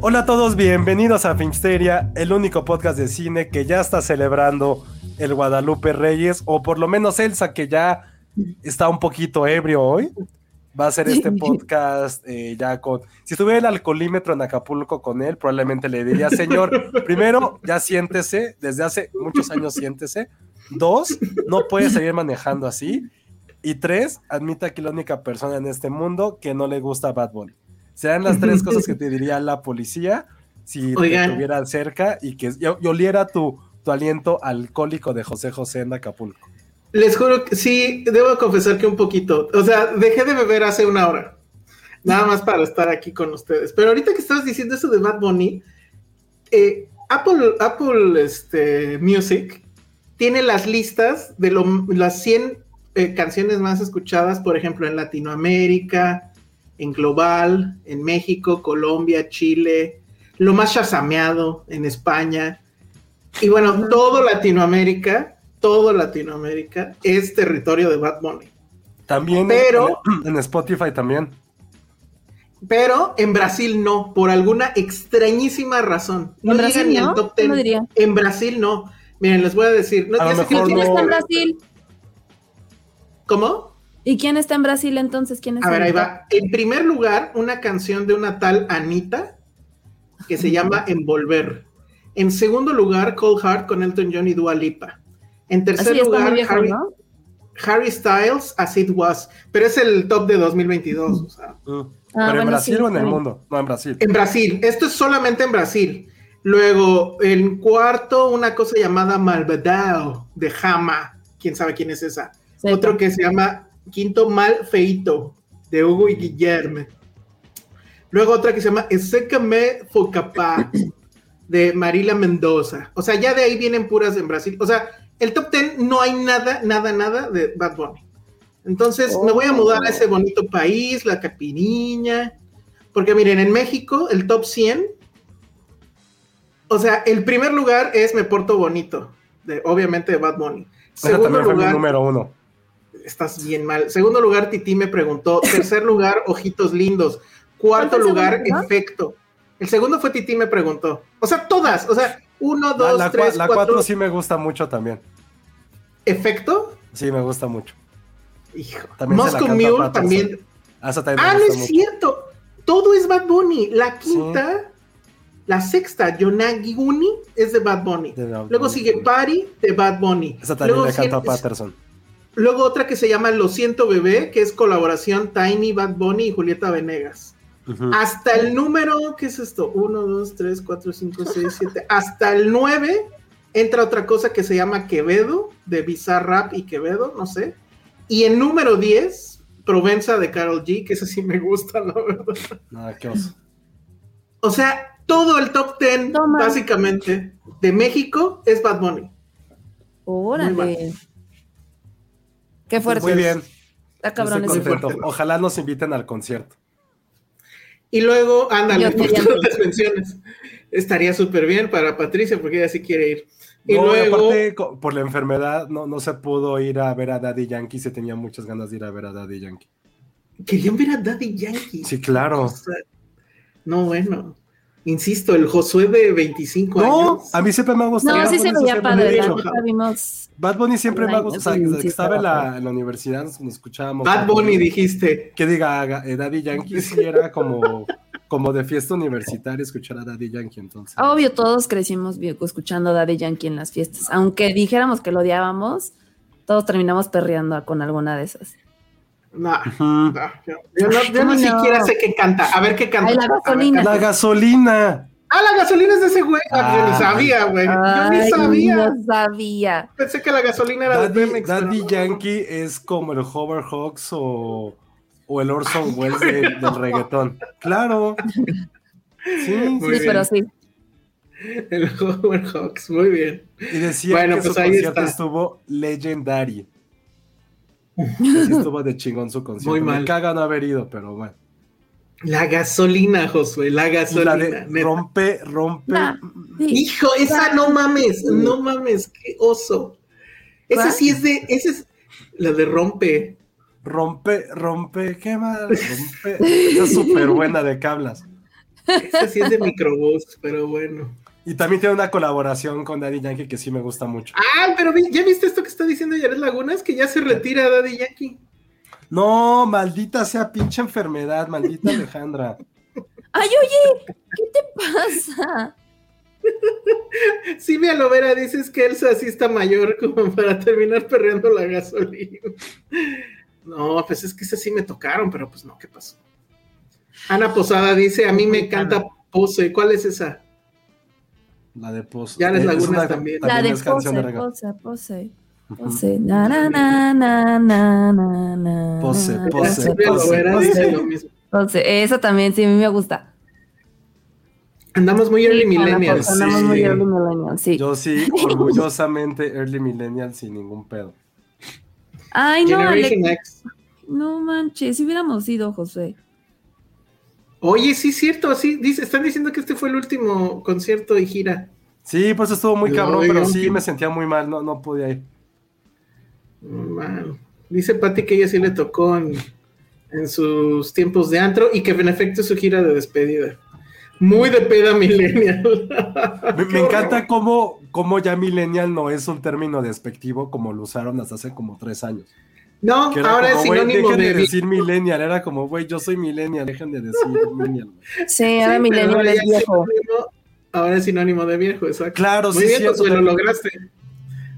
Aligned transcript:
Hola 0.00 0.20
a 0.20 0.26
todos, 0.26 0.54
bienvenidos 0.54 1.24
a 1.24 1.34
Filmsteria, 1.34 2.12
el 2.14 2.32
único 2.32 2.64
podcast 2.64 2.96
de 2.96 3.08
cine 3.08 3.48
que 3.48 3.64
ya 3.64 3.80
está 3.80 4.00
celebrando 4.00 4.86
el 5.18 5.34
Guadalupe 5.34 5.92
Reyes, 5.92 6.42
o 6.44 6.62
por 6.62 6.78
lo 6.78 6.86
menos 6.86 7.18
Elsa, 7.18 7.52
que 7.52 7.66
ya 7.66 8.14
está 8.62 8.88
un 8.88 9.00
poquito 9.00 9.48
ebrio 9.48 9.82
hoy. 9.82 10.12
Va 10.78 10.84
a 10.84 10.88
hacer 10.88 11.08
este 11.08 11.32
podcast 11.32 12.24
eh, 12.28 12.54
ya 12.56 12.80
con. 12.80 13.00
Si 13.24 13.34
estuviera 13.34 13.58
el 13.58 13.66
alcoholímetro 13.66 14.34
en 14.34 14.42
Acapulco 14.42 15.02
con 15.02 15.20
él, 15.20 15.36
probablemente 15.36 15.88
le 15.88 16.04
diría, 16.04 16.30
señor, 16.30 16.92
primero, 17.04 17.58
ya 17.64 17.80
siéntese, 17.80 18.56
desde 18.60 18.84
hace 18.84 19.10
muchos 19.14 19.50
años 19.50 19.74
siéntese. 19.74 20.28
Dos, 20.70 21.18
no 21.48 21.66
puede 21.66 21.90
seguir 21.90 22.12
manejando 22.12 22.68
así. 22.68 23.10
Y 23.62 23.74
tres, 23.74 24.20
admita 24.28 24.70
que 24.70 24.80
la 24.80 24.90
única 24.90 25.24
persona 25.24 25.56
en 25.56 25.66
este 25.66 25.90
mundo 25.90 26.38
que 26.40 26.54
no 26.54 26.68
le 26.68 26.78
gusta 26.78 27.12
Bad 27.12 27.32
Bunny. 27.32 27.54
Serán 27.98 28.22
las 28.22 28.38
tres 28.38 28.62
cosas 28.62 28.86
que 28.86 28.94
te 29.02 29.10
diría 29.10 29.40
la 29.40 29.60
policía 29.60 30.26
si 30.62 30.92
te 30.94 31.00
Oigan. 31.00 31.24
estuviera 31.30 31.66
cerca 31.66 32.16
y 32.22 32.36
que 32.36 32.46
y- 32.46 32.64
y 32.80 32.86
oliera 32.86 33.26
tu, 33.26 33.58
tu 33.82 33.90
aliento 33.90 34.38
alcohólico 34.40 35.12
de 35.14 35.24
José 35.24 35.50
José 35.50 35.80
en 35.80 35.92
Acapulco. 35.92 36.46
Les 36.92 37.16
juro 37.16 37.44
que 37.44 37.56
sí, 37.56 38.04
debo 38.04 38.38
confesar 38.38 38.78
que 38.78 38.86
un 38.86 38.94
poquito. 38.94 39.48
O 39.52 39.64
sea, 39.64 39.86
dejé 39.96 40.24
de 40.24 40.34
beber 40.34 40.62
hace 40.62 40.86
una 40.86 41.08
hora. 41.08 41.36
Nada 42.04 42.24
más 42.24 42.42
para 42.42 42.62
estar 42.62 42.88
aquí 42.88 43.10
con 43.12 43.32
ustedes. 43.32 43.72
Pero 43.72 43.88
ahorita 43.88 44.12
que 44.12 44.20
estabas 44.20 44.44
diciendo 44.44 44.76
eso 44.76 44.88
de 44.88 44.98
Bad 44.98 45.18
Bunny, 45.18 45.60
eh, 46.52 46.88
Apple, 47.08 47.54
Apple 47.58 48.22
este, 48.22 48.98
Music 48.98 49.60
tiene 50.16 50.40
las 50.42 50.68
listas 50.68 51.34
de 51.36 51.50
lo- 51.50 51.84
las 51.88 52.22
100 52.22 52.58
eh, 52.94 53.14
canciones 53.14 53.58
más 53.58 53.80
escuchadas, 53.80 54.38
por 54.38 54.56
ejemplo, 54.56 54.86
en 54.86 54.94
Latinoamérica, 54.94 56.32
en 56.78 56.92
Global, 56.92 57.78
en 57.84 58.02
México, 58.02 58.62
Colombia, 58.62 59.28
Chile, 59.28 60.02
lo 60.38 60.54
más 60.54 60.72
chasameado 60.74 61.64
en 61.68 61.84
España. 61.84 62.60
Y 63.40 63.48
bueno, 63.48 63.88
todo 63.88 64.22
Latinoamérica, 64.22 65.38
todo 65.60 65.92
Latinoamérica 65.92 66.94
es 67.02 67.34
territorio 67.34 67.90
de 67.90 67.96
Bad 67.96 68.20
Bunny. 68.20 68.48
También 69.06 69.48
Pero- 69.48 70.00
en, 70.22 70.26
en 70.28 70.36
Spotify 70.38 70.92
también. 70.94 71.30
Pero 72.66 73.14
en 73.18 73.32
Brasil 73.32 73.82
no, 73.84 74.12
por 74.14 74.30
alguna 74.30 74.72
extrañísima 74.74 75.80
razón. 75.80 76.34
No 76.42 76.52
¿En 76.52 76.58
Brasil 76.58 76.88
ni 76.88 76.96
no? 76.96 77.14
top 77.14 77.32
¿Quién 77.36 77.46
10. 77.46 77.48
lo 77.50 77.56
diría? 77.56 77.82
En 77.94 78.14
Brasil 78.14 78.60
no. 78.60 78.90
Miren, 79.20 79.42
les 79.42 79.54
voy 79.54 79.66
a 79.66 79.70
decir. 79.70 80.08
No, 80.08 80.20
A 80.20 80.24
lo 80.32 80.36
mejor 80.38 80.52
no 80.52 80.64
¿Quién 80.64 80.76
no- 80.78 80.82
está 80.82 81.00
en 81.00 81.06
Brasil? 81.06 81.58
¿Cómo? 83.26 83.67
¿Y 84.08 84.16
quién 84.16 84.38
está 84.38 84.54
en 84.54 84.62
Brasil 84.62 84.96
entonces? 84.96 85.38
¿Quién 85.38 85.58
es 85.58 85.66
A 85.66 85.68
ver, 85.68 85.82
el 85.82 85.88
ahí 85.88 85.92
va. 85.92 86.24
En 86.30 86.50
primer 86.50 86.82
lugar, 86.82 87.30
una 87.34 87.60
canción 87.60 88.06
de 88.06 88.14
una 88.14 88.38
tal 88.38 88.66
Anita 88.70 89.36
que 90.26 90.38
se 90.38 90.50
llama 90.50 90.82
Envolver. 90.88 91.66
En 92.14 92.32
segundo 92.32 92.72
lugar, 92.72 93.14
Cold 93.16 93.42
Heart 93.42 93.66
con 93.66 93.82
Elton 93.82 94.10
John 94.10 94.26
y 94.26 94.32
Dua 94.32 94.54
Lipa. 94.54 94.98
En 95.50 95.62
tercer 95.62 95.88
Así 95.88 96.00
está 96.00 96.04
lugar, 96.06 96.32
viejo, 96.32 96.54
Harry, 96.54 96.70
¿no? 96.70 96.94
Harry 97.66 97.90
Styles, 97.90 98.54
As 98.56 98.78
It 98.78 98.88
Was. 98.94 99.28
Pero 99.52 99.66
es 99.66 99.76
el 99.76 100.08
top 100.08 100.26
de 100.26 100.38
2022. 100.38 101.20
O 101.20 101.28
sea, 101.28 101.54
Mm. 101.66 101.80
Ah, 102.14 102.28
Pero 102.30 102.40
en 102.40 102.46
Brasil 102.48 102.76
sí, 102.76 102.82
o 102.82 102.88
en 102.88 102.94
el 102.94 103.02
está 103.02 103.10
mundo. 103.10 103.44
No, 103.50 103.58
en 103.58 103.66
Brasil. 103.66 103.96
En 104.00 104.12
Brasil, 104.14 104.60
esto 104.62 104.86
es 104.86 104.92
solamente 104.92 105.44
en 105.44 105.52
Brasil. 105.52 106.08
Luego, 106.44 107.18
en 107.20 107.58
cuarto, 107.58 108.30
una 108.30 108.54
cosa 108.54 108.74
llamada 108.78 109.18
Malvadao 109.18 110.28
de 110.34 110.48
Jama. 110.48 111.20
¿Quién 111.38 111.54
sabe 111.54 111.74
quién 111.74 111.90
es 111.90 112.02
esa? 112.02 112.32
Otro 112.62 112.96
que 112.96 113.10
se 113.10 113.22
llama 113.22 113.67
Quinto 113.90 114.28
Mal 114.28 114.66
Feito 114.70 115.34
de 115.70 115.84
Hugo 115.84 116.08
y 116.08 116.16
Guillermo. 116.16 116.86
Luego 118.10 118.32
otra 118.32 118.54
que 118.54 118.60
se 118.60 118.68
llama 118.68 118.86
Esécame 118.90 119.84
Focapá 119.90 120.70
de 121.48 121.72
Marila 121.72 122.14
Mendoza. 122.14 122.90
O 122.94 123.02
sea, 123.02 123.14
ya 123.16 123.34
de 123.34 123.42
ahí 123.42 123.58
vienen 123.58 123.88
puras 123.88 124.16
en 124.16 124.28
Brasil. 124.28 124.56
O 124.60 124.66
sea, 124.66 124.88
el 125.18 125.32
top 125.32 125.50
10 125.50 125.78
no 125.78 126.00
hay 126.00 126.14
nada, 126.14 126.62
nada, 126.64 126.92
nada 126.92 127.30
de 127.30 127.52
Bad 127.56 127.76
Bunny. 127.76 128.04
Entonces 128.64 129.16
me 129.24 129.32
voy 129.32 129.46
a 129.46 129.52
mudar 129.52 129.84
a 129.84 129.88
ese 129.88 130.06
bonito 130.06 130.46
país, 130.46 131.04
la 131.04 131.20
capiriña. 131.20 132.38
Porque 132.92 133.14
miren, 133.14 133.38
en 133.38 133.52
México, 133.52 134.08
el 134.10 134.26
top 134.26 134.44
100, 134.44 134.86
o 136.68 136.78
sea, 136.78 136.96
el 137.06 137.24
primer 137.24 137.52
lugar 137.52 137.92
es 137.94 138.14
Me 138.14 138.24
Porto 138.24 138.58
Bonito, 138.58 139.10
de, 139.44 139.62
obviamente 139.64 140.12
de 140.12 140.18
Bad 140.18 140.36
Bunny. 140.36 140.66
Segundo 140.94 141.24
también 141.24 141.44
fue 141.44 141.54
mi 141.54 141.60
lugar, 141.60 141.74
número 141.74 142.00
uno. 142.02 142.30
Estás 143.04 143.44
bien 143.44 143.64
mal. 143.64 143.90
Segundo 143.90 144.20
lugar, 144.20 144.50
Titi 144.50 144.74
me 144.74 144.88
preguntó. 144.88 145.40
Tercer 145.52 145.82
lugar, 145.82 146.22
Ojitos 146.26 146.72
Lindos. 146.72 147.20
Cuarto 147.58 147.90
¿Cuál 147.90 147.90
fue 147.90 147.98
el 147.98 148.04
lugar, 148.14 148.32
segundo, 148.34 148.56
no? 148.56 148.62
Efecto. 148.62 149.14
El 149.58 149.68
segundo 149.68 150.00
fue 150.00 150.10
Titi 150.10 150.36
me 150.36 150.46
preguntó. 150.46 151.02
O 151.18 151.26
sea, 151.26 151.48
todas. 151.48 151.88
O 151.88 151.94
sea, 151.94 152.20
uno, 152.40 152.74
dos, 152.74 152.98
la, 152.98 153.10
tres, 153.10 153.36
la 153.36 153.46
cuatro. 153.46 153.54
cuatro 153.66 153.82
sí 153.82 153.96
me 153.96 154.08
gusta 154.08 154.36
mucho 154.36 154.68
también. 154.68 155.00
Efecto. 156.04 156.74
Sí, 156.92 157.10
me 157.12 157.20
gusta 157.20 157.46
mucho. 157.46 157.74
Hijo. 158.54 158.88
También 158.96 159.16
Moscow 159.16 159.48
Mule 159.48 159.70
Patterson. 159.70 159.92
también. 159.92 160.40
Ah, 160.80 160.92
también 160.92 161.18
Ah, 161.20 161.34
no 161.34 161.44
es 161.44 161.56
mucho. 161.56 161.66
cierto. 161.66 162.24
Todo 162.64 162.94
es 162.94 163.06
Bad 163.08 163.26
Bunny. 163.26 163.70
La 163.70 163.98
quinta, 163.98 164.70
la 165.46 165.60
sexta, 165.60 166.16
Yonaguni, 166.16 167.10
es 167.34 167.52
de 167.52 167.58
Bad 167.58 167.82
Bunny. 167.82 168.12
De 168.12 168.24
Bad 168.26 168.46
Luego 168.48 168.66
Bunny. 168.66 168.74
sigue 168.78 168.98
Party 169.02 169.48
de 169.60 169.72
Bad 169.72 169.98
Bunny. 169.98 170.38
Esa 170.40 170.56
también 170.56 170.76
Luego 170.76 170.90
le 170.90 170.94
canta 170.96 171.16
a 171.16 171.22
Patterson. 171.22 171.74
Luego 172.38 172.62
otra 172.62 172.86
que 172.86 172.94
se 172.94 173.08
llama 173.08 173.32
Lo 173.32 173.48
siento 173.48 173.88
bebé, 173.88 174.30
que 174.30 174.40
es 174.40 174.52
colaboración 174.52 175.32
Tiny, 175.32 175.72
Bad 175.72 175.96
Bunny 175.96 176.28
y 176.28 176.32
Julieta 176.32 176.70
Venegas. 176.70 177.34
Ujú. 177.66 177.90
Hasta 177.92 178.36
el 178.36 178.54
número, 178.54 179.16
¿qué 179.16 179.26
es 179.26 179.40
esto? 179.40 179.72
1, 179.74 180.02
2, 180.02 180.36
3, 180.36 180.62
4, 180.62 180.92
5, 180.92 181.24
6, 181.24 181.56
7. 181.58 181.86
Hasta 181.88 182.36
el 182.36 182.52
9 182.52 183.08
entra 183.54 183.82
otra 183.82 184.06
cosa 184.06 184.32
que 184.32 184.44
se 184.44 184.54
llama 184.54 184.86
Quevedo, 184.86 185.50
de 185.66 185.82
Bizarrap 185.82 186.54
y 186.54 186.62
Quevedo, 186.62 187.12
no 187.18 187.26
sé. 187.26 187.56
Y 188.06 188.22
en 188.22 188.38
número 188.38 188.76
10, 188.76 189.42
Provenza 189.66 190.16
de 190.16 190.30
Carol 190.30 190.62
G, 190.64 190.86
que 190.86 190.92
esa 190.92 191.06
sí 191.06 191.22
me 191.22 191.40
gusta, 191.40 191.80
la 191.80 191.92
verdad. 191.94 192.60
Ah, 192.72 192.94
qué 193.00 193.08
oso. 193.08 193.34
O 194.38 194.52
sea, 194.52 194.96
todo 195.06 195.40
el 195.40 195.50
top 195.50 195.76
10, 195.80 196.12
Toma. 196.12 196.38
básicamente, 196.38 197.34
de 197.60 197.72
México 197.72 198.44
es 198.46 198.62
Bad 198.62 198.78
Bunny. 198.78 199.00
Muy 199.00 199.10
Órale. 200.04 200.94
Qué 202.68 202.80
fuerte. 202.80 203.02
Muy 203.06 203.14
bien. 203.14 203.42
Está 203.96 204.14
cabrón 204.14 204.44
Estoy 204.44 204.60
ese. 204.60 204.68
contento. 204.70 205.06
Ojalá 205.06 205.38
nos 205.38 205.58
inviten 205.58 205.92
al 205.92 206.06
concierto. 206.06 206.56
Y 207.90 208.00
luego, 208.02 208.52
ándale, 208.52 208.84
Yo 208.84 208.96
por 208.96 209.08
todas 209.08 209.38
las 209.42 209.58
menciones. 209.58 210.16
Estaría 210.70 211.14
súper 211.14 211.46
bien 211.46 211.70
para 211.70 211.96
Patricia, 211.96 212.40
porque 212.40 212.58
ella 212.58 212.68
sí 212.68 212.80
quiere 212.82 213.08
ir. 213.10 213.26
Y 213.66 213.74
No, 213.74 213.86
luego, 213.86 214.16
aparte, 214.30 214.54
por 214.80 214.94
la 214.94 215.00
enfermedad, 215.00 215.68
no, 215.68 215.86
no 215.86 215.98
se 216.00 216.14
pudo 216.14 216.60
ir 216.60 216.78
a 216.78 216.92
ver 216.94 217.10
a 217.10 217.18
Daddy 217.18 217.46
Yankee. 217.46 217.78
Se 217.78 217.90
tenía 217.90 218.14
muchas 218.14 218.44
ganas 218.46 218.70
de 218.70 218.76
ir 218.76 218.84
a 218.84 218.90
ver 218.90 219.06
a 219.06 219.12
Daddy 219.12 219.40
Yankee. 219.40 219.68
querían 220.46 220.76
ver 220.76 220.90
a 220.90 220.96
Daddy 220.98 221.34
Yankee. 221.34 221.82
Sí, 221.84 222.00
claro. 222.00 222.42
O 222.44 222.48
sea, 222.48 222.74
no, 223.64 223.84
bueno. 223.86 224.36
Insisto, 224.88 225.34
el 225.34 225.46
Josué 225.46 225.86
de 225.86 226.12
25 226.12 226.80
No, 226.80 227.10
años. 227.10 227.34
a 227.34 227.42
mí 227.42 227.52
siempre 227.52 227.74
me 227.74 227.84
ha 227.84 227.88
gustado. 227.88 228.16
No, 228.16 228.24
Bad 228.24 228.30
sí 228.30 228.38
se 228.38 228.52
veía 228.52 228.80
padre. 228.80 229.20
vimos. 229.62 230.30
Bad 230.38 230.56
Bunny 230.56 230.78
siempre 230.78 231.06
me 231.06 231.14
ha 231.14 231.20
gustado. 231.20 231.56
O 231.62 231.70
sea, 231.72 231.80
que 231.82 231.88
estaba 231.88 232.16
en 232.16 232.22
la, 232.22 232.38
estaba 232.38 232.56
en 232.56 232.64
la 232.64 232.70
universidad, 232.70 233.24
nos, 233.24 233.38
escuchábamos. 233.40 234.06
Bad 234.06 234.26
Bunny 234.26 234.56
dijiste. 234.56 235.32
Que 235.36 235.46
diga, 235.46 235.80
haga- 235.82 236.02
eh, 236.06 236.16
Daddy 236.16 236.40
Yankee 236.42 236.80
sí 236.80 237.00
era 237.00 237.30
como, 237.30 237.86
como 238.28 238.50
de 238.52 238.64
fiesta 238.64 238.94
universitaria 238.94 239.62
escuchar 239.62 239.98
a 239.98 240.04
Daddy 240.04 240.30
Yankee. 240.30 240.60
Entonces, 240.60 240.96
Obvio, 240.98 241.32
todos 241.32 241.68
crecimos 241.68 242.18
escuchando 242.18 242.88
a 242.88 242.92
Daddy 242.94 243.18
Yankee 243.18 243.46
en 243.48 243.56
las 243.56 243.72
fiestas. 243.72 244.08
Aunque 244.10 244.54
dijéramos 244.54 245.02
que 245.02 245.12
lo 245.12 245.20
odiábamos, 245.20 245.92
todos 246.46 246.64
terminamos 246.64 247.08
perreando 247.08 247.62
con 247.66 247.82
alguna 247.82 248.16
de 248.16 248.24
esas. 248.24 248.54
No, 249.32 249.62
yo, 250.46 250.88
yo 251.12 251.24
no, 251.24 251.38
siquiera 251.38 251.84
sé 251.84 251.96
qué 252.00 252.14
canta. 252.14 252.44
A 252.52 252.60
ver 252.60 252.74
qué 252.76 252.88
canta. 252.90 253.10
Ay, 253.10 253.16
la 253.16 253.22
ver, 253.28 253.30
gasolina. 253.44 253.76
canta. 253.82 253.94
La 253.94 254.00
gasolina. 254.00 255.08
Ah, 255.30 255.42
la 255.42 255.58
gasolina 255.58 255.94
es 255.94 256.00
de 256.00 256.06
ese 256.06 256.22
güey. 256.22 256.40
Ah, 256.50 256.74
yo 256.78 256.90
ni 256.90 256.96
sabía, 256.98 257.44
güey. 257.44 257.66
Yo 257.66 258.10
ni 258.10 258.30
sabía. 258.30 258.76
No 258.76 258.94
sabía. 259.04 259.88
Pensé 259.96 260.22
que 260.22 260.32
la 260.32 260.40
gasolina 260.40 260.86
era 260.86 260.96
de 261.02 261.08
Daddy, 261.08 261.14
Pemex. 261.26 261.46
pero 261.46 261.60
Daddy 261.60 261.78
no. 261.82 261.88
Yankee 261.88 262.44
es 262.48 262.80
como 262.80 263.12
el 263.12 263.18
Hover 263.20 263.62
Hawks 263.62 264.08
o, 264.12 264.74
o 265.26 265.40
el 265.42 265.50
Orson 265.50 265.92
Welles 265.96 266.20
de- 266.20 266.56
del 266.60 266.74
reggaetón. 266.74 267.38
Claro. 267.60 268.16
Sí, 269.44 269.78
sí, 269.80 269.98
pero 270.06 270.24
sí. 270.24 270.44
El 271.70 271.88
Howard 272.00 272.46
Hawks, 272.52 272.88
muy 272.90 273.10
bien. 273.10 273.42
Y 273.60 273.78
decía 273.78 274.16
Bueno, 274.16 274.36
que 274.36 274.42
pues 274.42 274.54
su 274.54 274.60
ahí 274.60 274.68
concierto 274.70 275.00
está. 275.00 275.10
estuvo 275.10 275.60
legendary. 275.66 276.66
Estuvo 278.50 278.82
de 278.82 278.96
chingón 278.96 279.30
su 279.30 279.42
concierto. 279.42 279.70
Muy 279.70 279.80
Me 279.80 279.86
mal. 279.86 280.04
caga 280.04 280.32
no 280.34 280.40
haber 280.40 280.64
ido, 280.64 280.88
pero 280.88 281.14
bueno. 281.14 281.34
La 282.22 282.46
gasolina, 282.46 283.28
Josué, 283.28 283.70
la 283.70 283.88
gasolina. 283.88 284.36
la 284.36 284.44
de 284.44 284.50
neta. 284.66 284.82
rompe, 284.82 285.38
rompe. 285.44 285.92
Ah, 285.96 286.18
sí. 286.58 286.64
Hijo, 286.68 287.08
esa 287.16 287.54
no 287.54 287.70
mames, 287.70 288.24
no 288.24 288.60
mames, 288.60 289.08
qué 289.08 289.36
oso. 289.38 289.96
Esa 290.68 290.82
¿Cuál? 290.82 290.92
sí 290.92 291.10
es 291.10 291.22
de, 291.22 291.44
esa 291.48 291.70
es 291.70 291.86
la 292.38 292.52
de 292.52 292.64
rompe. 292.64 293.38
Rompe, 293.84 294.46
rompe, 294.52 295.16
¿qué 295.18 295.36
más? 295.38 295.60
Rompe. 295.62 296.38
Esa 296.72 296.84
es 296.84 296.92
súper 296.92 297.28
buena 297.28 297.62
de 297.62 297.78
cablas. 297.78 298.24
Esa 298.86 299.28
sí 299.28 299.40
es 299.40 299.50
de 299.50 299.58
microbús, 299.58 300.38
pero 300.40 300.66
bueno. 300.66 301.16
Y 301.48 301.54
también 301.54 301.80
tiene 301.80 301.94
una 301.94 302.10
colaboración 302.10 302.84
con 302.84 303.00
Daddy 303.00 303.20
Yankee 303.20 303.48
que 303.48 303.56
sí 303.56 303.70
me 303.70 303.80
gusta 303.80 304.04
mucho. 304.06 304.34
Ay, 304.58 304.74
pero 304.76 304.92
vi- 304.92 305.10
¿ya 305.10 305.24
viste 305.24 305.46
esto 305.46 305.62
que 305.62 305.68
está 305.70 305.86
diciendo 305.86 306.14
Yared 306.14 306.36
Lagunas? 306.36 306.82
Que 306.82 306.94
ya 306.94 307.06
se 307.08 307.20
retira 307.22 307.70
Daddy 307.70 307.96
Yankee. 307.96 308.38
No, 309.08 309.64
maldita 309.64 310.26
sea 310.26 310.52
pinche 310.52 310.82
enfermedad, 310.82 311.48
maldita 311.48 311.90
Alejandra. 311.90 312.58
Ay, 313.32 313.48
oye, 313.48 314.04
¿qué 314.36 314.42
te 314.52 314.60
pasa? 314.76 315.74
Silvia 317.58 317.94
Lovera 317.94 318.34
dices 318.34 318.68
que 318.70 318.84
Elsa 318.86 319.14
sí 319.14 319.26
está 319.26 319.48
mayor 319.48 319.96
como 319.98 320.30
para 320.34 320.58
terminar 320.58 321.06
perreando 321.06 321.50
la 321.50 321.64
gasolina. 321.64 322.40
No, 323.64 324.04
pues 324.06 324.24
es 324.24 324.34
que 324.34 324.44
esas 324.44 324.60
sí 324.60 324.70
me 324.70 324.82
tocaron, 324.82 325.30
pero 325.30 325.48
pues 325.50 325.64
no, 325.64 325.78
¿qué 325.78 325.88
pasó? 325.88 326.18
Ana 327.28 327.52
Posada 327.54 327.94
dice, 327.94 328.28
a 328.28 328.32
mí 328.32 328.46
me 328.46 328.58
encanta 328.60 329.02
Pose. 329.30 329.72
¿Cuál 329.72 329.92
es 329.92 330.04
esa? 330.04 330.42
La 331.74 331.92
de 331.92 332.02
Pozo. 332.02 332.38
Ya 332.40 332.50
les 332.50 332.60
Es 332.60 332.66
Lagunas 332.66 332.88
una- 332.88 333.08
también. 333.08 333.38
La 333.42 333.62
de 333.62 333.70
pose, 333.70 334.10
reggaetón. 334.10 334.50
pose, 334.50 334.72
pose. 334.82 335.30
Pose. 335.76 336.18
Na, 336.18 336.48
na, 336.48 336.68
na, 336.70 337.12
na, 337.14 337.58
na, 337.58 338.12
na, 338.12 338.56
na, 338.56 339.00
Pose, 339.00 339.38
pose, 339.50 339.94
pose, 339.94 340.44
pose. 340.50 341.28
Pose. 341.50 342.02
Esa 342.02 342.18
también, 342.18 342.54
sí, 342.54 342.64
a 342.64 342.68
mí 342.68 342.74
me 342.76 342.88
gusta. 342.88 343.32
Andamos 344.94 345.30
muy 345.30 345.44
early 345.44 345.62
Sí, 345.62 345.66
millennials. 345.68 346.28
andamos 346.30 346.62
muy 346.62 346.82
early 346.82 347.04
millennials, 347.04 347.60
sí. 347.60 347.76
Yo 347.76 347.94
sí, 347.94 348.26
orgullosamente 348.44 349.46
early 349.54 349.78
millennial 349.78 350.34
sin 350.34 350.54
ningún 350.54 350.88
pedo. 350.88 351.12
Ay, 352.32 352.64
no, 352.64 352.78
Generation 352.78 353.24
Alex. 353.26 353.62
X. 353.62 353.72
No 354.08 354.40
manches, 354.40 354.96
si 354.96 355.04
hubiéramos 355.04 355.48
ido, 355.48 355.72
José. 355.72 356.16
Oye, 357.60 357.94
sí, 357.94 358.12
cierto, 358.12 358.54
sí, 358.54 358.76
dice, 358.76 359.02
están 359.02 359.22
diciendo 359.22 359.52
que 359.52 359.60
este 359.60 359.74
fue 359.74 359.88
el 359.88 359.96
último 359.96 360.62
concierto 360.62 361.18
y 361.18 361.26
gira. 361.26 361.68
Sí, 362.04 362.32
pues 362.34 362.50
estuvo 362.50 362.76
muy 362.76 362.92
cabrón, 362.92 363.24
pero 363.26 363.44
sí 363.44 363.64
sí. 363.64 363.70
me 363.70 363.80
sentía 363.80 364.08
muy 364.08 364.26
mal, 364.26 364.48
no, 364.48 364.62
no 364.62 364.80
podía 364.80 365.10
ir. 365.10 365.22
Man. 366.62 367.38
Dice 367.68 367.94
Patti 367.94 368.24
que 368.24 368.36
ella 368.36 368.48
sí 368.48 368.58
le 368.58 368.70
tocó 368.70 369.16
en, 369.16 369.34
en 370.12 370.28
sus 370.28 370.94
tiempos 370.94 371.30
de 371.30 371.38
antro 371.38 371.68
y 371.72 371.82
que 371.82 371.90
en 371.90 372.08
efecto 372.08 372.40
es 372.40 372.48
su 372.48 372.56
gira 372.56 372.82
de 372.82 372.94
despedida. 372.94 373.58
Muy 374.20 374.50
de 374.50 374.62
peda 374.62 374.94
millennial. 374.94 375.62
Me, 376.56 376.64
me 376.64 376.80
encanta 376.80 377.26
cómo, 377.26 377.80
cómo 377.90 378.18
ya 378.18 378.34
millennial 378.36 378.92
no 378.92 379.10
es 379.10 379.28
un 379.28 379.40
término 379.40 379.80
despectivo 379.80 380.50
como 380.50 380.72
lo 380.72 380.82
usaron 380.82 381.20
hasta 381.20 381.36
hace 381.36 381.54
como 381.54 381.76
tres 381.76 382.02
años. 382.02 382.26
No, 382.80 383.10
Que 383.12 383.20
era 383.20 383.30
ahora 383.32 383.48
como, 383.52 383.60
es 383.60 383.62
sinónimo 383.80 384.08
dejen 384.10 384.20
de, 384.20 384.28
de 384.28 384.34
decir 384.40 384.64
millennial, 384.64 385.20
era 385.20 385.42
como, 385.42 385.66
güey, 385.68 385.86
yo 385.86 385.98
soy 385.98 386.16
millennial, 386.16 386.64
dejen 386.66 386.92
de 386.92 387.00
decir 387.00 387.26
millennial. 387.52 387.86
güey. 387.86 388.28
Sí, 388.28 388.60
ahora 388.60 388.74
Sí, 388.76 388.80
Millennial 388.82 389.26
es 389.28 389.42
viejo. 389.42 389.84
sinónimo- 389.84 390.26
ahora 390.72 390.96
es 390.96 391.04
sinónimo 391.04 391.46
de 391.46 391.56
viejo, 391.56 391.86
exacto. 391.86 392.14
Claro, 392.14 392.52
Muy 392.52 392.62
sí, 392.62 392.68
bien, 392.78 392.94
sí, 392.94 393.04
lo 393.06 393.20
lograste. 393.20 393.70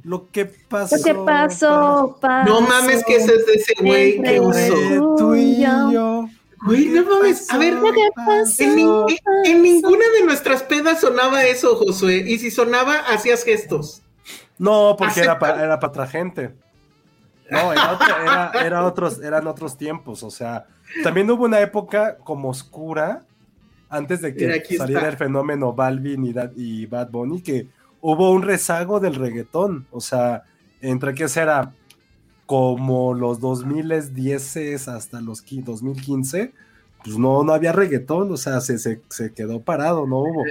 Lo 0.04 0.30
que 0.30 0.44
pasó. 0.46 0.96
¿Qué 0.96 1.02
te 1.12 1.18
pasó? 1.18 2.18
No 2.46 2.60
mames 2.62 3.04
que 3.04 3.16
ese 3.16 3.34
es 3.34 3.46
de 3.46 3.52
ese 3.54 3.74
güey, 3.80 4.22
pasó, 4.22 4.42
oso. 4.48 4.58
eh, 4.58 5.00
tú 5.18 5.34
y 5.34 5.60
yo. 5.62 6.28
Güey, 6.66 6.86
no 6.86 7.04
mames, 7.04 7.50
a 7.50 7.56
ver, 7.58 7.74
¿Qué 7.74 8.08
pasó? 8.14 8.62
En, 8.64 8.76
nin- 8.76 9.06
en- 9.44 9.50
en 9.56 9.62
ninguna 9.62 10.04
de 10.18 10.24
nuestras 10.26 10.62
pedas 10.62 11.00
sonaba 11.00 11.44
eso, 11.46 11.74
Josué. 11.76 12.22
Y 12.26 12.38
si 12.38 12.50
sonaba, 12.50 12.96
hacías 12.96 13.44
gestos. 13.44 14.02
No, 14.58 14.94
porque 14.98 15.20
era 15.20 15.38
para 15.38 15.62
era 15.64 15.80
pa 15.80 15.86
otra 15.88 16.06
gente. 16.06 16.50
No, 17.50 17.72
era 17.72 17.92
otra- 17.92 18.22
era- 18.22 18.66
era 18.66 18.84
otros, 18.84 19.20
eran 19.20 19.46
otros 19.46 19.76
tiempos. 19.76 20.22
O 20.22 20.30
sea, 20.30 20.66
también 21.02 21.30
hubo 21.30 21.44
una 21.44 21.60
época 21.60 22.16
como 22.18 22.48
oscura 22.50 23.22
antes 23.88 24.20
de 24.20 24.34
que 24.34 24.46
Mira, 24.46 24.62
saliera 24.78 25.00
está. 25.00 25.10
el 25.12 25.16
fenómeno 25.16 25.72
Balvin 25.72 26.24
y, 26.24 26.34
y 26.56 26.86
Bad 26.86 27.10
Bunny, 27.10 27.42
que 27.42 27.66
hubo 28.00 28.30
un 28.30 28.42
rezago 28.42 29.00
del 29.00 29.14
reggaetón. 29.16 29.86
O 29.90 30.00
sea, 30.00 30.44
entre 30.80 31.14
que 31.14 31.28
será 31.28 31.72
como 32.46 33.14
los 33.14 33.40
2010 33.40 34.88
hasta 34.88 35.20
los 35.20 35.44
qui- 35.44 35.62
2015, 35.64 36.52
pues 37.04 37.18
no, 37.18 37.42
no 37.44 37.52
había 37.52 37.72
reggaetón. 37.72 38.30
O 38.32 38.36
sea, 38.36 38.60
se, 38.60 38.78
se, 38.78 39.00
se 39.08 39.32
quedó 39.32 39.60
parado, 39.60 40.06
no 40.06 40.18
hubo. 40.18 40.44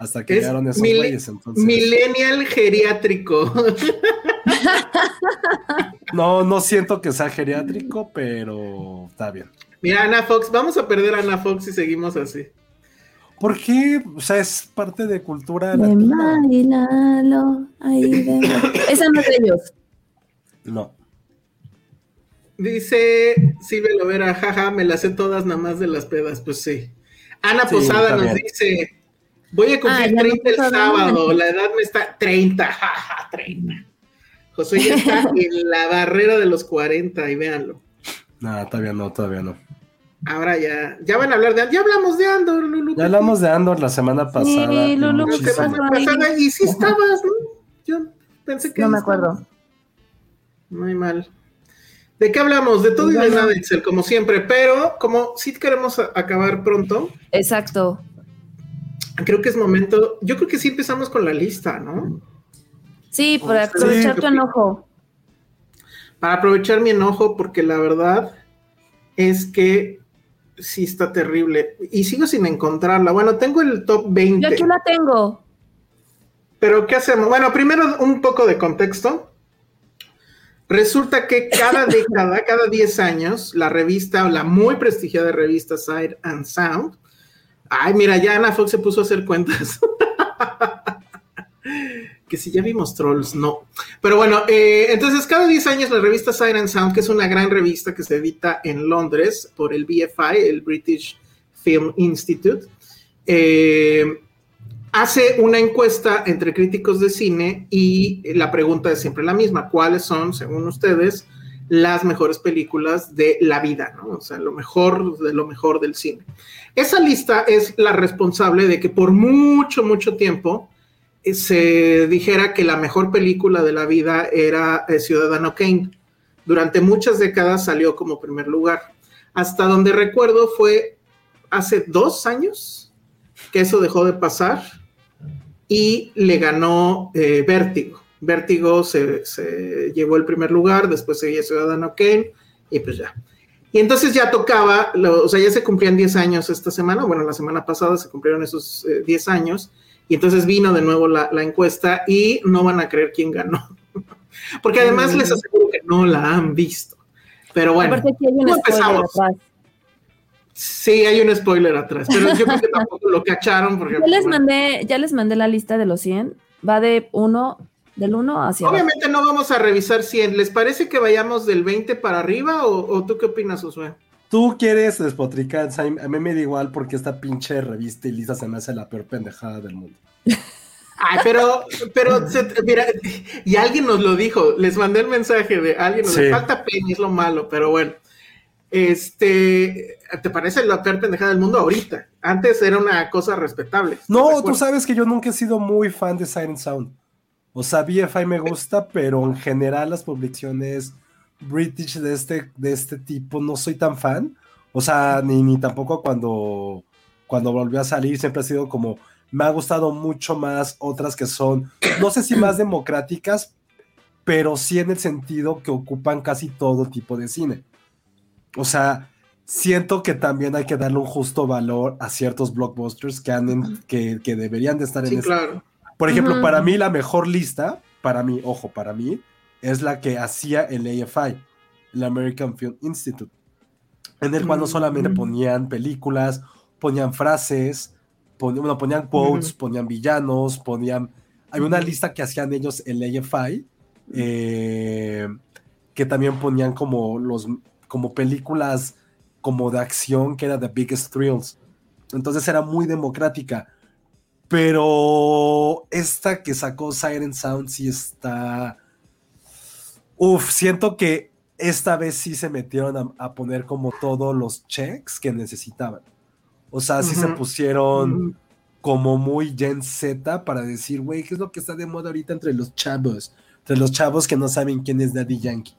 Hasta 0.00 0.24
que 0.24 0.32
Es 0.34 0.40
llegaron 0.40 0.66
esos 0.66 0.80
mil- 0.82 0.96
güeyes. 0.96 1.28
Entonces, 1.28 1.62
Millennial 1.62 2.46
geriátrico. 2.46 3.52
no, 6.12 6.42
no 6.42 6.60
siento 6.60 7.00
que 7.00 7.12
sea 7.12 7.28
geriátrico, 7.30 8.10
pero 8.12 9.06
está 9.10 9.30
bien. 9.30 9.50
Mira, 9.82 10.02
Ana 10.04 10.22
Fox, 10.22 10.50
vamos 10.50 10.76
a 10.76 10.88
perder 10.88 11.14
a 11.14 11.18
Ana 11.20 11.38
Fox 11.38 11.64
si 11.66 11.72
seguimos 11.72 12.16
así. 12.16 12.46
¿Por 13.38 13.58
qué? 13.58 14.02
O 14.16 14.20
sea, 14.20 14.38
es 14.38 14.68
parte 14.74 15.06
de 15.06 15.22
cultura 15.22 15.76
De 15.76 15.78
latina. 15.78 16.40
Marilalo, 16.42 17.66
ahí 17.80 18.22
de... 18.22 18.38
Esa 18.90 19.08
no 19.10 19.20
es 19.20 19.26
de 19.26 19.36
ellos. 19.42 19.72
No. 20.64 20.94
Dice 22.58 23.54
Silvia 23.66 23.90
Lovera, 23.98 24.34
jaja, 24.34 24.70
me 24.70 24.84
las 24.84 25.00
sé 25.00 25.10
todas 25.10 25.46
nada 25.46 25.58
más 25.60 25.78
de 25.78 25.86
las 25.86 26.04
pedas. 26.04 26.42
Pues 26.42 26.60
sí. 26.60 26.90
Ana 27.40 27.66
Sí, 27.66 27.76
Posada 27.76 28.14
nos 28.16 28.24
bien. 28.24 28.34
dice, 28.44 28.99
voy 29.52 29.72
a 29.72 29.76
Ah, 29.76 29.80
cumplir 29.80 30.14
no 30.14 30.22
30 30.22 30.50
el 30.50 30.56
sábado, 30.70 31.32
la 31.32 31.48
edad 31.48 31.70
me 31.76 31.82
está 31.82 32.16
30, 32.18 32.64
jaja, 32.66 33.28
30. 33.30 33.74
José 34.52 34.80
ya 34.80 34.94
está 34.94 35.20
en 35.34 35.70
la 35.70 35.86
barrera 35.88 36.38
de 36.38 36.46
los 36.46 36.64
40 36.64 37.30
y 37.30 37.34
véanlo. 37.36 37.80
No, 38.40 38.66
todavía 38.68 38.92
no, 38.92 39.12
todavía 39.12 39.42
no. 39.42 39.56
Ahora 40.26 40.58
ya, 40.58 40.98
ya 41.02 41.16
van 41.16 41.32
a 41.32 41.36
hablar 41.36 41.54
de, 41.54 41.66
ya 41.72 41.80
hablamos 41.80 42.18
de 42.18 42.26
Andor, 42.26 42.62
Lulu. 42.62 42.94
Ya 42.96 43.06
hablamos 43.06 43.40
de 43.40 43.48
Andor 43.48 43.80
la 43.80 43.88
semana 43.88 44.30
pasada. 44.30 44.86
y 44.86 44.96
Lulu, 44.96 45.26
La 45.26 46.38
y 46.38 46.50
si 46.50 46.64
estabas, 46.64 47.22
¿no? 47.24 47.30
Yo 47.86 48.00
pensé 48.44 48.72
que 48.74 48.82
No 48.82 48.90
me 48.90 48.98
acuerdo. 48.98 49.46
Muy 50.68 50.94
mal. 50.94 51.28
¿De 52.18 52.30
qué 52.30 52.38
hablamos? 52.38 52.82
De 52.82 52.90
todo 52.90 53.10
y 53.10 53.14
de 53.14 53.30
nada, 53.30 53.50
Excel, 53.54 53.82
como 53.82 54.02
siempre, 54.02 54.40
pero 54.40 54.96
como 55.00 55.32
sí 55.36 55.54
queremos 55.54 55.98
acabar 55.98 56.62
pronto, 56.62 57.10
Exacto. 57.32 57.98
Creo 59.24 59.40
que 59.42 59.48
es 59.48 59.56
momento, 59.56 60.18
yo 60.22 60.36
creo 60.36 60.48
que 60.48 60.58
sí 60.58 60.68
empezamos 60.68 61.08
con 61.10 61.24
la 61.24 61.32
lista, 61.32 61.78
¿no? 61.78 62.20
Sí, 63.10 63.38
por 63.38 63.56
aprovechar 63.56 64.14
Sí. 64.14 64.20
tu 64.20 64.26
enojo. 64.26 64.86
Para 66.18 66.34
aprovechar 66.34 66.80
mi 66.80 66.90
enojo, 66.90 67.36
porque 67.36 67.62
la 67.62 67.78
verdad 67.78 68.34
es 69.16 69.46
que 69.46 70.00
sí 70.58 70.84
está 70.84 71.12
terrible. 71.12 71.76
Y 71.90 72.04
sigo 72.04 72.26
sin 72.26 72.46
encontrarla. 72.46 73.12
Bueno, 73.12 73.36
tengo 73.36 73.62
el 73.62 73.84
top 73.84 74.06
20. 74.08 74.46
Yo 74.48 74.54
aquí 74.54 74.62
la 74.64 74.82
tengo. 74.84 75.42
Pero 76.58 76.86
¿qué 76.86 76.96
hacemos? 76.96 77.28
Bueno, 77.28 77.52
primero 77.52 77.96
un 78.00 78.20
poco 78.20 78.46
de 78.46 78.58
contexto. 78.58 79.32
Resulta 80.68 81.26
que 81.26 81.48
cada 81.48 81.86
década, 81.86 82.44
cada 82.44 82.66
10 82.68 82.98
años, 83.00 83.54
la 83.54 83.68
revista, 83.70 84.28
la 84.28 84.44
muy 84.44 84.76
prestigiada 84.76 85.32
revista 85.32 85.76
Sight 85.76 86.12
and 86.22 86.44
Sound, 86.44 86.96
Ay, 87.70 87.94
mira, 87.94 88.16
ya 88.16 88.34
Ana 88.34 88.52
Fox 88.52 88.72
se 88.72 88.78
puso 88.78 89.00
a 89.00 89.04
hacer 89.04 89.24
cuentas. 89.24 89.78
que 92.28 92.36
si 92.36 92.50
ya 92.50 92.62
vimos 92.62 92.94
Trolls, 92.94 93.34
no. 93.34 93.66
Pero 94.00 94.16
bueno, 94.16 94.42
eh, 94.48 94.86
entonces 94.90 95.26
cada 95.26 95.46
10 95.46 95.66
años 95.68 95.90
la 95.90 96.00
revista 96.00 96.32
Siren 96.32 96.68
Sound, 96.68 96.92
que 96.92 97.00
es 97.00 97.08
una 97.08 97.26
gran 97.28 97.50
revista 97.50 97.94
que 97.94 98.02
se 98.02 98.16
edita 98.16 98.60
en 98.64 98.88
Londres 98.88 99.52
por 99.54 99.72
el 99.72 99.84
BFI, 99.84 100.48
el 100.48 100.60
British 100.62 101.18
Film 101.54 101.92
Institute, 101.96 102.66
eh, 103.26 104.20
hace 104.92 105.36
una 105.38 105.58
encuesta 105.58 106.24
entre 106.26 106.54
críticos 106.54 107.00
de 107.00 107.10
cine 107.10 107.66
y 107.70 108.22
la 108.34 108.50
pregunta 108.50 108.90
es 108.90 109.00
siempre 109.00 109.24
la 109.24 109.34
misma, 109.34 109.68
¿cuáles 109.68 110.04
son, 110.04 110.32
según 110.32 110.66
ustedes, 110.66 111.26
las 111.70 112.02
mejores 112.02 112.40
películas 112.40 113.14
de 113.14 113.38
la 113.40 113.60
vida, 113.60 113.94
¿no? 113.96 114.16
O 114.16 114.20
sea, 114.20 114.38
lo 114.38 114.50
mejor 114.50 115.16
de 115.18 115.32
lo 115.32 115.46
mejor 115.46 115.78
del 115.78 115.94
cine. 115.94 116.24
Esa 116.74 116.98
lista 116.98 117.42
es 117.42 117.74
la 117.76 117.92
responsable 117.92 118.66
de 118.66 118.80
que 118.80 118.88
por 118.88 119.12
mucho, 119.12 119.84
mucho 119.84 120.16
tiempo 120.16 120.68
eh, 121.22 121.32
se 121.32 122.08
dijera 122.08 122.54
que 122.54 122.64
la 122.64 122.76
mejor 122.76 123.12
película 123.12 123.62
de 123.62 123.72
la 123.72 123.86
vida 123.86 124.28
era 124.32 124.84
eh, 124.88 124.98
Ciudadano 124.98 125.54
Kane. 125.54 125.92
Durante 126.44 126.80
muchas 126.80 127.20
décadas 127.20 127.66
salió 127.66 127.94
como 127.94 128.20
primer 128.20 128.48
lugar. 128.48 128.92
Hasta 129.32 129.66
donde 129.66 129.92
recuerdo 129.92 130.48
fue 130.48 130.98
hace 131.50 131.84
dos 131.86 132.26
años 132.26 132.92
que 133.52 133.60
eso 133.60 133.78
dejó 133.78 134.04
de 134.04 134.14
pasar 134.14 134.64
y 135.68 136.10
le 136.16 136.38
ganó 136.38 137.12
eh, 137.14 137.44
Vértigo. 137.46 137.99
Vértigo 138.20 138.84
se, 138.84 139.22
llevó 139.94 140.16
el 140.16 140.24
primer 140.24 140.50
lugar, 140.50 140.88
después 140.88 141.20
seguía 141.20 141.42
Ciudadano 141.42 141.94
Kane 141.96 142.32
y 142.70 142.80
pues 142.80 142.98
ya. 142.98 143.14
Y 143.72 143.78
entonces 143.78 144.12
ya 144.12 144.30
tocaba, 144.30 144.92
o 144.94 145.28
sea, 145.28 145.40
ya 145.40 145.50
se 145.50 145.62
cumplían 145.62 145.96
10 145.96 146.16
años 146.16 146.50
esta 146.50 146.70
semana, 146.70 147.04
bueno, 147.04 147.24
la 147.24 147.32
semana 147.32 147.64
pasada 147.64 147.96
se 147.96 148.08
cumplieron 148.08 148.42
esos 148.42 148.84
10 149.06 149.28
eh, 149.28 149.30
años, 149.30 149.70
y 150.08 150.14
entonces 150.14 150.44
vino 150.44 150.72
de 150.72 150.82
nuevo 150.82 151.06
la, 151.06 151.30
encuesta 151.40 152.02
y 152.06 152.40
no 152.44 152.64
van 152.64 152.80
a 152.80 152.88
creer 152.88 153.12
quién 153.14 153.30
ganó. 153.30 153.68
Porque 154.62 154.80
además 154.80 155.14
les 155.14 155.30
aseguro 155.30 155.68
que 155.70 155.80
no 155.84 156.04
la 156.04 156.34
han 156.34 156.54
visto. 156.54 156.96
Pero 157.54 157.74
bueno, 157.74 157.94
empezamos? 157.94 159.12
Sí, 160.52 161.06
hay 161.06 161.20
un 161.20 161.34
spoiler 161.34 161.76
atrás, 161.76 162.08
pero 162.12 162.34
yo 162.34 162.44
creo 162.44 162.60
que 162.60 162.68
tampoco 162.68 163.08
lo 163.08 163.22
cacharon. 163.22 163.78
Porque, 163.78 163.98
ya, 164.00 164.06
les 164.06 164.26
mandé, 164.26 164.84
ya 164.86 164.98
les 164.98 165.12
mandé 165.12 165.36
la 165.36 165.48
lista 165.48 165.78
de 165.78 165.86
los 165.86 166.00
100, 166.00 166.34
va 166.68 166.80
de 166.80 167.08
1 167.12 167.69
del 168.00 168.14
1 168.14 168.42
hacia 168.48 168.68
Obviamente 168.68 169.08
no 169.08 169.24
vamos 169.24 169.50
a 169.50 169.58
revisar 169.58 170.02
100. 170.02 170.36
¿Les 170.36 170.48
parece 170.48 170.88
que 170.88 170.98
vayamos 170.98 171.44
del 171.44 171.62
20 171.62 171.94
para 171.96 172.20
arriba 172.20 172.66
o, 172.66 173.04
tú 173.04 173.18
qué 173.18 173.26
opinas, 173.26 173.60
Josué? 173.60 173.92
Tú 174.30 174.56
quieres 174.58 174.98
despotricar, 174.98 175.68
a 175.78 176.08
mí 176.08 176.18
me 176.18 176.34
da 176.34 176.40
igual 176.40 176.72
porque 176.72 176.96
esta 176.96 177.20
pinche 177.20 177.60
revista 177.60 178.08
y 178.08 178.12
lista 178.12 178.34
se 178.34 178.48
me 178.48 178.56
hace 178.56 178.72
la 178.72 178.88
peor 178.88 179.04
pendejada 179.04 179.60
del 179.60 179.74
mundo. 179.74 179.98
Ay, 181.02 181.18
pero, 181.22 181.64
pero, 181.94 182.26
mira, 182.64 182.86
y 183.44 183.56
alguien 183.56 183.86
nos 183.86 184.00
lo 184.00 184.16
dijo, 184.16 184.54
les 184.58 184.76
mandé 184.76 185.00
el 185.00 185.08
mensaje 185.08 185.60
de 185.60 185.74
alguien, 185.76 186.04
nos 186.04 186.14
falta 186.30 186.64
peña, 186.64 186.92
es 186.92 186.98
lo 186.98 187.08
malo, 187.08 187.48
pero 187.48 187.70
bueno. 187.70 187.92
Este, 188.70 189.98
¿te 190.22 190.30
parece 190.30 190.64
la 190.64 190.82
peor 190.82 191.00
pendejada 191.00 191.30
del 191.30 191.40
mundo 191.40 191.58
ahorita? 191.58 192.06
Antes 192.22 192.62
era 192.62 192.78
una 192.78 193.10
cosa 193.10 193.34
respetable. 193.34 193.98
No, 194.08 194.42
tú 194.44 194.54
sabes 194.54 194.86
que 194.86 194.94
yo 194.94 195.04
nunca 195.04 195.30
he 195.30 195.32
sido 195.32 195.58
muy 195.58 195.90
fan 195.90 196.16
de 196.16 196.26
Siren 196.26 196.56
Sound. 196.56 196.99
O 197.52 197.62
sea, 197.62 197.82
BFI 197.82 198.26
me 198.26 198.38
gusta, 198.38 198.86
pero 198.88 199.24
en 199.24 199.36
general 199.36 199.90
las 199.90 200.04
publicaciones 200.04 200.94
British 201.40 201.98
de 201.98 202.14
este, 202.14 202.50
de 202.56 202.72
este 202.72 202.98
tipo 202.98 203.40
no 203.40 203.56
soy 203.56 203.74
tan 203.74 203.96
fan. 203.96 204.36
O 204.72 204.80
sea, 204.80 205.20
ni, 205.24 205.42
ni 205.42 205.58
tampoco 205.58 206.02
cuando, 206.02 206.84
cuando 207.26 207.52
volvió 207.52 207.80
a 207.80 207.84
salir, 207.84 208.18
siempre 208.18 208.40
ha 208.40 208.44
sido 208.44 208.68
como, 208.68 208.98
me 209.30 209.44
ha 209.44 209.50
gustado 209.50 209.92
mucho 209.92 210.36
más 210.36 210.76
otras 210.78 211.16
que 211.16 211.26
son, 211.26 211.70
no 212.00 212.10
sé 212.10 212.22
si 212.22 212.36
más 212.36 212.58
democráticas, 212.58 213.54
pero 214.24 214.56
sí 214.56 214.78
en 214.78 214.90
el 214.90 214.98
sentido 214.98 215.62
que 215.62 215.70
ocupan 215.70 216.20
casi 216.20 216.48
todo 216.48 216.86
tipo 216.86 217.16
de 217.16 217.26
cine. 217.26 217.64
O 218.56 218.64
sea, 218.64 219.10
siento 219.44 220.02
que 220.02 220.14
también 220.14 220.54
hay 220.54 220.66
que 220.66 220.76
darle 220.76 220.98
un 220.98 221.06
justo 221.06 221.46
valor 221.46 221.96
a 221.98 222.08
ciertos 222.08 222.54
blockbusters 222.54 223.20
que, 223.20 223.32
han 223.32 223.78
que, 223.88 224.20
que, 224.22 224.36
deberían 224.36 224.78
de 224.78 224.84
estar 224.84 225.04
en 225.04 225.10
sí, 225.10 225.20
claro. 225.20 225.64
Por 226.00 226.08
ejemplo, 226.08 226.40
para 226.40 226.62
mí 226.62 226.78
la 226.78 226.88
mejor 226.88 227.28
lista, 227.28 227.82
para 228.00 228.22
mí, 228.22 228.40
ojo, 228.42 228.70
para 228.70 228.94
mí, 228.94 229.20
es 229.60 229.82
la 229.82 230.00
que 230.00 230.16
hacía 230.16 230.62
el 230.62 230.86
AFI, 230.86 231.36
el 231.92 232.02
American 232.02 232.56
Film 232.56 232.74
Institute, 232.80 233.30
en 234.22 234.34
el 234.34 234.46
cual 234.46 234.60
no 234.60 234.66
solamente 234.66 235.10
mm. 235.10 235.14
ponían 235.14 235.68
películas, 235.68 236.40
ponían 236.78 237.12
frases, 237.12 237.94
ponían, 238.38 238.78
ponían 238.78 239.08
quotes, 239.08 239.52
ponían 239.52 239.86
villanos, 239.86 240.56
ponían... 240.56 241.10
Hay 241.50 241.60
una 241.60 241.78
lista 241.78 242.14
que 242.14 242.22
hacían 242.22 242.50
ellos 242.54 242.82
el 242.86 243.02
AFI, 243.02 243.66
eh, 244.14 245.28
que 245.92 246.06
también 246.06 246.40
ponían 246.40 246.72
como, 246.72 247.18
los, 247.18 247.46
como 247.88 248.14
películas 248.14 248.94
como 249.42 249.70
de 249.70 249.80
acción, 249.80 250.38
que 250.38 250.46
era 250.46 250.58
The 250.58 250.68
Biggest 250.68 251.12
Thrills. 251.12 251.58
Entonces 252.14 252.48
era 252.48 252.62
muy 252.62 252.86
democrática 252.86 253.68
pero 254.50 255.86
esta 255.92 256.42
que 256.42 256.54
sacó 256.54 256.90
Siren 256.90 257.32
Sound 257.32 257.68
sí 257.68 257.86
está. 257.86 258.78
Uf, 260.16 260.50
siento 260.50 260.96
que 260.96 261.30
esta 261.56 261.96
vez 261.96 262.16
sí 262.16 262.34
se 262.34 262.50
metieron 262.50 263.14
a, 263.16 263.34
poner 263.34 263.64
como 263.64 263.92
todos 264.00 264.34
los 264.34 264.66
checks 264.66 265.20
que 265.20 265.32
necesitaban. 265.32 266.00
O 266.68 266.80
sea, 266.80 267.04
sí 267.04 267.14
se 267.14 267.28
pusieron 267.28 268.36
como 268.80 269.18
muy 269.18 269.54
Gen 269.56 269.84
Z 269.84 270.44
para 270.44 270.62
decir, 270.62 271.00
güey, 271.00 271.22
¿qué 271.22 271.34
es 271.34 271.40
lo 271.40 271.52
que 271.52 271.60
está 271.60 271.76
de 271.76 271.86
moda 271.86 272.08
ahorita 272.08 272.32
entre 272.32 272.52
los 272.52 272.74
chavos? 272.74 273.32
Entre 273.58 273.76
los 273.76 273.92
chavos 273.92 274.26
que 274.26 274.36
no 274.36 274.48
saben 274.48 274.82
quién 274.82 275.00
es 275.00 275.14
Daddy 275.14 275.38
Yankee. 275.38 275.76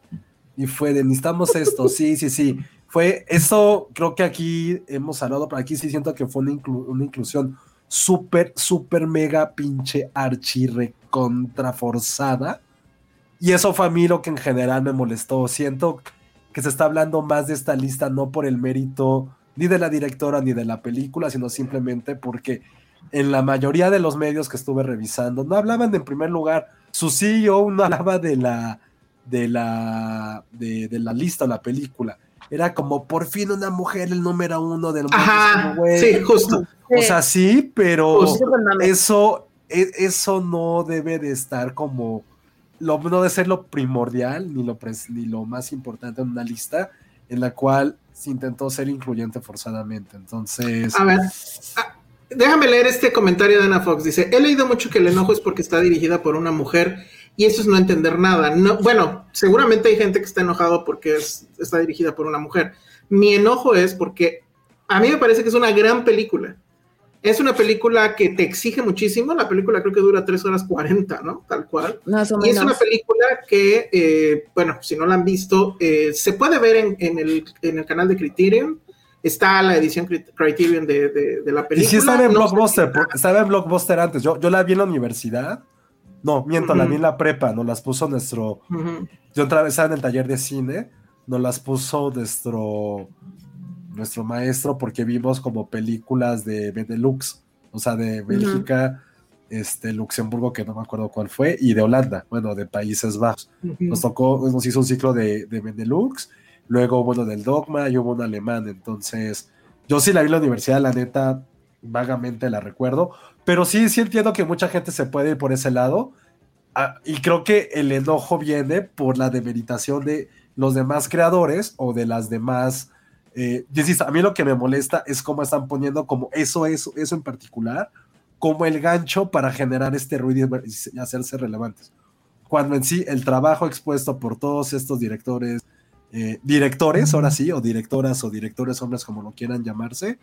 Y 0.55 0.65
fue 0.65 0.93
de, 0.93 1.03
necesitamos 1.03 1.53
esto, 1.55 1.89
sí, 1.89 2.15
sí, 2.15 2.29
sí. 2.29 2.57
Fue 2.87 3.25
eso, 3.27 3.89
creo 3.93 4.15
que 4.15 4.23
aquí 4.23 4.81
hemos 4.87 5.21
hablado, 5.21 5.49
pero 5.49 5.59
aquí 5.59 5.75
sí 5.75 5.89
siento 5.89 6.15
que 6.15 6.25
fue 6.25 6.43
una, 6.43 6.61
una 6.65 7.03
inclusión 7.03 7.57
súper, 7.91 8.53
súper 8.55 9.05
mega 9.05 9.53
pinche 9.53 10.09
archi 10.13 10.65
recontraforzada. 10.65 12.61
Y 13.37 13.51
eso 13.51 13.73
fue 13.73 13.87
a 13.87 13.89
mí 13.89 14.07
lo 14.07 14.21
que 14.21 14.29
en 14.29 14.37
general 14.37 14.81
me 14.81 14.93
molestó. 14.93 15.45
Siento 15.49 16.01
que 16.53 16.61
se 16.61 16.69
está 16.69 16.85
hablando 16.85 17.21
más 17.21 17.47
de 17.47 17.53
esta 17.53 17.75
lista 17.75 18.09
no 18.09 18.31
por 18.31 18.45
el 18.45 18.57
mérito 18.57 19.35
ni 19.57 19.67
de 19.67 19.77
la 19.77 19.89
directora 19.89 20.39
ni 20.39 20.53
de 20.53 20.63
la 20.63 20.81
película, 20.81 21.29
sino 21.29 21.49
simplemente 21.49 22.15
porque 22.15 22.61
en 23.11 23.29
la 23.29 23.41
mayoría 23.41 23.89
de 23.89 23.99
los 23.99 24.15
medios 24.15 24.47
que 24.47 24.55
estuve 24.55 24.83
revisando 24.83 25.43
no 25.43 25.57
hablaban 25.57 25.93
en 25.93 26.05
primer 26.05 26.29
lugar, 26.29 26.69
su 26.91 27.09
CEO 27.09 27.71
no 27.71 27.83
hablaba 27.83 28.19
de 28.19 28.37
la 28.37 28.79
de 29.25 29.49
la 29.49 30.45
de, 30.53 30.87
de 30.87 30.99
la 30.99 31.11
lista 31.11 31.43
o 31.43 31.47
la 31.49 31.61
película 31.61 32.17
era 32.51 32.73
como 32.73 33.05
por 33.05 33.25
fin 33.25 33.49
una 33.49 33.69
mujer 33.69 34.11
el 34.11 34.21
número 34.21 34.61
uno 34.61 34.91
del 34.91 35.03
mundo. 35.03 35.17
Ajá, 35.17 35.75
sí, 35.97 36.21
justo. 36.21 36.67
O 36.89 37.01
sea, 37.01 37.21
sí, 37.21 37.71
pero 37.73 38.25
eso, 38.81 39.47
e, 39.69 39.89
eso 39.97 40.41
no 40.41 40.83
debe 40.83 41.17
de 41.17 41.31
estar 41.31 41.73
como, 41.73 42.23
lo, 42.79 42.99
no 42.99 43.17
debe 43.17 43.29
ser 43.29 43.47
lo 43.47 43.63
primordial 43.63 44.53
ni 44.53 44.63
lo, 44.63 44.77
ni 45.09 45.25
lo 45.25 45.45
más 45.45 45.71
importante 45.71 46.21
en 46.21 46.29
una 46.29 46.43
lista 46.43 46.91
en 47.29 47.39
la 47.39 47.51
cual 47.51 47.97
se 48.11 48.29
intentó 48.29 48.69
ser 48.69 48.89
incluyente 48.89 49.39
forzadamente. 49.39 50.17
Entonces... 50.17 50.93
A 50.99 51.05
ver, 51.05 51.19
ah, 51.77 51.95
déjame 52.29 52.67
leer 52.67 52.87
este 52.87 53.13
comentario 53.13 53.59
de 53.59 53.65
Ana 53.65 53.79
Fox. 53.79 54.03
Dice, 54.03 54.29
he 54.29 54.41
leído 54.41 54.67
mucho 54.67 54.89
que 54.89 54.97
el 54.97 55.07
enojo 55.07 55.31
es 55.31 55.39
porque 55.39 55.61
está 55.61 55.79
dirigida 55.79 56.21
por 56.21 56.35
una 56.35 56.51
mujer 56.51 57.07
y 57.35 57.45
eso 57.45 57.61
es 57.61 57.67
no 57.67 57.77
entender 57.77 58.19
nada. 58.19 58.55
No, 58.55 58.77
bueno, 58.77 59.25
seguramente 59.31 59.89
hay 59.89 59.95
gente 59.95 60.19
que 60.19 60.25
está 60.25 60.41
enojado 60.41 60.83
porque 60.83 61.15
está 61.15 61.79
dirigida 61.79 62.15
por 62.15 62.27
una 62.27 62.37
mujer. 62.37 62.73
Mi 63.09 63.35
enojo 63.35 63.75
es 63.75 63.93
porque 63.93 64.43
a 64.87 64.99
mí 64.99 65.09
me 65.09 65.17
parece 65.17 65.43
que 65.43 65.49
es 65.49 65.55
una 65.55 65.71
gran 65.71 66.03
película. 66.03 66.55
Es 67.23 67.39
una 67.39 67.55
película 67.55 68.15
que 68.15 68.29
te 68.29 68.43
exige 68.43 68.81
muchísimo. 68.81 69.33
La 69.33 69.47
película 69.47 69.81
creo 69.81 69.93
que 69.93 70.01
dura 70.01 70.25
3 70.25 70.43
horas 70.45 70.63
40, 70.63 71.21
¿no? 71.21 71.45
Tal 71.47 71.67
cual. 71.67 71.99
y 72.43 72.49
es 72.49 72.59
una 72.59 72.73
película 72.73 73.25
que, 73.47 73.89
eh, 73.91 74.45
bueno, 74.55 74.79
si 74.81 74.95
no 74.95 75.05
la 75.05 75.13
han 75.15 75.23
visto, 75.23 75.77
eh, 75.79 76.13
se 76.13 76.33
puede 76.33 76.57
ver 76.57 76.95
en, 76.97 77.19
el, 77.19 77.85
canal 77.85 78.07
de 78.07 78.17
Criterion. 78.17 78.79
Está 79.23 79.61
la 79.61 79.77
edición 79.77 80.07
Criterion 80.07 80.87
de, 80.87 81.41
la 81.45 81.67
película. 81.67 81.81
Y 81.81 81.85
sí 81.85 81.97
estaba 81.97 82.25
en 82.25 82.33
Blockbuster, 82.33 82.91
estaba 83.13 83.41
en 83.41 83.47
Blockbuster 83.47 83.99
antes. 83.99 84.23
Yo, 84.23 84.39
yo 84.39 84.49
la 84.49 84.63
vi 84.63 84.71
en 84.71 84.79
la 84.79 84.85
universidad 84.85 85.63
no, 86.23 86.45
miento, 86.45 86.75
la 86.75 86.85
vi 86.85 86.95
en 86.95 87.01
la 87.01 87.17
prepa, 87.17 87.53
nos 87.53 87.65
las 87.65 87.81
puso 87.81 88.07
nuestro. 88.07 88.61
Yo 89.33 89.43
otra 89.43 89.61
vez 89.61 89.77
en 89.79 89.93
el 89.93 90.01
taller 90.01 90.27
de 90.27 90.37
cine, 90.37 90.89
nos 91.27 91.41
las 91.41 91.59
puso 91.59 92.11
nuestro, 92.11 93.09
nuestro 93.95 94.23
maestro 94.23 94.77
porque 94.77 95.03
vimos 95.03 95.39
como 95.39 95.69
películas 95.69 96.45
de 96.45 96.71
Benelux, 96.71 97.43
o 97.71 97.79
sea, 97.79 97.95
de 97.95 98.21
Bélgica, 98.21 99.03
este, 99.49 99.93
Luxemburgo, 99.93 100.53
que 100.53 100.63
no 100.65 100.75
me 100.75 100.81
acuerdo 100.81 101.09
cuál 101.09 101.29
fue, 101.29 101.57
y 101.59 101.73
de 101.73 101.81
Holanda, 101.81 102.25
bueno, 102.29 102.55
de 102.55 102.65
Países 102.65 103.17
Bajos. 103.17 103.49
Nos 103.79 104.01
tocó, 104.01 104.49
nos 104.51 104.65
hizo 104.65 104.79
un 104.79 104.85
ciclo 104.85 105.13
de, 105.13 105.45
de 105.45 105.59
Benelux, 105.59 106.29
luego, 106.67 107.03
bueno, 107.03 107.25
del 107.25 107.43
Dogma 107.43 107.89
y 107.89 107.97
hubo 107.97 108.11
un 108.11 108.21
alemán, 108.21 108.67
entonces. 108.67 109.51
Yo 109.87 109.99
sí 109.99 110.13
la 110.13 110.21
vi 110.21 110.27
en 110.27 110.31
la 110.31 110.37
universidad, 110.37 110.79
la 110.79 110.93
neta, 110.93 111.43
vagamente 111.81 112.49
la 112.49 112.59
recuerdo, 112.59 113.11
pero 113.45 113.65
sí, 113.65 113.89
sí 113.89 114.01
entiendo 114.01 114.33
que 114.33 114.45
mucha 114.45 114.67
gente 114.67 114.91
se 114.91 115.05
puede 115.05 115.31
ir 115.31 115.37
por 115.37 115.51
ese 115.51 115.71
lado. 115.71 116.13
Ah, 116.73 116.95
y 117.03 117.21
creo 117.21 117.43
que 117.43 117.69
el 117.73 117.91
enojo 117.91 118.37
viene 118.37 118.81
por 118.81 119.17
la 119.17 119.29
demeritación 119.29 120.05
de 120.05 120.29
los 120.55 120.73
demás 120.73 121.09
creadores 121.09 121.73
o 121.77 121.93
de 121.93 122.05
las 122.05 122.29
demás. 122.29 122.91
Eh, 123.35 123.65
a 124.05 124.11
mí 124.11 124.21
lo 124.21 124.33
que 124.33 124.45
me 124.45 124.55
molesta 124.55 125.03
es 125.05 125.23
cómo 125.23 125.41
están 125.41 125.67
poniendo 125.67 126.05
como 126.05 126.29
eso, 126.33 126.65
eso, 126.65 126.93
eso 126.95 127.15
en 127.15 127.23
particular, 127.23 127.91
como 128.39 128.65
el 128.65 128.79
gancho 128.79 129.31
para 129.31 129.51
generar 129.51 129.95
este 129.95 130.17
ruido 130.17 130.49
y 130.65 130.99
hacerse 130.99 131.37
relevantes. 131.37 131.93
Cuando 132.47 132.75
en 132.75 132.83
sí 132.83 133.03
el 133.07 133.23
trabajo 133.23 133.65
expuesto 133.65 134.19
por 134.19 134.37
todos 134.37 134.73
estos 134.73 134.99
directores, 134.99 135.61
eh, 136.11 136.39
directores, 136.43 137.13
ahora 137.13 137.31
sí, 137.31 137.51
o 137.51 137.61
directoras 137.61 138.23
o 138.23 138.29
directores 138.29 138.81
hombres, 138.81 139.05
como 139.05 139.21
lo 139.21 139.31
quieran 139.31 139.63
llamarse, 139.63 140.19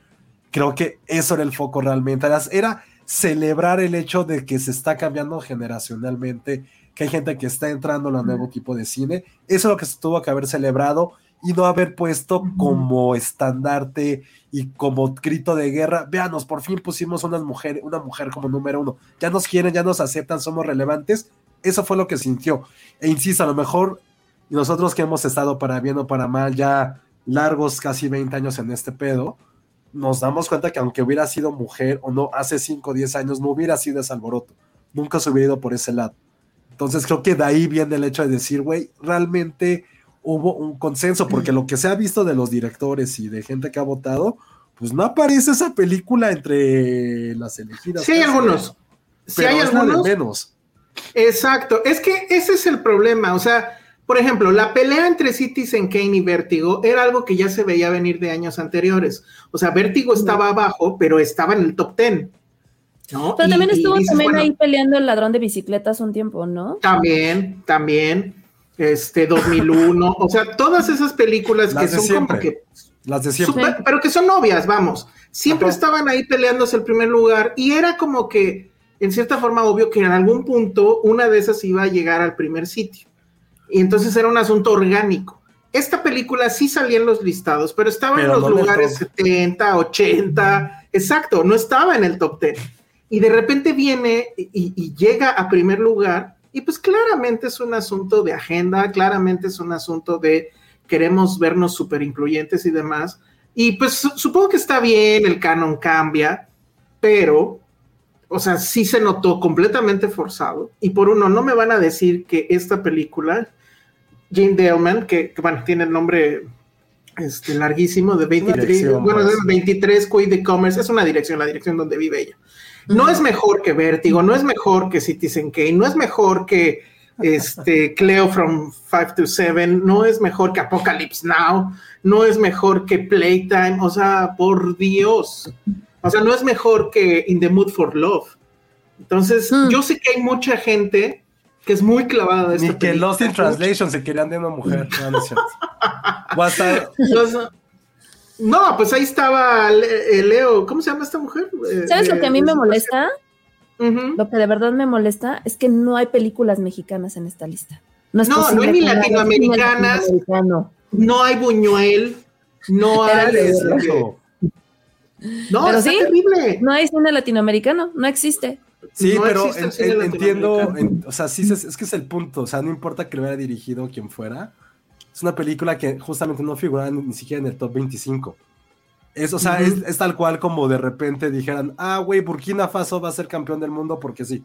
creo 0.50 0.74
que 0.74 0.98
eso 1.06 1.34
era 1.34 1.42
el 1.42 1.52
foco 1.52 1.80
realmente. 1.80 2.26
Era, 2.26 2.40
era 2.50 2.84
celebrar 3.04 3.80
el 3.80 3.94
hecho 3.94 4.24
de 4.24 4.44
que 4.44 4.58
se 4.58 4.70
está 4.70 4.96
cambiando 4.96 5.40
generacionalmente, 5.40 6.64
que 6.94 7.04
hay 7.04 7.10
gente 7.10 7.38
que 7.38 7.46
está 7.46 7.70
entrando 7.70 8.08
a 8.08 8.20
un 8.20 8.26
nuevo 8.26 8.48
tipo 8.48 8.74
de 8.74 8.84
cine. 8.84 9.24
Eso 9.46 9.68
es 9.68 9.72
lo 9.72 9.76
que 9.76 9.86
se 9.86 9.98
tuvo 9.98 10.20
que 10.20 10.30
haber 10.30 10.46
celebrado 10.46 11.12
y 11.42 11.52
no 11.52 11.66
haber 11.66 11.94
puesto 11.94 12.42
como 12.56 13.14
estandarte 13.14 14.24
y 14.50 14.66
como 14.70 15.14
grito 15.14 15.54
de 15.54 15.70
guerra. 15.70 16.06
Veanos, 16.08 16.44
por 16.44 16.62
fin 16.62 16.78
pusimos 16.78 17.24
una 17.24 17.38
mujer, 17.38 17.80
una 17.82 18.00
mujer 18.00 18.30
como 18.30 18.48
número 18.48 18.80
uno. 18.80 18.96
Ya 19.20 19.30
nos 19.30 19.46
quieren, 19.46 19.72
ya 19.72 19.82
nos 19.82 20.00
aceptan, 20.00 20.40
somos 20.40 20.66
relevantes. 20.66 21.30
Eso 21.62 21.84
fue 21.84 21.96
lo 21.96 22.06
que 22.08 22.18
sintió. 22.18 22.64
E 23.00 23.08
insisto, 23.08 23.44
a 23.44 23.46
lo 23.46 23.54
mejor 23.54 24.00
nosotros 24.50 24.94
que 24.94 25.02
hemos 25.02 25.24
estado 25.24 25.58
para 25.58 25.80
bien 25.80 25.98
o 25.98 26.06
para 26.06 26.26
mal 26.26 26.54
ya 26.54 27.00
largos, 27.26 27.80
casi 27.80 28.08
20 28.08 28.34
años 28.34 28.58
en 28.58 28.70
este 28.70 28.90
pedo, 28.90 29.36
nos 29.92 30.20
damos 30.20 30.48
cuenta 30.48 30.70
que 30.70 30.78
aunque 30.78 31.02
hubiera 31.02 31.26
sido 31.26 31.52
mujer 31.52 31.98
o 32.02 32.10
no, 32.10 32.30
hace 32.32 32.58
5 32.58 32.90
o 32.90 32.94
10 32.94 33.16
años 33.16 33.40
no 33.40 33.48
hubiera 33.48 33.76
sido 33.76 34.00
ese 34.00 34.12
alboroto. 34.12 34.54
Nunca 34.92 35.20
se 35.20 35.30
hubiera 35.30 35.46
ido 35.46 35.60
por 35.60 35.74
ese 35.74 35.92
lado. 35.92 36.14
Entonces 36.70 37.06
creo 37.06 37.22
que 37.22 37.34
de 37.34 37.44
ahí 37.44 37.66
viene 37.66 37.96
el 37.96 38.04
hecho 38.04 38.22
de 38.22 38.28
decir, 38.28 38.62
güey, 38.62 38.90
realmente 39.02 39.84
hubo 40.22 40.54
un 40.54 40.78
consenso, 40.78 41.26
porque 41.26 41.52
lo 41.52 41.66
que 41.66 41.76
se 41.76 41.88
ha 41.88 41.94
visto 41.94 42.24
de 42.24 42.34
los 42.34 42.50
directores 42.50 43.18
y 43.18 43.28
de 43.28 43.42
gente 43.42 43.70
que 43.70 43.78
ha 43.78 43.82
votado, 43.82 44.36
pues 44.74 44.92
no 44.92 45.02
aparece 45.02 45.50
esa 45.50 45.74
película 45.74 46.30
entre 46.30 47.34
las 47.34 47.58
elegidas. 47.58 48.04
Sí 48.04 48.12
hay 48.12 48.22
algunos. 48.22 48.76
Sí 49.26 49.44
hay 49.44 49.58
algunos. 49.58 50.04
menos. 50.04 50.54
Exacto. 51.14 51.82
Es 51.84 52.00
que 52.00 52.26
ese 52.30 52.54
es 52.54 52.66
el 52.66 52.80
problema. 52.80 53.34
O 53.34 53.38
sea, 53.38 53.77
por 54.08 54.16
ejemplo, 54.16 54.50
la 54.52 54.72
pelea 54.72 55.06
entre 55.06 55.34
Citizen 55.34 55.88
Kane 55.88 56.16
y 56.16 56.20
Vértigo 56.22 56.80
era 56.82 57.02
algo 57.02 57.26
que 57.26 57.36
ya 57.36 57.50
se 57.50 57.62
veía 57.62 57.90
venir 57.90 58.18
de 58.18 58.30
años 58.30 58.58
anteriores. 58.58 59.22
O 59.50 59.58
sea, 59.58 59.68
Vértigo 59.70 60.14
estaba 60.14 60.48
abajo, 60.48 60.96
pero 60.98 61.18
estaba 61.18 61.52
en 61.52 61.60
el 61.60 61.76
top 61.76 61.94
ten. 61.94 62.32
¿no? 63.12 63.34
Pero 63.36 63.50
también 63.50 63.70
estuvo 63.70 63.96
también 64.00 64.34
ahí 64.36 64.52
peleando 64.52 64.96
el 64.96 65.04
ladrón 65.04 65.32
de 65.32 65.38
bicicletas 65.38 66.00
un 66.00 66.14
tiempo, 66.14 66.46
¿no? 66.46 66.76
También, 66.76 67.62
también. 67.66 68.34
Este, 68.78 69.26
2001. 69.26 70.16
o 70.18 70.28
sea, 70.30 70.56
todas 70.56 70.88
esas 70.88 71.12
películas 71.12 71.74
que 71.74 71.86
son 71.86 72.26
como 72.26 72.40
que. 72.40 72.62
Las 73.04 73.24
de 73.24 73.32
siempre. 73.32 73.76
pero 73.84 74.00
que 74.00 74.08
son 74.08 74.26
novias, 74.26 74.66
vamos. 74.66 75.06
Siempre 75.30 75.68
estaban 75.68 76.08
ahí 76.08 76.24
peleándose 76.24 76.76
el 76.76 76.82
primer 76.82 77.08
lugar 77.08 77.52
y 77.56 77.72
era 77.72 77.98
como 77.98 78.26
que, 78.26 78.70
en 79.00 79.12
cierta 79.12 79.36
forma, 79.36 79.64
obvio 79.64 79.90
que 79.90 80.00
en 80.00 80.12
algún 80.12 80.46
punto 80.46 81.02
una 81.02 81.28
de 81.28 81.36
esas 81.36 81.62
iba 81.62 81.82
a 81.82 81.88
llegar 81.88 82.22
al 82.22 82.36
primer 82.36 82.66
sitio 82.66 83.07
y 83.70 83.80
entonces 83.80 84.14
era 84.16 84.28
un 84.28 84.38
asunto 84.38 84.72
orgánico. 84.72 85.38
Esta 85.72 86.02
película 86.02 86.48
sí 86.48 86.68
salía 86.68 86.98
en 86.98 87.06
los 87.06 87.22
listados, 87.22 87.72
pero 87.74 87.90
estaba 87.90 88.20
en 88.20 88.28
los 88.28 88.48
lugares 88.48 88.96
70, 88.96 89.76
80, 89.76 90.88
exacto, 90.92 91.44
no 91.44 91.54
estaba 91.54 91.94
en 91.96 92.04
el 92.04 92.18
top 92.18 92.40
10. 92.40 92.58
Y 93.10 93.20
de 93.20 93.28
repente 93.28 93.72
viene 93.72 94.28
y, 94.36 94.94
llega 94.94 95.30
a 95.30 95.48
primer 95.48 95.78
lugar, 95.78 96.36
y 96.52 96.62
pues 96.62 96.78
claramente 96.78 97.48
es 97.48 97.60
un 97.60 97.74
asunto 97.74 98.22
de 98.22 98.32
agenda, 98.32 98.90
claramente 98.90 99.48
es 99.48 99.60
un 99.60 99.72
asunto 99.72 100.18
de 100.18 100.50
queremos 100.86 101.38
vernos 101.38 101.74
súper 101.74 102.02
incluyentes 102.02 102.64
y 102.64 102.70
demás. 102.70 103.20
Y 103.54 103.72
pues 103.72 103.92
supongo 104.16 104.48
que 104.48 104.56
está 104.56 104.80
bien, 104.80 105.26
el 105.26 105.38
canon 105.38 105.76
cambia, 105.76 106.48
pero, 107.00 107.60
o 108.28 108.38
sea, 108.38 108.56
sí 108.56 108.86
se 108.86 109.00
notó 109.00 109.38
completamente 109.38 110.08
forzado. 110.08 110.70
Y 110.80 110.90
por 110.90 111.10
uno, 111.10 111.28
no 111.28 111.42
me 111.42 111.54
van 111.54 111.72
a 111.72 111.78
decir 111.78 112.24
que 112.24 112.46
esta 112.48 112.82
película 112.82 113.50
Jane 114.30 114.54
Daleman, 114.54 115.06
que, 115.06 115.34
bueno, 115.40 115.62
tiene 115.64 115.84
el 115.84 115.90
nombre 115.90 116.46
este, 117.16 117.54
larguísimo 117.54 118.16
de 118.16 118.26
23, 118.26 119.00
bueno, 119.00 119.24
de 119.24 119.34
23 119.46 120.06
Quid 120.06 120.28
de 120.28 120.42
Commerce, 120.42 120.80
es 120.80 120.88
una 120.88 121.04
dirección, 121.04 121.38
la 121.38 121.46
dirección 121.46 121.76
donde 121.76 121.96
vive 121.96 122.22
ella. 122.22 122.36
No 122.88 123.08
es 123.08 123.20
mejor 123.20 123.62
que 123.62 123.72
Vertigo, 123.72 124.22
no 124.22 124.34
es 124.34 124.42
mejor 124.42 124.88
que 124.88 125.00
Citizen 125.00 125.50
Kane, 125.50 125.72
no 125.72 125.86
es 125.86 125.94
mejor 125.96 126.46
que 126.46 126.82
este, 127.20 127.94
Cleo 127.96 128.28
from 128.28 128.72
5 128.72 129.14
to 129.16 129.26
7, 129.26 129.66
no 129.66 130.04
es 130.04 130.20
mejor 130.20 130.52
que 130.52 130.60
Apocalypse 130.60 131.26
Now, 131.26 131.72
no 132.02 132.24
es 132.24 132.38
mejor 132.38 132.86
que 132.86 132.98
Playtime, 132.98 133.78
o 133.80 133.90
sea, 133.90 134.34
por 134.36 134.76
Dios. 134.78 135.52
O 136.00 136.10
sea, 136.10 136.22
no 136.22 136.32
es 136.32 136.42
mejor 136.44 136.90
que 136.90 137.24
In 137.28 137.40
the 137.40 137.48
Mood 137.48 137.70
for 137.70 137.94
Love. 137.94 138.36
Entonces, 138.98 139.50
hmm. 139.50 139.68
yo 139.68 139.82
sé 139.82 139.98
que 139.98 140.12
hay 140.16 140.22
mucha 140.22 140.56
gente 140.56 141.24
que 141.68 141.74
es 141.74 141.82
muy 141.82 142.06
clavada 142.06 142.54
esta 142.54 142.66
Ni 142.66 142.78
que 142.78 142.94
Lost 142.94 143.20
in 143.20 143.30
Translation 143.34 143.90
se 143.90 144.02
querían 144.02 144.30
de 144.30 144.38
una 144.38 144.48
mujer. 144.48 144.88
No, 148.40 148.76
pues 148.76 148.92
ahí 148.92 149.02
estaba 149.02 149.72
eh, 149.72 150.22
Leo. 150.22 150.64
¿Cómo 150.64 150.80
se 150.80 150.90
llama 150.90 151.02
esta 151.02 151.18
mujer? 151.18 151.50
Eh, 151.68 151.88
¿Sabes 151.88 152.08
lo 152.08 152.20
que 152.20 152.26
a 152.26 152.30
mí 152.30 152.40
me 152.40 152.54
molesta? 152.54 153.08
Lo 153.78 154.30
que 154.30 154.36
de 154.36 154.46
verdad 154.46 154.70
me 154.70 154.86
molesta 154.86 155.42
es 155.44 155.56
que 155.56 155.68
no 155.68 155.96
hay 155.96 156.06
películas 156.06 156.60
mexicanas 156.60 157.16
en 157.16 157.26
esta 157.26 157.48
lista. 157.48 157.82
No, 158.12 158.22
no, 158.22 158.52
no 158.52 158.62
hay 158.62 158.70
ni 158.70 158.80
latinoamericanas. 158.82 160.04
No 160.92 161.24
hay 161.24 161.34
Buñuel. 161.34 162.16
No 162.68 163.02
hay. 163.02 163.34
Este, 163.34 163.64
no, 165.50 165.66
Pero 165.66 165.82
sí, 165.82 165.98
terrible. 165.98 166.60
No 166.62 166.70
hay 166.70 166.86
cine 166.86 167.10
latinoamericano, 167.10 167.90
no 167.94 168.06
existe. 168.06 168.60
Sí, 168.92 169.16
pero 169.22 169.50
entiendo, 169.56 170.72
o 171.06 171.12
sea, 171.12 171.28
sí, 171.28 171.42
es, 171.52 171.76
que 171.76 171.84
es 171.84 171.92
el 171.92 172.04
punto, 172.04 172.42
o 172.42 172.46
sea, 172.46 172.62
no 172.62 172.70
importa 172.70 173.08
que 173.08 173.16
lo 173.16 173.24
hubiera 173.24 173.36
dirigido 173.36 173.88
quien 173.90 174.08
fuera, 174.08 174.52
es 175.12 175.22
una 175.22 175.34
película 175.34 175.76
que 175.76 175.98
justamente 175.98 176.42
no 176.42 176.54
figura 176.56 176.90
ni, 176.90 177.12
siquiera 177.12 177.40
en 177.40 177.46
el 177.48 177.56
top 177.56 177.74
25. 177.74 178.36
Es, 179.14 179.32
o 179.32 179.38
sea, 179.38 179.60
es, 179.60 179.98
tal 179.98 180.14
cual 180.14 180.38
como 180.38 180.68
de 180.68 180.78
repente 180.78 181.30
dijeran, 181.30 181.74
ah, 181.76 181.98
güey, 181.98 182.20
Burkina 182.20 182.68
Faso 182.68 183.00
va 183.00 183.08
a 183.08 183.12
ser 183.12 183.26
campeón 183.26 183.58
del 183.58 183.70
mundo 183.70 183.98
porque 183.98 184.24
sí. 184.24 184.44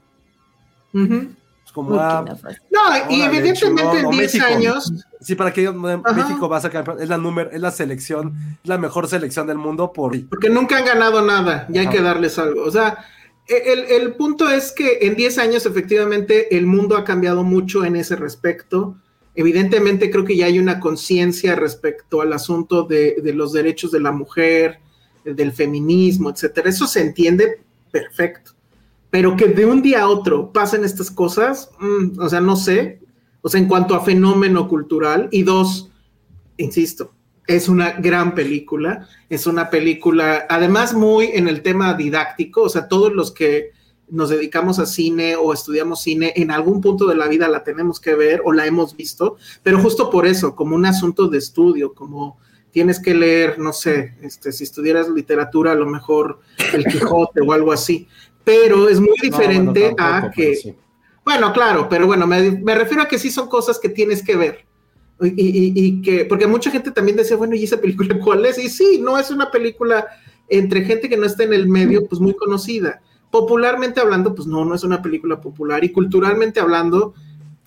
Es 0.94 1.72
como, 1.72 1.96
ah, 2.00 2.26
no, 2.72 3.12
y 3.12 3.22
evidentemente 3.22 4.00
en 4.00 4.10
10 4.10 4.42
años. 4.42 4.92
Sí, 5.22 5.36
para 5.36 5.54
que 5.54 5.72
México 5.72 6.50
va 6.50 6.58
a 6.58 6.62
ser 6.62 6.72
campeón, 6.72 7.02
es 7.02 7.08
la, 7.08 7.20
número, 7.20 7.52
es 7.52 7.62
la 7.62 7.72
selección, 7.72 8.58
la 8.64 8.80
mejor 8.80 9.08
selección 9.08 9.46
del 9.46 9.58
mundo 9.58 9.94
por. 9.94 10.20
Porque 10.28 10.50
nunca 10.50 10.78
han 10.78 10.86
ganado 10.86 11.22
nada 11.22 11.68
y 11.72 11.78
hay 11.78 11.88
que 11.88 12.02
darles 12.02 12.40
algo. 12.40 12.64
O 12.64 12.72
sea, 12.72 13.06
el, 13.48 14.14
punto 14.16 14.50
es 14.50 14.72
que 14.72 15.00
en 15.02 15.16
10 15.16 15.38
años 15.38 15.66
efectivamente 15.66 16.56
el 16.56 16.66
mundo 16.66 16.96
ha 16.96 17.04
cambiado 17.04 17.44
mucho 17.44 17.84
en 17.84 17.96
ese 17.96 18.16
respecto. 18.16 18.96
Evidentemente 19.36 20.10
creo 20.10 20.24
que 20.24 20.38
ya 20.38 20.46
hay 20.46 20.60
una 20.60 20.80
conciencia 20.80 21.56
respecto 21.56 22.22
al 22.22 22.34
asunto 22.34 22.84
de, 22.84 23.16
los 23.34 23.52
derechos 23.52 23.92
de 23.92 24.00
la 24.00 24.12
mujer, 24.12 24.80
del 25.26 25.52
feminismo, 25.52 26.30
etcétera. 26.30 26.70
Eso 26.70 26.88
se 26.88 27.02
entiende 27.02 27.62
perfecto. 27.92 28.52
Pero 29.10 29.36
que 29.36 29.48
de 29.48 29.66
un 29.66 29.82
día 29.82 30.04
a 30.04 30.10
otro 30.10 30.52
pasen 30.52 30.84
estas 30.84 31.12
cosas, 31.12 31.70
mm, 31.80 32.20
o 32.20 32.30
sea, 32.30 32.42
no 32.42 32.56
sé. 32.56 33.00
O 33.42 33.50
sea, 33.50 33.60
en 33.60 33.68
cuanto 33.68 33.94
a 33.94 34.04
fenómeno 34.04 34.68
cultural. 34.70 35.28
Y 35.32 35.44
dos, 35.44 35.92
insisto, 36.58 37.12
es 37.48 37.68
una 37.68 37.92
gran 37.92 38.36
película, 38.36 39.08
es 39.30 39.48
una 39.48 39.70
película, 39.70 40.46
además 40.50 40.94
muy 40.94 41.28
en 41.34 41.48
el 41.48 41.62
tema 41.62 41.94
didáctico, 41.94 42.64
o 42.64 42.70
sea, 42.70 42.88
todos 42.88 43.14
los 43.14 43.32
que 43.32 43.72
nos 44.10 44.30
dedicamos 44.30 44.80
a 44.80 44.86
cine 44.86 45.36
o 45.36 45.54
estudiamos 45.54 46.02
cine, 46.02 46.34
en 46.36 46.52
algún 46.52 46.82
punto 46.82 47.08
de 47.08 47.16
la 47.16 47.28
vida 47.28 47.48
la 47.48 47.64
tenemos 47.64 48.00
que 48.00 48.16
ver 48.16 48.42
o 48.46 48.54
la 48.54 48.66
hemos 48.66 48.96
visto, 48.96 49.38
pero 49.62 49.80
justo 49.80 50.10
por 50.10 50.26
eso, 50.26 50.56
como 50.56 50.76
un 50.76 50.86
asunto 50.86 51.28
de 51.28 51.40
estudio, 51.40 51.94
como 51.94 52.38
tienes 52.72 53.00
que 53.00 53.14
leer, 53.14 53.60
no 53.60 53.74
sé, 53.74 54.16
este, 54.22 54.52
si 54.52 54.64
estudiaras 54.64 55.10
literatura, 55.10 55.74
a 55.74 55.76
lo 55.76 55.86
mejor 55.86 56.40
El 56.74 56.86
Quijote 56.86 57.42
o 57.42 57.52
algo 57.52 57.72
así, 57.72 58.08
pero 58.44 58.90
es 58.90 59.00
muy 59.00 59.16
diferente 59.22 59.94
a 59.98 60.32
que... 60.34 60.76
Bueno, 61.24 61.54
claro, 61.54 61.88
pero 61.88 62.06
bueno, 62.06 62.28
me, 62.28 62.52
me 62.52 62.76
refiero 62.76 63.04
a 63.04 63.08
que 63.08 63.18
sí 63.18 63.32
son 63.32 63.48
cosas 63.48 63.80
que 63.80 63.88
tienes 63.88 64.22
que 64.22 64.36
ver 64.36 64.66
y, 65.22 66.02
que, 66.02 66.26
porque 66.26 66.48
mucha 66.48 66.72
gente 66.72 66.92
también 66.92 67.18
decía, 67.18 67.38
bueno, 67.38 67.56
¿y 67.56 67.64
esa 67.64 67.80
película 67.80 68.20
cuál 68.24 68.46
es? 68.46 68.58
Y 68.58 68.70
sí, 68.70 69.00
no 69.02 69.18
es 69.18 69.32
una 69.32 69.52
película 69.52 70.08
entre 70.50 70.84
gente 70.84 71.10
que 71.10 71.18
no 71.18 71.26
está 71.26 71.44
en 71.44 71.54
el 71.54 71.68
medio, 71.68 72.06
pues 72.08 72.20
muy 72.20 72.36
conocida. 72.36 73.02
Popularmente 73.32 74.00
hablando, 74.00 74.36
pues 74.36 74.48
no, 74.48 74.66
no 74.66 74.76
es 74.76 74.84
una 74.84 75.02
película 75.02 75.42
popular. 75.42 75.84
Y 75.84 75.92
culturalmente 75.92 76.60
hablando, 76.60 77.14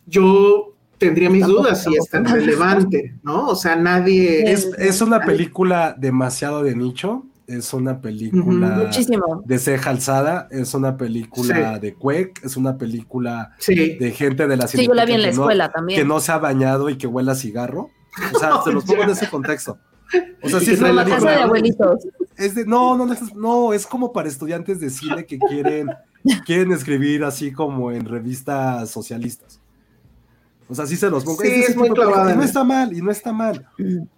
yo 0.07 0.75
tendría 0.99 1.29
mis 1.29 1.47
dudas 1.47 1.83
si 1.85 1.95
es 1.97 2.09
tan 2.09 2.25
relevante, 2.25 3.15
¿no? 3.23 3.49
O 3.49 3.57
sea, 3.57 3.77
nadie... 3.77 4.51
Es, 4.51 4.71
es 4.79 5.01
una 5.01 5.21
película 5.21 5.95
demasiado 5.99 6.63
de 6.63 6.77
nicho 6.77 7.25
es 7.47 7.73
una 7.73 8.01
película 8.01 8.69
Muchísimo. 8.85 9.43
de 9.45 9.59
ceja 9.59 9.91
alzada, 9.91 10.49
es 10.51 10.75
una 10.75 10.97
película 10.97 11.79
de 11.79 11.95
cuec, 11.95 12.45
es 12.45 12.57
una 12.57 12.77
película 12.79 13.53
Sí. 13.59 13.97
de 13.99 14.11
gente 14.13 14.47
de 14.49 14.57
la 14.57 14.67
Sí, 14.67 14.87
yo 14.87 14.95
la 14.95 15.05
vi 15.05 15.13
en 15.13 15.23
la 15.23 15.31
que 15.31 15.37
no- 15.37 15.43
escuela 15.43 15.71
también. 15.73 16.01
que 16.01 16.05
no 16.07 16.21
se 16.21 16.33
ha 16.33 16.39
bañado 16.39 16.89
y 16.91 16.97
que 16.99 17.07
huele 17.07 17.31
a 17.31 17.35
cigarro. 17.35 17.91
O 18.35 18.39
sea, 18.39 18.51
se 18.65 18.73
los 18.73 18.85
pongo 18.85 19.03
en 19.05 19.11
ese 19.11 19.29
contexto. 19.29 19.79
O 20.43 20.49
sea, 20.49 20.61
sí 20.61 20.71
es 20.73 20.81
una 20.81 21.05
Casa 21.05 21.31
de 21.31 21.37
abuelitos. 21.43 22.07
es 22.37 22.55
de, 22.55 22.65
no, 22.65 22.97
no, 22.97 23.07
no, 23.07 23.13
es- 23.13 23.35
no, 23.35 23.73
es 23.73 23.87
como 23.87 24.13
para 24.13 24.29
estudiantes 24.29 24.79
de 24.81 24.91
cine 24.91 25.27
que 25.27 25.39
quieren, 25.39 25.89
quieren 26.45 26.73
escribir 26.73 27.25
así 27.25 27.53
como 27.53 27.91
en 27.91 28.05
revistas 28.07 28.89
socialistas. 28.91 29.61
O 30.69 30.75
sea, 30.75 30.87
sí 30.87 30.97
se 30.97 31.09
los 31.11 31.25
pongo. 31.25 31.43
Sí, 31.43 31.49
de 31.49 31.61
ese 31.61 31.71
es 31.73 31.77
muy 31.77 31.91
clavada 31.91 32.33
Y 32.33 32.37
no 32.37 32.43
en 32.43 32.49
está 32.49 32.65
mal, 32.65 32.93
y 32.93 33.01
no 33.01 33.11
está 33.11 33.33
mal. 33.33 33.69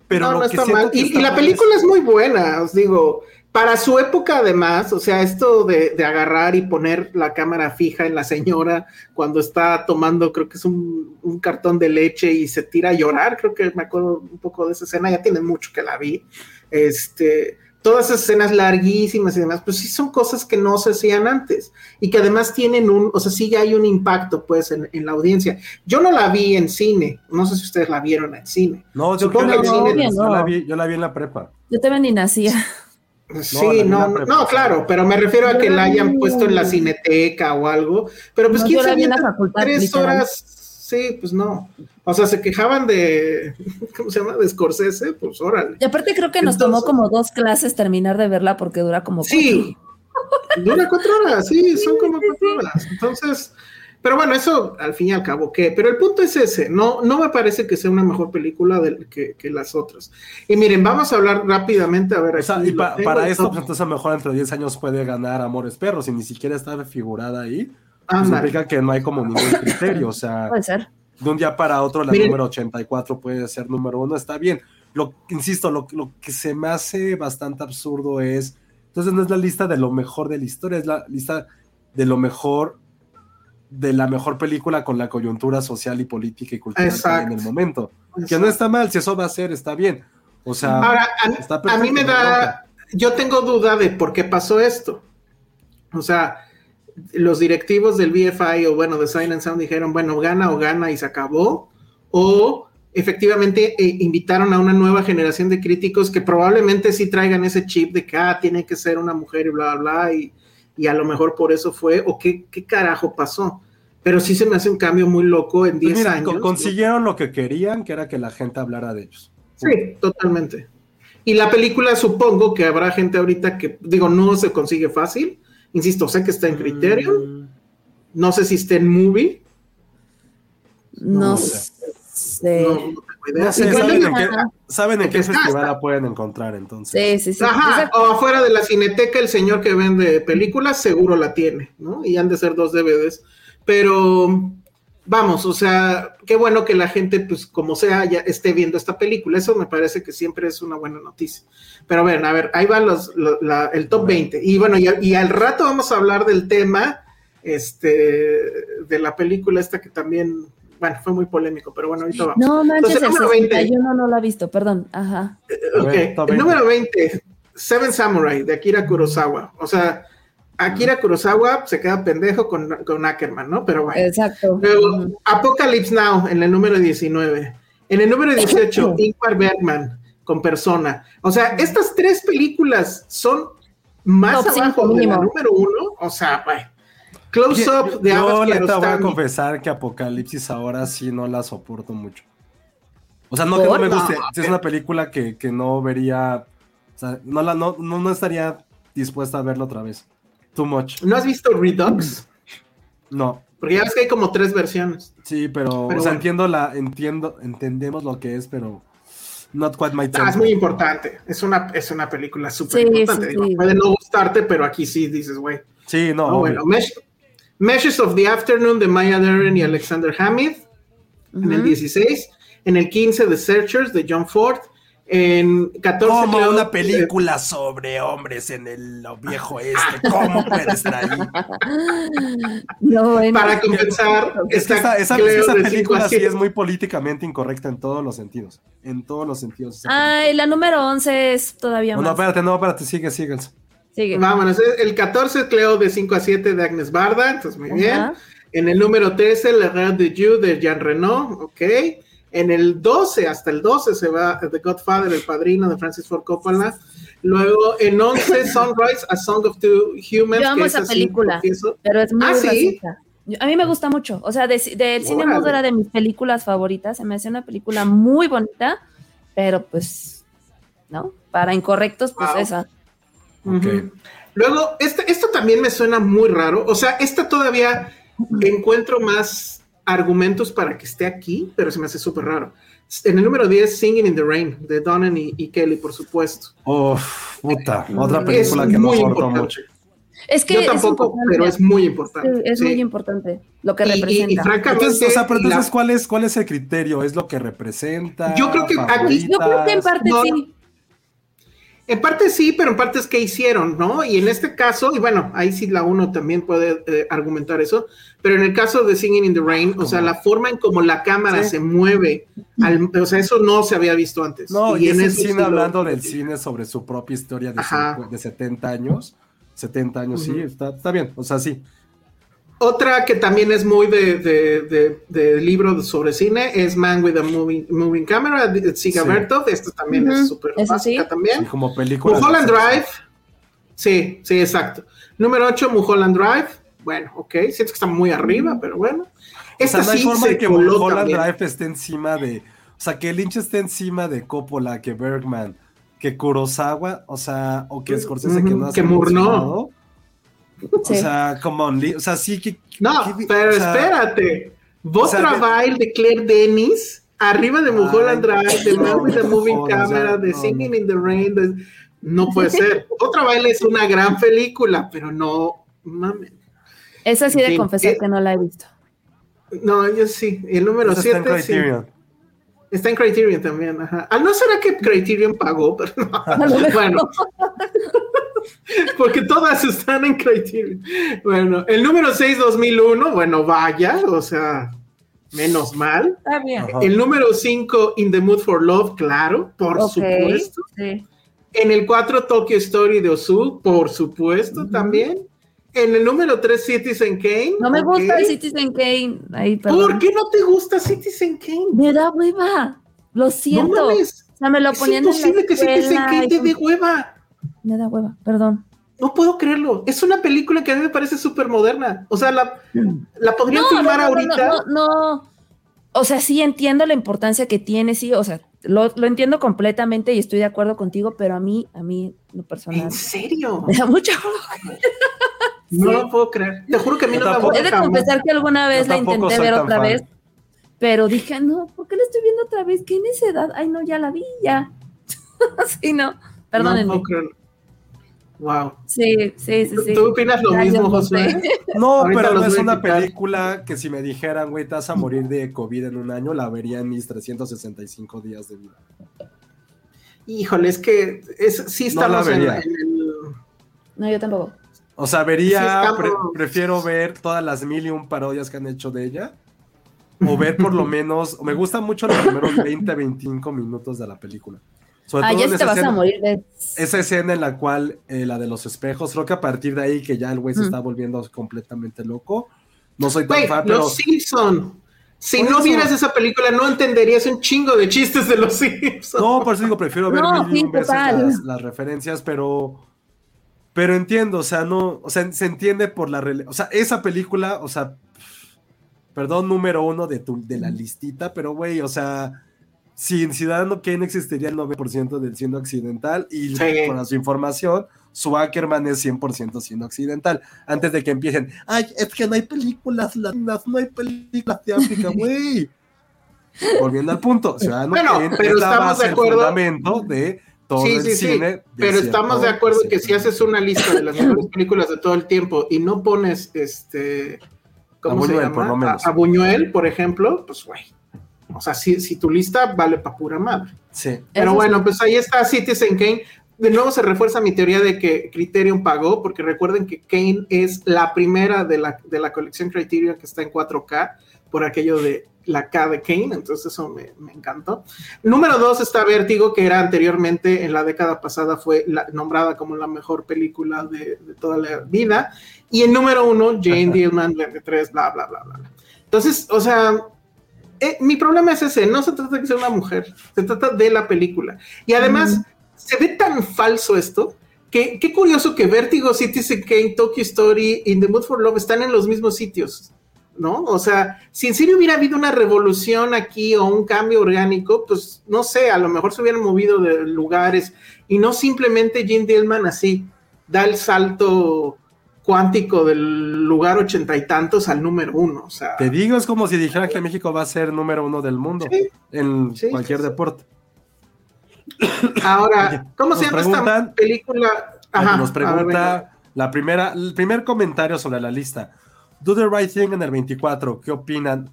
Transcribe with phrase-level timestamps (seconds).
[0.06, 0.90] Pero no, lo no que está mal.
[0.90, 3.22] que Y, está y la mal película es muy buena, os digo.
[3.52, 8.06] Para su época, además, o sea, esto de, de agarrar y poner la cámara fija
[8.06, 12.46] en la señora cuando está tomando, creo que es un, un cartón de leche y
[12.46, 15.40] se tira a llorar, creo que me acuerdo un poco de esa escena, ya tiene
[15.40, 16.24] mucho que la vi.
[16.70, 17.58] Este,
[17.88, 21.72] todas esas escenas larguísimas y demás, pues sí son cosas que no se hacían antes
[22.00, 25.06] y que además tienen un, o sea, sí ya hay un impacto, pues, en, en
[25.06, 25.58] la audiencia.
[25.86, 28.84] Yo no la vi en cine, no sé si ustedes la vieron en cine.
[28.92, 29.74] No, yo, Supongo que que sí,
[30.14, 30.28] yo, no.
[30.28, 31.50] la vi, yo la vi en la prepa.
[31.70, 32.52] Yo también ni nacía.
[33.40, 34.46] Sí, la vi en no, la no, no, sí.
[34.50, 38.10] claro, pero me refiero a que la la hayan puesto en la cineteca o algo,
[38.34, 40.44] pero pues No, quién la se la avienta tres horas,
[40.88, 41.68] sí, pues no,
[42.04, 43.54] o sea, se quejaban de,
[43.96, 44.36] ¿cómo se llama?
[44.36, 45.76] De Scorsese, pues órale.
[45.80, 49.22] Y aparte creo que nos tomó como dos clases terminar de verla porque dura como
[49.22, 49.76] Sí,
[50.64, 53.52] dura cuatro horas, sí, son como cuatro horas, entonces,
[54.00, 55.72] pero bueno, eso al fin y al cabo, ¿qué?
[55.76, 59.34] Pero el punto es ese, no, no me parece que sea una mejor película que,
[59.36, 60.10] que las otras.
[60.46, 63.48] Y miren, vamos a hablar rápidamente, a ver, O sea, aquí y pa- para esto,
[63.48, 66.56] pues entonces a lo mejor entre 10 años puede ganar Amores Perros y ni siquiera
[66.56, 67.70] está figurada ahí.
[68.08, 70.08] Pues implica que no hay como ningún criterio.
[70.08, 70.88] O sea, Puede ser.
[71.20, 72.28] de un día para otro la Miren.
[72.28, 74.60] número 84 puede ser número uno, está bien.
[74.94, 79.36] Lo, insisto, lo, lo que se me hace bastante absurdo es, entonces no es la
[79.36, 81.46] lista de lo mejor de la historia, es la lista
[81.94, 82.78] de lo mejor
[83.70, 87.26] de la mejor película con la coyuntura social y política y cultural que hay en
[87.26, 87.42] el Exacto.
[87.52, 87.90] momento.
[88.26, 90.02] Que no está mal, si eso va a ser, está bien.
[90.44, 91.06] O sea, Ahora,
[91.38, 95.02] está a, a perfecto, mí me da, yo tengo duda de por qué pasó esto.
[95.92, 96.38] O sea,
[97.12, 100.96] los directivos del BFI o bueno, de Silent Sound dijeron, bueno, gana o gana y
[100.96, 101.70] se acabó.
[102.10, 107.66] O efectivamente eh, invitaron a una nueva generación de críticos que probablemente sí traigan ese
[107.66, 110.32] chip de que, ah, tiene que ser una mujer y bla, bla, bla, y,
[110.76, 113.60] y a lo mejor por eso fue, o qué, qué carajo pasó.
[114.02, 116.32] Pero sí se me hace un cambio muy loco en 10 Pues mira, años.
[116.32, 119.32] con- consiguieron lo que querían, que era que la gente hablara de ellos.
[119.56, 120.68] Sí, totalmente.
[121.24, 125.40] Y la película supongo que habrá gente ahorita que, digo, no se consigue fácil.
[125.72, 127.42] Insisto, sé que está en Criterion.
[127.42, 127.48] Mm,
[128.14, 129.42] No sé si está en Movie.
[130.92, 131.72] No, No sé.
[132.62, 133.02] No, no tengo
[133.32, 133.44] idea.
[133.44, 134.28] No sé, saben en qué,
[134.68, 135.72] saben en qué Está, festival está.
[135.74, 137.22] la pueden encontrar entonces.
[137.22, 137.44] Sí, sí, sí.
[137.44, 142.04] Ajá, o afuera de la cineteca, el señor que vende películas seguro la tiene, ¿no?
[142.04, 143.22] Y han de ser dos DVDs.
[143.64, 144.50] Pero
[145.10, 148.98] vamos, o sea, qué bueno que la gente, pues como sea, ya esté viendo esta
[148.98, 149.38] película.
[149.38, 151.44] Eso me parece que siempre es una buena noticia.
[151.86, 154.40] Pero ven, a ver, ahí va los, lo- la- el top 20.
[154.42, 157.00] Y bueno, y, y al rato vamos a hablar del tema
[157.42, 157.88] este,
[158.86, 160.46] de la película esta que también,
[160.78, 162.46] bueno, fue muy polémico, pero bueno, ahorita vamos.
[162.46, 163.48] No manches, Entonces, el número 20.
[163.54, 164.86] 61 no lo he visto, perdón.
[164.92, 165.38] Ajá.
[165.78, 166.36] A Ok, ver, el 20.
[166.36, 167.22] número 20,
[167.54, 169.52] Seven Samurai de Akira Kurosawa.
[169.58, 170.04] O sea,
[170.58, 173.64] Akira Kurosawa se queda pendejo con, con Ackerman, ¿no?
[173.64, 174.00] Pero bueno.
[174.00, 174.58] Exacto.
[174.60, 175.20] Luego.
[175.24, 177.54] Apocalypse Now en el número 19.
[177.88, 181.04] En el número 18, Ingmar Bergman con Persona.
[181.22, 183.50] O sea, estas tres películas son
[184.04, 185.94] más abajo de la número uno.
[186.00, 186.68] O sea, bueno.
[187.30, 191.42] Close Yo, Up de yo neta voy a confesar que Apocalipsis ahora sí no la
[191.42, 192.24] soporto mucho.
[193.28, 196.46] O sea, no que no me guste, No, es una película que, que no vería,
[196.96, 198.58] o sea, no, la, no, no, no estaría
[198.94, 200.06] dispuesta a verla otra vez.
[200.54, 201.02] Too much.
[201.02, 202.26] ¿No has visto Redux?
[203.10, 205.14] No, Porque ya ves que hay como tres versiones.
[205.22, 206.10] sí, pero, Pero o sea, bueno.
[206.12, 208.82] entiendo la, entiendo, entendemos lo que es, pero
[209.52, 210.30] not quite my Ah, tempo.
[210.30, 211.18] es muy importante.
[211.26, 213.26] Es una, es una película súper Sí, importante.
[213.26, 213.56] sí, Digo, sí.
[213.56, 215.60] Puede no gustarte, pero aquí sí dices, güey.
[215.86, 216.92] Sí, no, Ah, bueno, Mesh-
[217.58, 220.52] Meshes of the Afternoon de Maya Deren y Alexander Hamid
[221.34, 221.68] en el Ujú.
[221.68, 222.28] 16.
[222.64, 224.58] En el 15, The Searchers de John Ford.
[225.10, 230.70] En 14, Como una eh, película sobre hombres en el lo viejo este, ¿cómo puede
[230.70, 231.18] estar ahí?
[232.80, 233.38] No, bueno.
[233.38, 238.60] para compensar, Es que esa, película sí es muy políticamente incorrecta en todos los sentidos.
[238.82, 239.82] En todos los sentidos.
[239.86, 241.96] Ay, la número 11 es todavía.
[241.96, 242.18] No, no, más.
[242.18, 243.36] espérate, no, espérate, sigue, sigue.
[243.92, 244.18] Sigue.
[244.18, 248.12] Vámonos, el 14, Cleo de 5 a 7 de Agnes Barda, entonces muy bien.
[248.52, 251.62] En el número 13, La Reine de You de Jean Reno, ok.
[252.30, 256.24] En el 12, hasta el 12 se va The Godfather, El Padrino de Francis Ford
[256.24, 256.78] Coppola.
[257.22, 260.42] Luego en 11, Sunrise, A Song of Two Humans.
[260.42, 261.40] Yo amo que esa película.
[261.82, 262.96] Pero es muy Ah,
[263.40, 264.20] A mí me gusta mucho.
[264.22, 266.96] O sea, de- del cine mudo era de mis películas favoritas.
[266.98, 268.78] Se me hacía una película muy bonita,
[269.34, 270.24] pero pues,
[270.88, 271.12] ¿no?
[271.30, 272.38] Para incorrectos, pues Wow.
[272.40, 272.68] esa.
[274.34, 276.64] Luego, este, esto también me suena muy raro.
[276.66, 277.90] O sea, esta todavía
[278.40, 279.57] encuentro más
[279.88, 282.52] argumentos para que esté aquí, pero se me hace súper raro.
[283.04, 286.48] En el número 10, Singing in the Rain, de Donen y, y Kelly, por supuesto.
[286.64, 289.60] Uf, puta, otra Es película que muy nos cortó mucho.
[290.26, 291.30] Es que Yo es tampoco, importante.
[291.30, 292.42] pero es muy importante.
[292.44, 292.64] es sí.
[292.64, 294.42] muy importante lo que Y- y- y representa.
[294.42, 297.02] francamente, Entonces, o sea, pero entonces, la- ¿cuál es, ¿cuál es el criterio?
[297.02, 298.34] ¿Es lo que representa?
[298.34, 299.28] Yo creo que aquí-.
[299.28, 300.54] Yo creo que en parte No, sí.
[301.88, 304.04] En parte sí, pero en parte es que hicieron, ¿no?
[304.04, 307.86] Y en este caso, y bueno, ahí sí la uno también puede eh, argumentar eso,
[308.20, 310.82] pero en el caso de Singing in the Rain, o sea, la forma en como
[310.82, 311.50] la cámara Sí.
[311.50, 312.26] se mueve,
[312.60, 314.50] al- o sea, eso no se había visto antes.
[314.50, 317.52] No, y, en es el sí cine lo- hablando del cine sobre su propia historia
[317.52, 317.62] de,
[318.10, 319.14] de 70 años.
[319.54, 321.10] 70 años, sí, está, está bien.
[321.16, 321.62] O sea, sí.
[322.60, 327.16] Otra que también es muy de, de, de- de libro sobre cine es Man with
[327.16, 329.08] a Moving, moving Camera, de Siga Sí.
[329.08, 329.48] Bertov.
[329.48, 331.08] Esto también es súper básica sí.
[331.08, 331.40] también.
[331.40, 332.18] sí, como película.
[332.18, 332.86] Mulholland Drive.
[333.74, 334.84] Sí, sí, exacto.
[335.18, 336.48] Número 8, Mulholland Drive.
[336.82, 339.04] Bueno, ok, siento que está muy arriba, pero bueno.
[339.04, 341.18] O sea, Esta no hay sí forma de que Mulholland también.
[341.20, 342.38] Drive esté encima de.
[342.38, 345.56] O sea, que Lynch esté encima de Coppola, que Bergman,
[345.98, 349.70] que Kurosawa, o sea, o que Scorsese, que no ha que Murnau.
[350.70, 350.96] O O Sí.
[350.96, 352.58] sea, come on, o sea, sí que.
[352.80, 354.52] No, que- pero o sea, espérate.
[354.82, 359.66] Vos sea, Travail de Claire Dennis, arriba de Mulholland Drive, de Man no, with Moving
[359.66, 360.76] Camera, de no, Singing no.
[360.76, 361.34] in the Rain.
[361.34, 361.64] de-
[362.00, 362.86] No puede ser.
[363.00, 366.32] Otra baile es una gran película, pero no mames.
[367.04, 368.66] Esa sí de Sí, confesar eh, que no la he visto.
[369.62, 370.42] No, yo sí.
[370.48, 371.52] El número Esa está en 7 sí.
[371.52, 371.86] Criterion.
[372.70, 374.06] Está en Criterion también, ajá.
[374.10, 376.24] Ah, no será que Criterion pagó, pero no.
[376.72, 377.08] bueno.
[378.96, 380.82] Porque todas están en Criterion.
[381.24, 384.70] Bueno, el número 6, 2001, bueno, vaya, o sea,
[385.32, 386.16] menos mal.
[386.18, 386.64] Está bien.
[386.82, 390.62] El número 5, In the Mood for Love, claro, por Ok, supuesto.
[390.76, 391.04] sí.
[391.54, 395.20] En el 4, Tokyo Story de Ozu, por supuesto, también.
[395.72, 397.54] En el número 3, Citizen Kane.
[397.58, 397.86] No me ok.
[397.86, 399.18] gusta el Citizen Kane.
[399.32, 399.56] Ahí.
[399.56, 401.66] ¿Por qué no te gusta Citizen Kane?
[401.72, 402.80] Me da hueva.
[403.14, 403.86] Lo No siento.
[403.86, 404.26] mames.
[404.34, 407.14] o sea, me lo Es ponían en la imposible que Citizen Kane te dé hueva.
[407.62, 408.64] Me da hueva, perdón.
[409.00, 409.84] No puedo creerlo.
[409.86, 412.06] Es una película que a mí me parece súper moderna.
[412.08, 412.54] O sea, la,
[413.20, 414.48] la podrían No, filmar no, no, ahorita.
[414.48, 415.30] No, no, no.
[415.92, 420.12] O sea, sí entiendo la importancia que tiene, sí, o sea, lo, lo entiendo completamente
[420.14, 423.64] y estoy de acuerdo contigo, pero a mí, a mí, lo personal, ¿En serio?
[423.66, 424.12] me da mucha.
[425.70, 426.64] No lo puedo creer.
[426.66, 427.54] Te juro que a mí Yo no me tampoco.
[427.56, 429.82] He de confesar que alguna vez Yo la intenté ver otra fan.
[429.82, 430.02] vez,
[430.78, 432.82] pero dije, no, ¿por qué la estoy viendo otra vez?
[432.86, 433.50] ¿Qué necedad?
[433.54, 434.70] Ay, no, ya la vi, ya.
[435.82, 436.18] sí, no, No
[436.50, 436.86] perdónenme.
[436.86, 437.30] puedo creerlo.
[438.38, 438.72] Wow.
[438.86, 439.94] sí, sí, sí, sí.
[439.94, 441.42] ¿Tú opinas lo Ya, mismo, no Josué?
[441.74, 445.26] No, pero no es una película que si me dijeran, güey, te vas a morir
[445.28, 448.76] de COVID en un año, la vería en mis 365 días de vida.
[450.26, 452.56] Híjole, es que es, sí No la estamos en, vería.
[452.60, 452.98] en el...
[453.96, 454.52] No, yo tampoco.
[454.94, 458.56] O sea, Sí, vería, estamos- pre- prefiero ver todas las mil y un parodias que
[458.58, 459.32] han hecho de ella.
[460.26, 464.18] O ver por lo menos, me gustan mucho los primeros 20, 25 minutos de la
[464.18, 464.58] película.
[465.08, 466.44] Sobre Ah, todo ya en sí te esa vas a escena- morir de...
[466.76, 469.80] Esa escena en la cual, eh, la de los espejos, creo que a partir de
[469.82, 470.64] ahí que ya el güey se Mm.
[470.64, 472.48] está volviendo completamente loco.
[472.98, 474.78] No soy tan Güey, fan, pero Los Simpson.
[475.18, 475.62] Si no eso.
[475.62, 479.14] vieras esa película, no entenderías un chingo de chistes de los Simpsons.
[479.22, 482.78] No, por eso digo, prefiero ver No, sí, veces las, las referencias, pero.
[483.72, 485.00] Pero entiendo, o sea, no.
[485.02, 486.22] O sea, se entiende por la.
[486.46, 487.96] O sea, esa película, o sea.
[489.14, 492.44] Perdón, número uno de, tu, de la listita, pero güey, o sea.
[493.00, 496.64] Sin Ciudadano Kane existiría el 9% del cine occidental y Sí.
[496.88, 500.40] por su información, su Ackerman es 100% cine occidental.
[500.66, 504.74] Antes de que empiecen, ay, es que no hay películas latinas, no hay películas de
[504.74, 505.70] África, güey.
[506.80, 509.32] Volviendo al punto, Ciudadano Bueno, Kane pero es la base, de el acuerdo.
[509.34, 511.62] fundamento de todo Sí, el sí, cine.
[511.76, 515.14] Pero estamos de acuerdo que si haces una lista de las mejores películas de todo
[515.14, 517.38] el tiempo y no pones este.
[518.00, 518.76] ¿Cómo A se por lo llama?
[518.76, 519.06] menos.
[519.06, 520.80] A, a Buñuel, por ejemplo, pues güey.
[521.54, 523.72] O sea, si, si tu lista vale para pura madre.
[523.90, 524.18] Sí.
[524.32, 524.82] Pero Eso bueno, sí.
[524.84, 526.22] pues ahí está Citizen Kane.
[526.58, 530.82] De nuevo se refuerza mi teoría de que Criterion pagó, porque recuerden que Kane es
[530.86, 534.16] la primera de la, de la colección Criterion que está en 4K,
[534.50, 537.82] por aquello de la K de Kane, entonces eso me, me encantó.
[538.22, 542.76] Número dos está Vértigo, que era anteriormente, en la década pasada, fue la- nombrada como
[542.76, 545.32] la mejor película de, de toda la vida.
[545.70, 548.58] Y el número uno, Jane Dillman, 23, bla, bla, bla, bla.
[548.58, 548.70] bla.
[549.04, 549.98] Entonces, o sea,
[550.80, 553.70] eh, mi problema es ese, no se trata de que sea una mujer, se trata
[553.70, 554.58] de la película.
[554.86, 555.40] Y además,
[555.76, 557.34] se ve tan falso esto,
[557.70, 561.82] que qué curioso que Vertigo, Citizen Kane, Tokyo Story, In the Mood for Love están
[561.82, 562.92] en los mismos sitios,
[563.36, 563.64] ¿no?
[563.64, 568.22] O sea, si en serio hubiera habido una revolución aquí o un cambio orgánico, pues
[568.26, 570.72] no sé, a lo mejor se hubieran movido de lugares
[571.08, 573.04] y no simplemente Jim Dillman así,
[573.46, 574.78] da el salto
[575.28, 578.44] cuántico del lugar ochenta y tantos al número uno.
[578.46, 581.20] O sea, Te digo, es como si dijera que México va a ser número uno
[581.20, 581.86] del mundo Sí.
[582.12, 583.44] en Sí, cualquier deporte.
[585.22, 587.48] ahora, ¿cómo se llama esta película?
[587.92, 591.72] Ajá, Nos ver, pregunta la primera, el primer comentario sobre la lista.
[592.20, 593.82] Do the right thing en el 24.
[593.82, 594.50] ¿Qué opinan?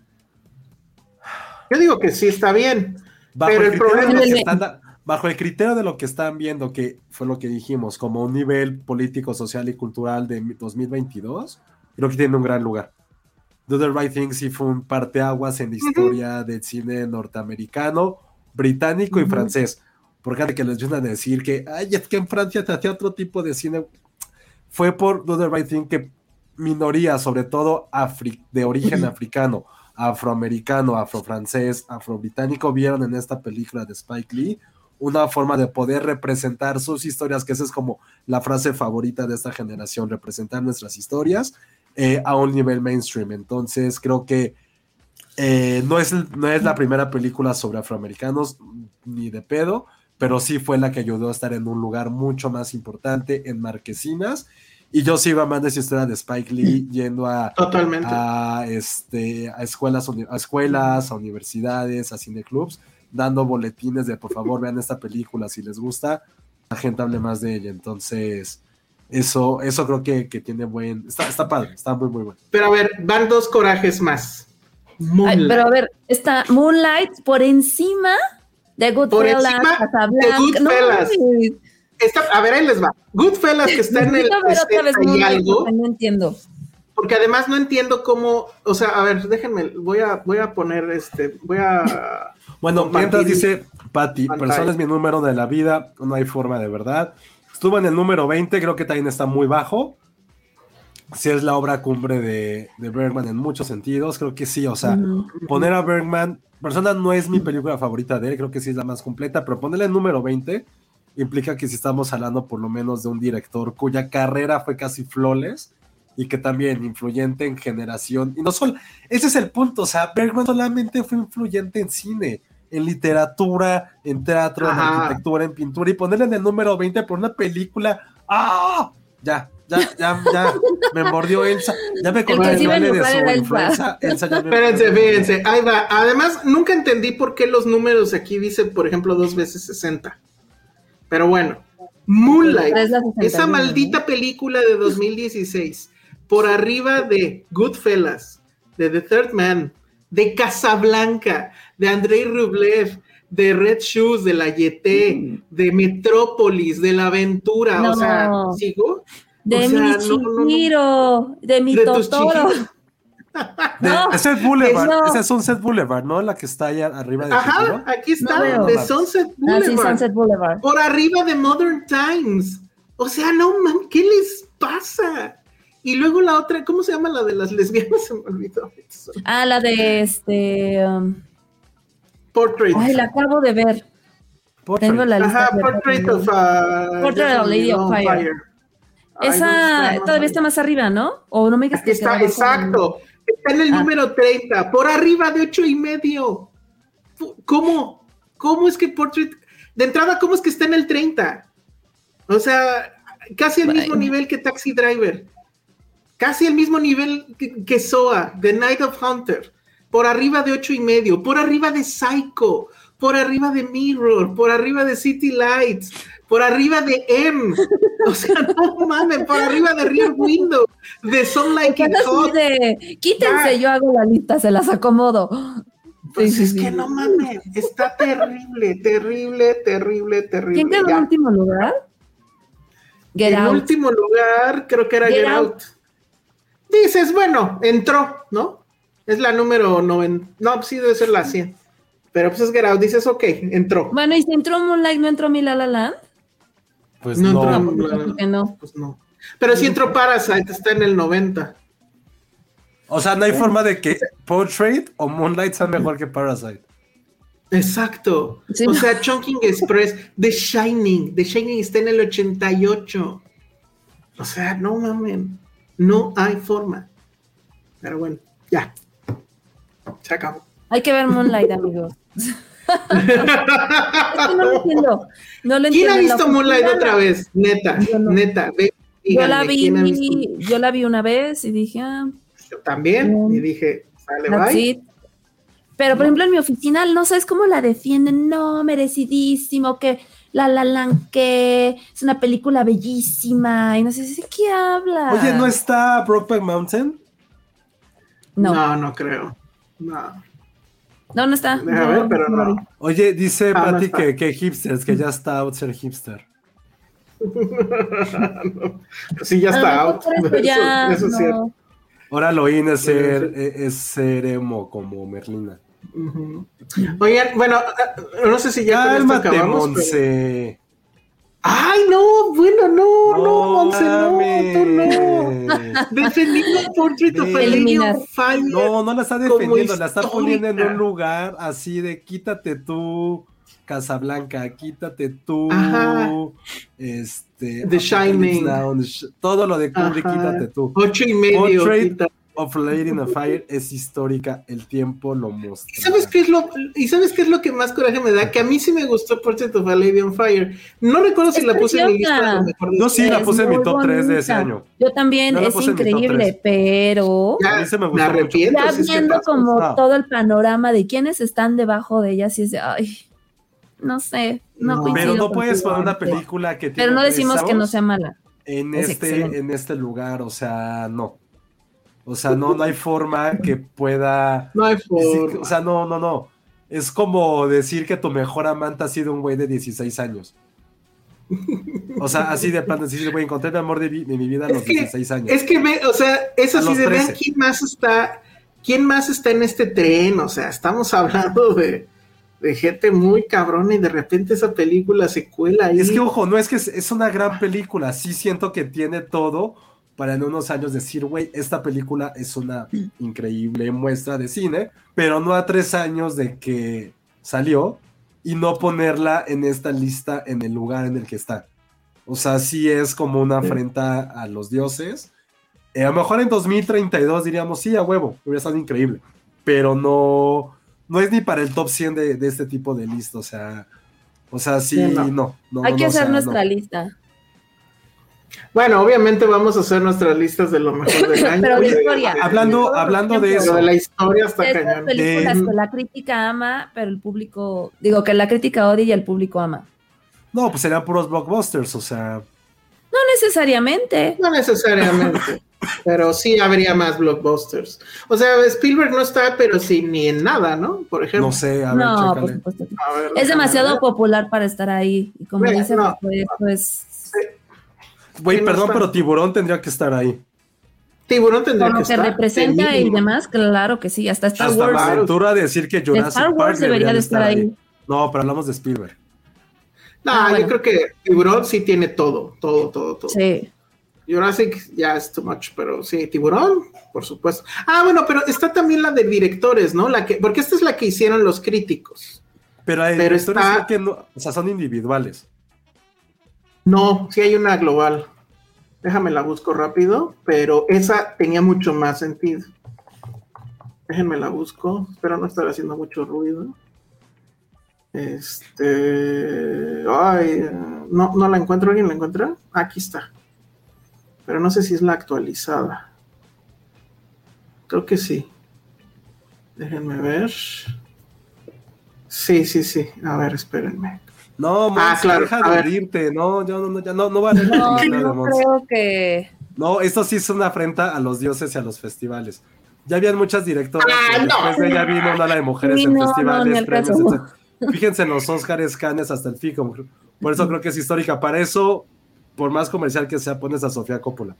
[1.71, 2.97] Yo digo que sí está bien.
[3.33, 4.59] Bajo Pero el, problema es- que están
[5.05, 8.33] bajo el criterio de lo que están viendo, que fue lo que dijimos, como un
[8.33, 11.59] nivel político, social y cultural de 2022,
[11.95, 12.91] creo que tiene un gran lugar.
[13.67, 18.17] Do the Right Thing sí fue un parteaguas en la historia del cine norteamericano,
[18.53, 19.31] británico y Ujú.
[19.31, 19.81] francés.
[20.21, 22.91] Por gente que les vienen a decir que, ay, es que en Francia se hacía
[22.91, 23.85] otro tipo de cine.
[24.69, 26.11] Fue por Do the Right Thing que
[26.57, 33.93] minorías, sobre todo afri- de origen africano, afroamericano, afrofrancés, afrobritánico, vieron en esta película de
[33.93, 34.59] Spike Lee
[34.99, 39.35] una forma de poder representar sus historias, que esa es como la frase favorita de
[39.35, 41.53] esta generación, representar nuestras historias
[41.95, 43.31] eh, a un nivel mainstream.
[43.31, 44.55] Entonces creo que
[45.37, 48.57] eh, no, es, no es la primera película sobre afroamericanos
[49.03, 49.85] ni de pedo,
[50.17, 53.59] pero sí fue la que ayudó a estar en un lugar mucho más importante en
[53.59, 54.47] Marquesinas.
[54.91, 58.07] Y yo sí iba más de esa historia de Spike Lee yendo a, Totalmente.
[58.09, 62.79] a, este, a, escuelas, a escuelas, a universidades, a cineclubs,
[63.15, 66.23] dando boletines de por favor vean esta película si les gusta,
[66.69, 67.69] la gente hable más de ella.
[67.71, 68.61] Entonces,
[69.09, 71.05] eso, eso creo que, que tiene buen.
[71.07, 72.39] Está, está padre, está muy, muy bueno.
[72.51, 74.47] Pero a ver, van dos corajes más.
[75.27, 78.15] Ay, pero a ver, está Moonlight por encima
[78.77, 80.37] de Goodfellas, encima de Casablanca.
[80.37, 80.61] Goodfellas.
[80.61, 80.69] No,
[81.29, 81.51] mames.
[81.99, 82.91] Está- a ver, ahí les va.
[83.13, 85.65] Goodfellas que está en el Necesito ver otra vez 60 y algo.
[85.71, 86.35] no entiendo.
[86.95, 90.89] Porque además no entiendo cómo, o sea, a ver, déjenme, voy a, voy a poner
[90.91, 91.83] este, voy a
[92.61, 96.67] Bueno, mientras dice Patty, persona es mi número de la vida, no hay forma de
[96.67, 97.13] verdad.
[97.53, 99.97] Estuvo en el número 20, creo que también está muy bajo.
[101.13, 104.75] Sí es la obra cumbre de, de Bergman en muchos sentidos, creo que sí, o
[104.75, 104.97] sea,
[105.47, 108.75] poner a Bergman, persona no es mi película favorita de él, creo que sí es
[108.75, 110.65] la más completa, pero ponerle el número 20
[111.17, 115.03] implica que si estamos hablando por lo menos de un director cuya carrera fue casi
[115.03, 115.71] flawless
[116.17, 118.75] y que también influyente en generación, y no solo,
[119.09, 124.23] ese es el punto, o sea, Bergman solamente fue influyente en cine, en literatura, en
[124.23, 128.91] teatro, en arquitectura, en pintura, y ponerle en el número 20 por una película, ¡ah!
[129.21, 130.53] Ya, ya, ya, ya,
[130.93, 131.73] me mordió Elsa,
[132.03, 133.35] ya me convenció sí de su Elsa.
[133.35, 135.87] influencia, Elsa ya me Espérense, fíjense, ahí va.
[135.89, 140.19] Además, nunca entendí por qué los números aquí dice, por ejemplo, dos veces 60.
[141.09, 141.63] Pero bueno,
[142.05, 143.51] Moonlight, Pero es la 61, esa ¿no?
[143.53, 145.89] maldita película de 2016,
[146.27, 148.41] por arriba de Goodfellas,
[148.77, 149.73] de The Third Man,
[150.09, 157.07] de Casablanca, de Andrei Rublev, de Red Shoes, de La Yeté, de Metrópolis, de La
[157.07, 159.03] Aventura, o sea, ¿sigo?
[159.43, 160.47] De O sea, mi no, no, no.
[160.47, 162.49] Chihiro, de mi De tus Totoro.
[163.81, 165.13] De, No, de Sunset Boulevard, no.
[165.19, 166.21] es Sunset Boulevard, ¿no?
[166.21, 167.83] La que está allá arriba de Ajá, Chihiro.
[167.85, 169.63] aquí está, No de Sunset Ah, Boulevard.
[169.65, 170.61] sí, Sunset Boulevard.
[170.61, 172.61] por arriba de Modern Times.
[172.95, 175.35] O sea, no man, ¿qué les pasa?
[175.87, 178.03] Y luego la otra, ¿cómo se llama la de las lesbianas?
[178.07, 178.71] Se me olvidó.
[179.23, 180.83] Ah, la de este.
[180.83, 181.13] um,
[182.31, 182.75] Portrait.
[182.75, 183.85] ay, la acabo de ver.
[184.63, 184.91] Portrait.
[184.91, 185.45] Tengo la lista.
[185.45, 188.31] Ajá, Portrait of a Portrait of a Lady on Fire.
[189.17, 191.23] Ay, Esa todavía está más arriba, ¿no?
[191.29, 192.97] O no me digas que está, exacto.
[193.27, 193.77] Está en el Ah.
[193.79, 196.49] número 30, por arriba de ocho y medio.
[197.45, 198.07] ¿Cómo?
[198.39, 199.31] ¿Cómo es que Portrait?
[199.75, 201.45] De entrada, ¿cómo es que está en el 30?
[202.27, 202.91] O sea,
[203.37, 205.25] casi el mismo nivel que Taxi Driver.
[206.17, 209.51] Casi el mismo nivel que, que Soa, The Night of Hunter.
[209.89, 214.51] Por arriba de ocho y medio, por arriba de Psycho, por arriba de Mirror, por
[214.51, 215.91] arriba de City Lights,
[216.27, 217.53] por arriba de M.
[218.07, 220.65] O sea, no mames, por arriba de Rear Window,
[221.03, 222.29] de Hot.
[222.29, 225.29] así de, quítense, yo hago la lista, se las acomodo.
[226.13, 226.61] Pues Sí, es sí.
[226.61, 230.55] que no mames, está terrible, terrible, terrible, terrible.
[230.55, 231.73] ¿Quién quedó en último lugar?
[233.15, 233.53] Get en Out.
[233.53, 235.53] último lugar, creo que era Get Get, Out.
[235.53, 235.63] Out.
[236.69, 238.65] Dices, bueno, entró, ¿no?
[239.05, 240.27] Es la número 90.
[240.39, 241.55] No, pues sí debe ser la 100.
[242.11, 242.79] Pero pues es Get Out.
[242.79, 243.91] Dices, ok, entró.
[243.91, 245.95] Bueno, y si entró Moonlight, ¿no entró Mi La La Land?
[247.01, 247.89] Pues No no, entró.
[247.89, 248.57] ¿Por qué no?
[248.59, 248.99] Pues no.
[249.39, 251.55] Pero sí entró Parasite, está en el 90.
[252.87, 256.63] O sea, no hay forma de que Portrait o Moonlight sean mejor que Parasite.
[257.51, 258.43] Exacto.
[258.53, 258.65] Sí.
[258.67, 261.15] O sea, Chunking Express, The Shining.
[261.15, 263.21] The Shining está en el 88.
[264.17, 265.39] O sea, no mamen.
[265.77, 266.87] No hay forma.
[267.81, 268.17] Pero bueno,
[268.49, 268.73] ya.
[270.01, 270.43] Se acabó.
[270.69, 271.93] Hay que ver Moonlight, amigos.
[272.17, 272.33] Es
[274.27, 275.07] que no lo entiendo.
[275.43, 275.91] No lo ¿Quién entiendo.
[275.91, 277.29] ha La visto Moonlight otra vez?
[277.33, 278.11] Neta, Yo no.
[278.11, 278.51] neta.
[278.57, 278.73] Ve
[279.03, 282.09] Yo la vi, ¿quién ha yo la vi una vez y dije, ah,
[282.49, 283.31] Yo también.
[283.31, 284.59] Y dije, sale, bye.
[284.59, 284.83] it.
[285.77, 288.29] Pero, por ejemplo, en mi oficina, no sabes cómo la defienden.
[288.29, 289.99] No, merecidísimo, que
[290.35, 293.79] La La Land, que es una película bellísima.
[293.79, 295.13] Y no sé ¿de qué habla.
[295.13, 296.99] Oye, ¿no está Brokeback Mountain?
[298.35, 299.33] No, no, No, no creo.
[299.79, 300.23] No.
[301.13, 301.57] no, está.
[301.59, 302.67] Deja No, ver, pero no no.
[302.79, 303.97] Oye, dice Ah, no está.
[303.97, 306.25] que, que hipsters, que ya está out ser hipster.
[309.23, 310.01] Sí, ya está out.
[310.03, 311.17] eso Eso- ya eso es no.
[311.17, 311.51] cierto.
[312.11, 315.59] Ahora lo in es ser, es ser emo como Merlina.
[315.93, 316.45] Ujú.
[316.99, 319.63] Oigan, bueno, ah, no sé si ya con esto Cálmate, acabamos.
[319.63, 320.59] pero- Monse.
[321.47, 324.17] Ay, no, bueno, no, no, Monse, no,
[324.53, 325.55] tú no.
[325.91, 327.95] Defendiendo Portrait of a Lady Eliminar.
[327.97, 328.41] on Fire.
[328.43, 333.25] No, no la está defendiendo, la está poniendo en un lugar así de quítate tú,
[333.63, 336.09] Casablanca, quítate tú, Ajá.
[336.79, 338.45] este, The Shining.
[338.45, 340.15] Now, The Sh- todo lo de Kubrick, Ajá.
[340.15, 340.71] quítate tú.
[340.75, 341.39] Ocho y medio.
[341.63, 342.07] Portrait quita.
[342.35, 345.73] Of Lady in a Fire es histórica, el tiempo lo muestra.
[345.77, 348.31] ¿Y sabes qué es lo y sabes qué es lo que más coraje me da?
[348.31, 350.57] Que a mí sí me gustó Portrait of a Lady on Fire.
[350.81, 353.43] No recuerdo si Es la puse en mi lista lo mejor Yo sí la puse
[353.43, 354.55] en mi top 3 de ese bonita.
[354.55, 354.63] año.
[354.79, 358.17] Yo también, es increíble, pero Ya, A mí se me me gustó mucho.
[358.19, 358.59] arrepiento.
[358.63, 359.75] ya si es que viendo como No.
[359.75, 362.97] todo el panorama de quiénes están debajo de ella, sí es de, ay,
[363.79, 364.81] no sé, no, No.
[364.81, 367.81] coincido Pero no puedes poner una película que Pero tiene no decimos que no sea
[367.81, 368.17] mala.
[368.45, 369.37] en es este, excelente.
[369.39, 371.17] en este lugar, o sea, no.
[372.05, 375.39] O sea, no, no hay forma que pueda No hay forma.
[375.41, 376.27] o sea, no, no, no.
[376.69, 380.35] Es como decir que tu mejor amante ha sido un güey de 16 años.
[381.99, 384.59] O sea, así de plano decir, güey, encontré el amor de, mi vida a los
[384.59, 385.29] Es que- 16 años.
[385.31, 387.13] Es que, ve, o sea, eso sí, de vean 13.
[387.23, 388.21] quién más está,
[388.63, 391.87] quién más está en este tren, o sea, estamos hablando de,
[392.41, 395.79] de gente muy cabrona y de repente esa película se cuela ahí.
[395.79, 397.91] Es que, ojo, no es que es, es una gran película.
[397.93, 399.55] Sí siento que tiene todo
[399.95, 402.67] para en unos años decir, güey, esta película es una
[402.99, 407.79] increíble muestra de cine, pero no a tres años de que salió
[408.23, 411.47] y no ponerla en esta lista en el lugar en el que está.
[412.05, 415.11] O sea, sí es como una afrenta a los dioses.
[415.73, 418.99] Eh, a lo mejor en 2032 diríamos, sí, a huevo, hubiera estado increíble,
[419.43, 420.55] pero no,
[420.87, 423.67] no es ni para el top 100 de, de este tipo de lista, o sea,
[424.31, 425.07] o sea, sí, Sí, no.
[425.07, 425.35] no.
[425.51, 426.49] no, Hay que no, o hacer sea, nuestra no.
[426.49, 426.97] lista.
[428.53, 431.41] Bueno, obviamente vamos a hacer nuestras listas de lo mejor del año.
[431.41, 432.15] Pero de historia.
[432.21, 434.85] Hablando, hablando de Pero eso, de la historia está Esas cañón.
[434.85, 438.91] películas Eh, que la crítica ama, pero el público, digo que la crítica odia y
[438.91, 439.65] el público ama.
[440.33, 442.21] no, pues serían puros blockbusters, o sea,
[442.91, 444.15] No necesariamente.
[444.19, 445.19] No necesariamente,
[445.83, 447.79] pero sí habría más blockbusters.
[448.07, 450.83] O sea, Spielberg no está, pero sí ni en nada, ¿no?
[450.89, 451.27] Por ejemplo.
[451.27, 452.67] no sé, a ver, No, por supuesto.
[452.87, 453.79] A ver, Es demasiado ver.
[453.79, 455.11] popular para estar ahí.
[455.19, 455.97] Y como dice, no.
[456.01, 456.85] pues, pues,
[458.21, 460.19] Güey, perdón, pero Tiburón tendría que estar ahí.
[461.07, 462.05] Tiburón tendría por lo que que estar.
[462.11, 464.09] representa de y demás, claro que sí.
[464.09, 464.73] Hasta Star Hasta Wars.
[464.73, 467.53] me aventura a decir que Jurassic Star Wars Park debería de estar ahí.
[467.87, 468.97] No, pero hablamos de Spielberg.
[470.03, 473.09] No, Ah, yo creo que Tiburón sí tiene todo, todo, todo, todo.
[473.09, 473.51] Sí.
[474.07, 477.43] Jurassic ya es too much, pero sí, Tiburón, por supuesto.
[477.65, 479.89] Ah, bueno, pero está también la de directores, ¿no?
[479.89, 482.21] La que, porque esta es la que hicieron los críticos.
[482.65, 485.27] Pero hay Pero directores está- que no, o sea, son individuales.
[486.65, 488.07] No, sí hay una global.
[488.81, 492.43] Déjame la busco rápido, pero esa tenía mucho más sentido.
[493.87, 494.87] Déjenme la busco.
[494.91, 496.47] Espero no estar haciendo mucho ruido.
[497.93, 499.85] Este.
[499.89, 500.49] Ay,
[500.89, 501.69] no, no la encuentro.
[501.69, 502.35] ¿Alguien la encuentra?
[502.51, 503.11] Aquí está.
[504.25, 505.91] Pero no sé si es la actualizada.
[507.67, 508.29] Creo que sí.
[509.55, 510.31] Déjenme ver.
[512.07, 512.89] Sí, sí, sí.
[513.03, 514.01] A ver, espérenme.
[514.37, 515.67] No, Monse, Ah, claro, deja a de ver.
[515.67, 516.11] irte.
[516.13, 519.29] No, ya no, no, ya no, no vale la No, no creo que.
[519.55, 522.41] No, esto sí es una afrenta a los dioses y a los festivales.
[522.85, 523.87] Ya habían muchas directoras.
[523.89, 524.25] Ah, no.
[524.47, 527.21] Después de ella vino una de mujeres Sí, en no, no, festivales, al premios, etc.
[527.71, 529.73] Fíjense en los Oscars, Cannes, hasta el FICOM.
[530.19, 531.19] Por eso creo que es histórica.
[531.19, 531.85] Para eso,
[532.35, 534.35] por más comercial que sea, pones a Sofía Coppola.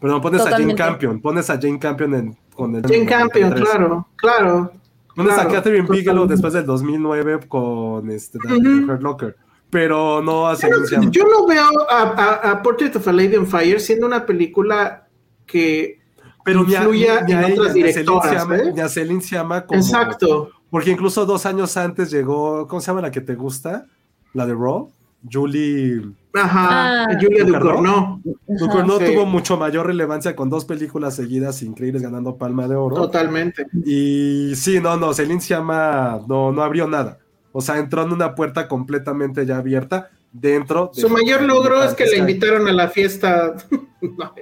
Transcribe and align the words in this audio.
Perdón, 0.00 0.22
pones 0.22 0.40
a 0.40 0.44
Totalmente. 0.44 0.82
Jane 0.82 0.90
Campion. 0.92 1.20
Pones 1.20 1.50
a 1.50 1.60
Jane 1.60 1.78
Campion 1.78 2.14
en, 2.14 2.38
con 2.54 2.74
el. 2.74 2.82
Jane 2.82 3.04
Campion, 3.06 3.50
93. 3.50 3.68
claro, 3.68 4.08
claro. 4.16 4.72
Pones 5.16 5.34
claro, 5.34 5.48
a 5.50 5.52
Catherine 5.52 5.86
Bigelow 5.88 6.26
después 6.26 6.52
del 6.52 6.64
2009 6.66 7.40
con 7.48 8.10
este, 8.10 8.38
The 8.38 8.54
Ujú. 8.54 8.90
Hurt 8.92 9.02
Locker. 9.02 9.36
Pero 9.70 10.20
no 10.22 10.48
hace 10.48 10.68
no, 10.68 11.10
yo 11.10 11.24
no 11.28 11.46
veo 11.46 11.62
a, 11.88 12.02
a- 12.02 12.50
a 12.50 12.62
Portrait 12.62 12.94
of 12.96 13.06
a 13.06 13.12
Lady 13.12 13.36
on 13.36 13.46
Fire 13.46 13.80
siendo 13.80 14.06
una 14.06 14.26
película 14.26 15.06
que 15.46 16.00
Pero 16.44 16.64
ni 16.64 16.74
a, 16.74 16.78
influya 16.78 17.20
ni 17.22 17.32
a 17.32 17.46
en 17.46 17.52
otras 17.52 17.74
ni 17.74 17.82
a 17.82 17.86
Celine 17.86 17.86
directoras, 17.92 18.32
Sciamma- 18.48 18.84
¿eh? 18.84 18.88
Celine 18.88 19.20
Sciamma 19.20 19.66
como- 19.66 19.80
exacto 19.80 20.50
Porque 20.70 20.90
incluso 20.90 21.24
dos 21.24 21.46
años 21.46 21.76
antes 21.76 22.10
llegó, 22.10 22.66
¿cómo 22.66 22.80
se 22.80 22.88
llama 22.88 23.00
la 23.02 23.10
que 23.12 23.20
te 23.20 23.34
gusta? 23.36 23.86
La 24.32 24.44
de 24.46 24.54
Raw, 24.54 24.90
Julie 25.30 26.02
ajá 26.32 27.04
Ah. 27.04 27.18
Julia 27.20 27.44
Ducournau. 27.44 28.20
Ducournau 28.46 28.98
sí. 29.00 29.06
tuvo 29.12 29.26
mucho 29.26 29.56
mayor 29.56 29.86
relevancia 29.86 30.36
con 30.36 30.48
dos 30.48 30.64
películas 30.64 31.16
seguidas 31.16 31.62
increíbles 31.62 32.02
ganando 32.02 32.36
Palma 32.36 32.68
de 32.68 32.76
Oro. 32.76 32.96
totalmente 32.96 33.66
Y 33.84 34.52
sí, 34.54 34.80
no, 34.80 34.96
no, 34.96 35.12
Celine 35.12 35.40
Sciamma 35.40 36.20
no, 36.28 36.52
no 36.52 36.62
abrió 36.62 36.86
nada. 36.86 37.18
O 37.52 37.60
sea, 37.60 37.78
entró 37.78 38.02
en 38.04 38.12
una 38.12 38.34
puerta 38.34 38.68
completamente 38.68 39.44
ya 39.44 39.56
abierta. 39.58 40.10
dentro. 40.32 40.92
de- 40.94 41.00
Su 41.00 41.08
mayor 41.08 41.42
logro 41.42 41.82
es 41.82 41.94
que 41.94 42.06
le 42.06 42.18
invitaron 42.18 42.68
a 42.68 42.72
la 42.72 42.86
fiesta. 42.88 43.54
No, 44.02 44.34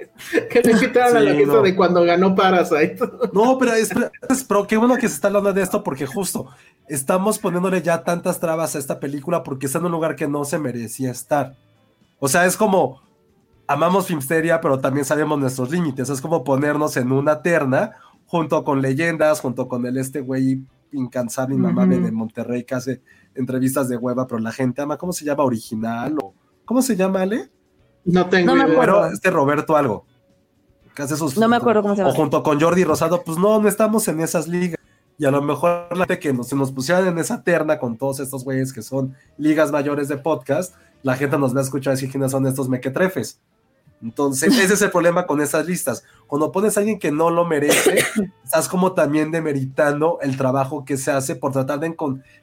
que 0.49 0.61
le 0.61 0.71
invitaron 0.71 1.17
a 1.17 1.19
la 1.19 1.33
no. 1.33 1.61
de 1.61 1.75
cuando 1.75 2.03
ganó 2.03 2.35
Parasite. 2.35 2.97
No, 3.33 3.57
pero 3.57 3.73
es, 3.73 3.91
pero 4.47 4.67
qué 4.67 4.77
bueno 4.77 4.95
que 4.95 5.07
se 5.07 5.15
está 5.15 5.27
hablando 5.27 5.53
de 5.53 5.61
esto 5.61 5.83
porque 5.83 6.05
justo 6.05 6.47
estamos 6.87 7.39
poniéndole 7.39 7.81
ya 7.81 8.03
tantas 8.03 8.39
trabas 8.39 8.75
a 8.75 8.79
esta 8.79 8.99
película 8.99 9.43
porque 9.43 9.67
está 9.67 9.79
en 9.79 9.85
un 9.85 9.91
lugar 9.91 10.15
que 10.15 10.27
no 10.27 10.45
se 10.45 10.59
merecía 10.59 11.11
estar. 11.11 11.55
O 12.19 12.27
sea, 12.27 12.45
es 12.45 12.57
como 12.57 13.01
amamos 13.67 14.07
Filmsteria, 14.07 14.59
pero 14.61 14.79
también 14.79 15.05
sabemos 15.05 15.39
nuestros 15.39 15.69
límites. 15.69 16.09
Es 16.09 16.21
como 16.21 16.43
ponernos 16.43 16.97
en 16.97 17.11
una 17.11 17.41
terna 17.41 17.95
junto 18.25 18.63
con 18.63 18.81
leyendas, 18.81 19.39
junto 19.41 19.67
con 19.67 19.85
el 19.85 19.97
este 19.97 20.21
güey 20.21 20.63
incansable, 20.91 21.55
inmamable 21.55 21.97
Ujú. 21.97 22.05
de 22.05 22.11
Monterrey 22.11 22.63
que 22.63 22.75
hace 22.75 23.01
entrevistas 23.35 23.87
de 23.89 23.97
hueva, 23.97 24.25
pero 24.27 24.39
la 24.39 24.51
gente 24.51 24.81
ama. 24.81 24.97
¿Cómo 24.97 25.13
se 25.13 25.23
llama? 25.25 25.43
Original 25.43 26.17
o 26.21 26.33
¿cómo 26.65 26.81
se 26.81 26.95
llama, 26.95 27.21
Ale? 27.21 27.49
No 28.05 28.27
tengo 28.29 28.47
No 28.47 28.55
me 28.55 28.63
idea. 28.63 28.73
acuerdo. 28.73 29.01
Pero 29.01 29.13
este 29.13 29.29
Roberto 29.31 29.75
algo. 29.75 30.05
Que 30.95 31.03
hace 31.03 31.15
sus 31.15 31.37
No 31.37 31.47
me 31.47 31.55
acuerdo 31.57 31.81
cómo 31.81 31.95
se 31.95 32.01
O 32.01 32.05
llama. 32.05 32.15
junto 32.17 32.43
con 32.43 32.59
Jordi 32.59 32.83
Rosado, 32.83 33.23
pues 33.23 33.37
no, 33.37 33.59
no 33.61 33.67
estamos 33.67 34.07
en 34.07 34.19
esas 34.21 34.47
ligas. 34.47 34.77
Y 35.17 35.25
a 35.25 35.31
lo 35.31 35.41
mejor 35.41 35.87
la 35.91 36.05
gente 36.05 36.19
que 36.19 36.33
nos, 36.33 36.47
se 36.47 36.55
nos 36.55 36.71
pusieran 36.71 37.05
en 37.07 37.17
esa 37.19 37.43
terna 37.43 37.77
con 37.77 37.97
todos 37.97 38.19
estos 38.21 38.43
güeyes 38.45 38.71
que 38.71 38.81
son 38.81 39.15
ligas 39.37 39.69
mayores 39.71 40.07
de 40.07 40.17
podcast, 40.17 40.73
la 41.03 41.15
gente 41.15 41.37
nos 41.37 41.53
va 41.53 41.59
a 41.59 41.63
escuchar 41.63 41.93
decir 41.93 42.09
quiénes 42.09 42.31
son 42.31 42.47
estos 42.47 42.69
mequetrefes. 42.69 43.39
Entonces, 44.01 44.57
ese 44.57 44.75
es 44.75 44.81
el 44.81 44.91
problema 44.91 45.27
con 45.27 45.41
esas 45.41 45.65
listas. 45.65 46.05
Cuando 46.25 46.53
pones 46.53 46.77
a 46.77 46.79
alguien 46.79 46.99
que 46.99 47.11
no 47.11 47.29
lo 47.29 47.43
merece, 47.45 47.99
estás 48.45 48.69
como 48.69 48.93
también 48.93 49.29
demeritando 49.29 50.19
el 50.21 50.37
trabajo 50.37 50.85
que 50.85 50.95
se 50.95 51.11
hace 51.11 51.35
por 51.35 51.51
tratar 51.51 51.81
de, 51.81 51.93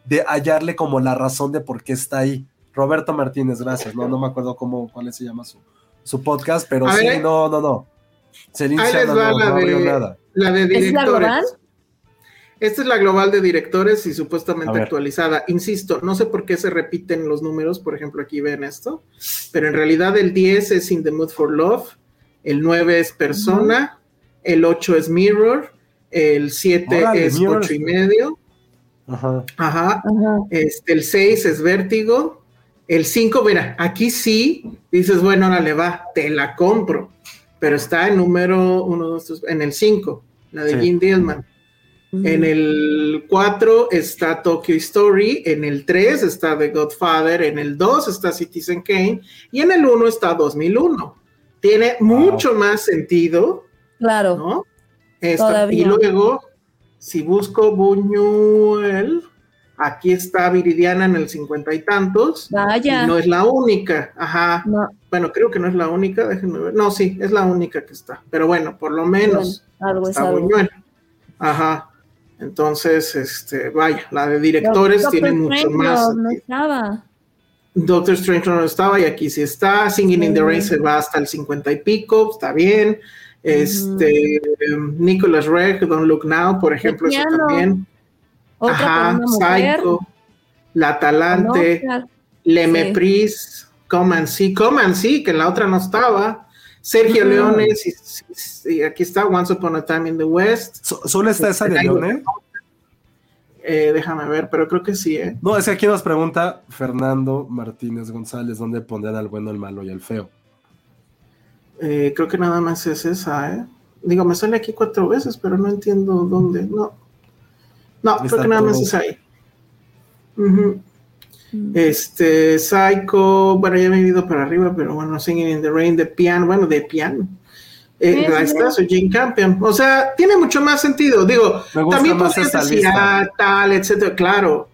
de 0.04 0.22
hallarle 0.28 0.76
como 0.76 1.00
la 1.00 1.14
razón 1.14 1.52
de 1.52 1.60
por 1.62 1.82
qué 1.82 1.94
está 1.94 2.18
ahí. 2.18 2.46
Roberto 2.76 3.12
Martínez, 3.12 3.60
gracias. 3.60 3.94
No, 3.94 4.06
no 4.06 4.18
me 4.20 4.26
acuerdo 4.28 4.54
cómo, 4.54 4.88
cuál 4.92 5.12
se 5.12 5.24
llama 5.24 5.44
su, 5.44 5.58
su 6.04 6.22
podcast, 6.22 6.68
pero 6.68 6.86
A 6.86 6.92
sí, 6.94 7.06
ver, 7.06 7.20
no, 7.22 7.48
no, 7.48 7.60
no. 7.60 7.86
Celine 8.52 8.82
Ahí 8.82 8.92
les 8.92 9.06
Shannon 9.06 9.18
va 9.18 9.30
no, 9.30 9.38
la 9.38 9.48
no 9.50 9.56
de- 9.56 9.80
nada. 9.84 10.18
La 10.34 10.52
de 10.52 10.62
¿Es 10.64 10.68
la 10.68 10.76
directores. 10.78 11.18
global? 11.28 11.44
Esta 12.58 12.82
es 12.82 12.88
la 12.88 12.96
global 12.96 13.30
de 13.30 13.40
directores 13.42 14.06
y 14.06 14.14
supuestamente 14.14 14.78
actualizada. 14.80 15.44
Insisto, 15.48 16.00
no 16.02 16.14
sé 16.14 16.24
por 16.26 16.44
qué 16.46 16.56
se 16.56 16.70
repiten 16.70 17.28
los 17.28 17.42
números, 17.42 17.78
por 17.80 17.94
ejemplo, 17.94 18.22
aquí 18.22 18.40
ven 18.40 18.64
esto, 18.64 19.02
pero 19.52 19.68
en 19.68 19.74
realidad 19.74 20.16
el 20.16 20.32
10 20.32 20.70
es 20.70 20.90
In 20.90 21.02
the 21.02 21.10
Mood 21.10 21.28
for 21.30 21.50
Love, 21.50 21.96
el 22.44 22.62
9 22.62 22.98
es 23.00 23.12
Persona, 23.12 23.98
el 24.42 24.64
8 24.64 24.96
es 24.96 25.08
Mirror, 25.10 25.70
el 26.10 26.50
7 26.50 26.98
Órale, 27.02 27.26
es 27.26 27.38
Mirror. 27.38 27.56
8 27.58 27.74
y 27.74 27.78
medio, 27.78 28.38
Ajá. 29.06 29.44
ajá, 29.58 30.02
Ajá. 30.02 30.38
este, 30.50 30.94
el 30.94 31.04
6 31.04 31.44
es 31.44 31.60
Vértigo, 31.60 32.42
el 32.88 33.04
5, 33.04 33.42
mira, 33.44 33.74
aquí 33.78 34.10
sí 34.10 34.64
dices, 34.92 35.20
bueno, 35.22 35.46
ahora 35.46 35.60
le 35.60 35.72
va, 35.72 36.04
te 36.14 36.30
la 36.30 36.54
compro, 36.54 37.10
pero 37.58 37.76
está 37.76 38.08
en 38.08 38.16
número 38.18 38.84
1, 38.84 39.08
2, 39.08 39.24
3, 39.26 39.42
en 39.48 39.62
el 39.62 39.72
5, 39.72 40.24
la 40.52 40.64
de 40.64 40.70
Sí. 40.72 40.86
Gene 40.86 40.98
Dillman. 40.98 41.46
En 42.12 42.44
el 42.44 43.26
4 43.28 43.90
está 43.90 44.40
Tokyo 44.40 44.74
Story, 44.76 45.42
en 45.44 45.64
el 45.64 45.84
3 45.84 46.22
está 46.22 46.56
The 46.56 46.68
Godfather, 46.68 47.42
en 47.42 47.58
el 47.58 47.76
2 47.76 48.08
está 48.08 48.32
Citizen 48.32 48.80
Kane 48.82 49.20
y 49.50 49.60
en 49.60 49.72
el 49.72 49.84
1 49.84 50.06
está 50.06 50.32
2001. 50.32 51.14
Tiene 51.60 51.96
mucho 52.00 52.54
más 52.54 52.82
sentido, 52.82 53.64
Claro. 53.98 54.36
¿no? 54.36 54.64
Todavía. 55.36 55.78
Y 55.78 55.84
luego, 55.84 56.40
si 56.98 57.22
busco 57.22 57.74
Buñuel, 57.74 59.22
aquí 59.78 60.12
está 60.12 60.48
Viridiana 60.50 61.04
en 61.04 61.16
el 61.16 61.28
cincuenta 61.28 61.72
y 61.74 61.80
tantos. 61.80 62.48
Vaya. 62.50 63.04
Y 63.04 63.06
no 63.06 63.18
es 63.18 63.26
la 63.26 63.44
única, 63.44 64.12
ajá. 64.16 64.62
No, 64.66 64.88
Bueno, 65.10 65.32
creo 65.32 65.50
que 65.50 65.58
no 65.58 65.68
es 65.68 65.74
la 65.74 65.88
única, 65.88 66.26
déjenme 66.26 66.58
ver. 66.58 66.74
No, 66.74 66.90
sí, 66.90 67.18
es 67.20 67.30
la 67.30 67.42
única 67.42 67.84
que 67.84 67.92
está. 67.92 68.22
Pero 68.30 68.46
bueno, 68.46 68.76
por 68.78 68.92
lo 68.92 69.06
menos 69.06 69.64
bueno, 69.78 69.92
algo 69.92 70.04
es 70.04 70.10
está 70.10 70.28
algo. 70.28 70.40
Buñuel. 70.40 70.70
Ajá. 71.38 71.90
Entonces, 72.38 73.14
este, 73.14 73.70
vaya, 73.70 74.02
la 74.10 74.26
de 74.26 74.40
directores 74.40 75.02
Doctor 75.02 75.20
tiene 75.20 75.32
mucho 75.32 75.70
más. 75.70 76.00
No, 76.00 76.14
no 76.14 76.30
estaba. 76.30 77.04
Doctor 77.74 78.14
Strange 78.14 78.48
no 78.48 78.64
estaba 78.64 78.98
y 79.00 79.04
aquí 79.04 79.28
sí 79.28 79.42
está. 79.42 79.90
Singing 79.90 80.22
in 80.22 80.34
the 80.34 80.42
Rain 80.42 80.62
se 80.62 80.78
va 80.78 80.96
hasta 80.96 81.18
el 81.18 81.26
50 81.26 81.72
y 81.72 81.76
pico, 81.80 82.30
está 82.32 82.52
bien. 82.52 82.98
Este, 83.42 84.40
um, 84.74 84.94
Nicholas 84.98 85.46
Reg, 85.46 85.86
Don't 85.86 86.06
Look 86.06 86.24
Now, 86.24 86.58
por 86.58 86.72
ejemplo, 86.72 87.08
eso 87.08 87.22
también. 87.36 87.86
Otra 88.58 88.74
Ajá, 88.76 89.12
con 89.12 89.24
una 89.24 89.26
mujer. 89.26 89.76
Psycho, 89.76 90.00
La 90.74 90.92
con 90.92 91.00
Talante, 91.00 91.74
Oscar. 91.84 92.06
Le 92.44 92.64
sí. 92.64 92.70
Mepris, 92.70 93.68
Come 93.88 94.16
and 94.16 94.26
See, 94.26 94.54
Come 94.54 94.82
and 94.82 94.94
See, 94.94 95.22
que 95.22 95.30
en 95.32 95.38
la 95.38 95.48
otra 95.48 95.66
no 95.66 95.76
estaba. 95.76 96.46
Sergio. 96.80 97.24
Leones, 97.24 98.64
y, 98.64 98.82
aquí 98.82 99.02
está 99.02 99.26
Once 99.26 99.52
Upon 99.52 99.74
a 99.74 99.84
Time 99.84 100.08
in 100.08 100.18
the 100.18 100.24
West. 100.24 100.84
So- 100.84 101.00
¿Solo 101.08 101.30
está 101.30 101.48
esa 101.48 101.66
de 101.66 101.82
Leone? 101.82 102.22
Eh, 103.68 103.90
déjame 103.92 104.24
ver, 104.28 104.48
pero 104.48 104.68
creo 104.68 104.84
que 104.84 104.94
sí, 104.94 105.16
¿eh? 105.16 105.36
No, 105.42 105.56
es 105.56 105.64
que 105.64 105.72
aquí 105.72 105.88
nos 105.88 106.00
pregunta 106.00 106.62
Fernando 106.68 107.48
Martínez 107.50 108.12
González 108.12 108.58
dónde 108.58 108.80
pondrán 108.80 109.16
al 109.16 109.26
bueno, 109.26 109.50
el 109.50 109.58
malo 109.58 109.82
y 109.82 109.88
el 109.88 110.00
feo. 110.00 110.30
Eh, 111.80 112.12
creo 112.14 112.28
que 112.28 112.38
nada 112.38 112.60
más 112.60 112.86
es 112.86 113.04
esa, 113.04 113.52
¿eh? 113.52 113.66
Digo, 114.02 114.24
me 114.24 114.36
sale 114.36 114.56
aquí 114.56 114.72
cuatro 114.72 115.08
veces, 115.08 115.36
pero 115.36 115.58
no 115.58 115.68
entiendo 115.68 116.14
dónde. 116.20 116.62
No, 116.62 116.94
no, 118.06 118.16
creo 118.18 118.26
está 118.26 118.42
que 118.42 118.48
nada 118.48 118.62
más 118.62 118.80
es 118.80 118.94
ahí. 118.94 119.18
Mm. 120.36 120.72
Este, 121.74 122.58
Psycho, 122.58 123.58
bueno, 123.58 123.76
ya 123.76 123.88
me 123.88 123.98
he 123.98 124.06
ido 124.06 124.26
para 124.26 124.42
arriba, 124.42 124.72
pero 124.76 124.94
bueno, 124.94 125.18
Singing 125.18 125.48
in 125.48 125.62
the 125.62 125.70
Rain 125.70 125.96
de 125.96 126.06
piano, 126.06 126.46
bueno, 126.46 126.66
de 126.66 126.82
piano. 126.82 127.26
Eh, 127.98 128.26
Sí, 128.26 128.32
ahí 128.32 128.44
está, 128.44 128.70
soy 128.70 128.86
Jane 128.88 129.08
Campion. 129.10 129.58
O 129.60 129.72
sea, 129.72 130.14
tiene 130.16 130.36
mucho 130.36 130.60
más 130.60 130.82
sentido. 130.82 131.24
Digo, 131.24 131.62
también 131.90 132.18
podrías 132.18 132.52
decir, 132.52 132.76
lista. 132.76 132.92
ah, 133.20 133.28
tal, 133.38 133.72
etcétera, 133.72 134.14
claro. 134.14 134.68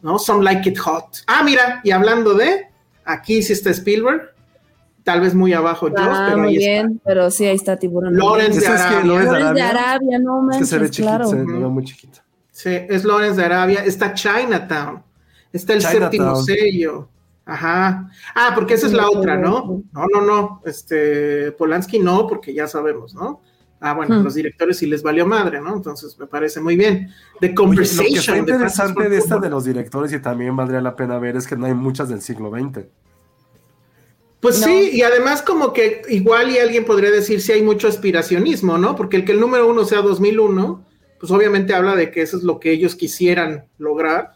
¿No? 0.00 0.18
Some 0.18 0.44
like 0.44 0.68
it 0.68 0.78
hot. 0.78 1.06
Ah, 1.26 1.42
mira, 1.42 1.80
y 1.82 1.90
hablando 1.90 2.34
de, 2.34 2.68
aquí 3.04 3.42
sí 3.42 3.52
está 3.52 3.70
Spielberg, 3.70 4.32
tal 5.02 5.20
vez 5.22 5.34
muy 5.34 5.52
abajo 5.52 5.88
Joss, 5.88 5.98
Ah, 5.98 6.26
pero 6.28 6.38
muy 6.38 6.50
ahí 6.50 6.58
bien, 6.58 7.00
pero 7.04 7.32
sí, 7.32 7.46
ahí 7.46 7.56
está 7.56 7.76
Tiburón. 7.76 8.16
Lawrence 8.16 8.60
de 8.60 8.66
¿Eso 8.66 8.74
es 8.74 8.80
que 8.82 8.86
Arabia. 8.94 9.12
Lawrence 9.12 9.54
de 9.54 9.62
Arabia? 9.62 10.18
No 10.20 10.38
Es 10.38 10.40
que 10.40 10.46
manches, 10.46 10.68
se 10.68 10.78
ve 10.78 10.90
chiquito, 10.90 11.08
claro. 11.08 11.26
se 11.28 11.36
ve 11.36 11.42
muy 11.44 11.84
chiquito. 11.84 12.20
Sí, 12.58 12.70
es 12.70 13.04
Lawrence 13.04 13.36
de 13.36 13.44
Arabia. 13.44 13.84
Está 13.84 14.14
Chinatown. 14.14 15.00
Está 15.52 15.74
el 15.74 15.78
Chinatown. 15.80 16.02
séptimo 16.10 16.42
sello. 16.42 17.08
Ajá. 17.46 18.10
Ah, 18.34 18.50
porque 18.52 18.74
esa 18.74 18.88
es 18.88 18.92
la 18.92 19.08
otra, 19.08 19.36
¿no? 19.36 19.84
No, 19.92 20.06
no, 20.12 20.20
no. 20.22 20.62
Este, 20.66 21.52
Polanski 21.52 22.00
no, 22.00 22.26
porque 22.26 22.52
ya 22.52 22.66
sabemos, 22.66 23.14
¿no? 23.14 23.40
Ah, 23.80 23.94
bueno, 23.94 24.16
Hmm. 24.18 24.24
los 24.24 24.34
directores 24.34 24.76
sí 24.78 24.86
les 24.86 25.04
valió 25.04 25.24
madre, 25.24 25.60
¿no? 25.60 25.72
Entonces 25.76 26.18
me 26.18 26.26
parece 26.26 26.60
muy 26.60 26.76
bien. 26.76 27.10
The 27.40 27.46
Oye, 27.46 27.48
lo 27.50 27.54
Conversation. 27.54 28.06
que 28.12 28.18
está 28.18 28.32
de 28.32 28.38
interesante 28.40 28.92
Francis 28.94 29.10
de 29.12 29.18
esta 29.18 29.38
de 29.38 29.50
los 29.50 29.64
directores 29.64 30.12
y 30.12 30.18
también 30.18 30.56
valdría 30.56 30.80
la 30.80 30.96
pena 30.96 31.16
ver 31.20 31.36
es 31.36 31.46
que 31.46 31.56
no 31.56 31.66
hay 31.66 31.74
muchas 31.74 32.08
del 32.08 32.20
siglo 32.22 32.50
XX. 32.50 32.86
Pues 34.40 34.60
No. 34.60 34.66
sí, 34.66 34.90
y 34.94 35.02
además 35.02 35.42
como 35.42 35.72
que 35.72 36.02
igual 36.08 36.50
y 36.50 36.58
alguien 36.58 36.84
podría 36.84 37.12
decir 37.12 37.40
si 37.40 37.52
hay 37.52 37.62
mucho 37.62 37.86
aspiracionismo, 37.86 38.78
¿no? 38.78 38.96
Porque 38.96 39.16
el 39.16 39.24
que 39.24 39.30
el 39.32 39.38
número 39.40 39.68
uno 39.70 39.84
sea 39.84 40.02
2001, 40.02 40.84
pues 41.18 41.30
obviamente 41.32 41.74
habla 41.74 41.94
de 41.96 42.10
que 42.10 42.22
eso 42.22 42.36
es 42.36 42.42
lo 42.42 42.58
que 42.60 42.70
ellos 42.72 42.94
quisieran 42.94 43.64
lograr, 43.78 44.34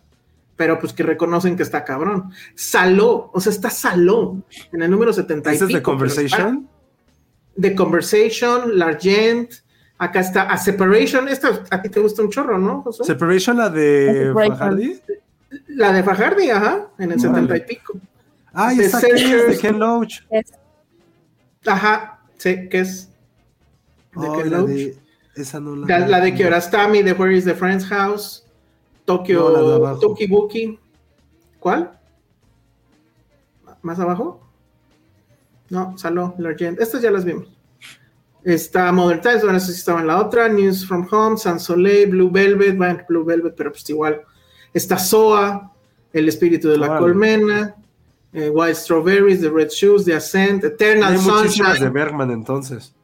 pero 0.57 0.78
pues 0.78 0.93
que 0.93 1.03
reconocen 1.03 1.57
que 1.57 1.62
está 1.62 1.85
cabrón. 1.85 2.30
Saló, 2.55 3.30
o 3.33 3.41
sea, 3.41 3.53
está 3.53 3.70
Saló 3.70 4.37
en 4.72 4.83
el 4.83 4.91
número 4.91 5.12
70 5.12 5.53
y 5.53 5.57
¿Ese 5.57 5.64
es 5.64 5.70
está- 5.70 5.83
Conversation? 5.83 6.68
The 7.61 7.74
Conversation, 7.74 8.78
L'Argent, 8.78 9.53
acá 9.99 10.20
está 10.20 10.43
A 10.45 10.57
Separation, 10.57 11.28
esta 11.28 11.62
a 11.70 11.83
ti 11.83 11.89
te 11.89 12.01
gusta 12.01 12.22
un 12.22 12.30
chorro, 12.30 12.59
¿no? 12.59 12.85
¿Separation 12.93 13.57
la 13.59 13.68
de. 13.68 14.33
Fajardi? 14.35 15.01
La 15.68 15.93
de 15.93 16.03
Fajardi, 16.03 16.51
ajá, 16.51 16.89
en 16.99 17.12
el 17.12 17.18
Órale. 17.20 17.49
70 17.49 17.57
y 17.57 17.61
pico. 17.61 17.93
Ah, 18.55 18.72
y 18.72 18.78
The 18.78 18.85
está 18.87 18.99
aquí, 18.99 19.11
es 19.33 19.49
de. 19.49 19.59
Ken 19.59 19.78
Loach. 19.78 20.20
Ajá, 21.66 22.20
sí, 22.39 22.68
¿qué 22.68 22.80
es? 22.80 23.09
¿De 24.14 24.26
Oh, 24.26 24.45
la 24.45 24.59
Loach? 24.59 24.68
de, 24.70 24.97
esa 25.35 25.61
no 25.61 25.76
la, 25.76 25.99
La, 26.01 26.07
la 26.07 26.20
de 26.20 26.35
Kiarostami, 26.35 27.03
de 27.03 27.12
Where 27.12 27.37
is 27.37 27.45
the 27.45 27.55
Friend's 27.55 27.87
House, 27.87 28.45
Tokyo, 29.05 29.78
No. 29.78 29.99
Tokibuki. 29.99 30.78
¿Cuál? 31.59 31.99
¿Más 33.83 33.99
abajo? 33.99 34.41
No, 35.70 35.97
Saló, 35.97 36.35
L'Argent. 36.39 36.80
Estas 36.80 37.03
ya 37.03 37.11
las 37.11 37.24
vimos. 37.24 37.49
Está 38.45 38.91
Modern 38.93 39.20
Times, 39.20 39.43
bueno, 39.43 39.59
eso 39.59 39.68
sí 39.68 39.78
estaba 39.78 40.01
en 40.01 40.09
la 40.09 40.20
otra. 40.20 40.49
News 40.49 40.87
from 40.87 41.07
Home, 41.11 41.37
Sans 41.37 41.62
Soleil, 41.62 42.11
Blue 42.11 42.30
Velvet, 42.30 42.76
bueno, 42.76 43.01
Blue 43.09 43.24
Velvet, 43.24 43.55
pero 43.57 43.70
pues 43.70 43.89
igual. 43.89 44.20
Está 44.74 44.99
Soa, 44.99 45.72
El 46.12 46.28
Espíritu 46.28 46.68
de 46.68 46.78
la. 46.78 46.99
Colmena, 46.99 47.76
eh, 48.33 48.51
White 48.51 48.74
Strawberries, 48.74 49.41
The 49.41 49.51
Red 49.51 49.68
Shoes, 49.70 50.05
The 50.05 50.14
Ascent, 50.14 50.64
Eternal 50.64 51.12
Hay 51.12 51.18
muchísimas 51.18 51.74
de 51.74 51.78
Sunshine. 51.78 51.93
Bergman 51.93 52.30
entonces. 52.33 52.95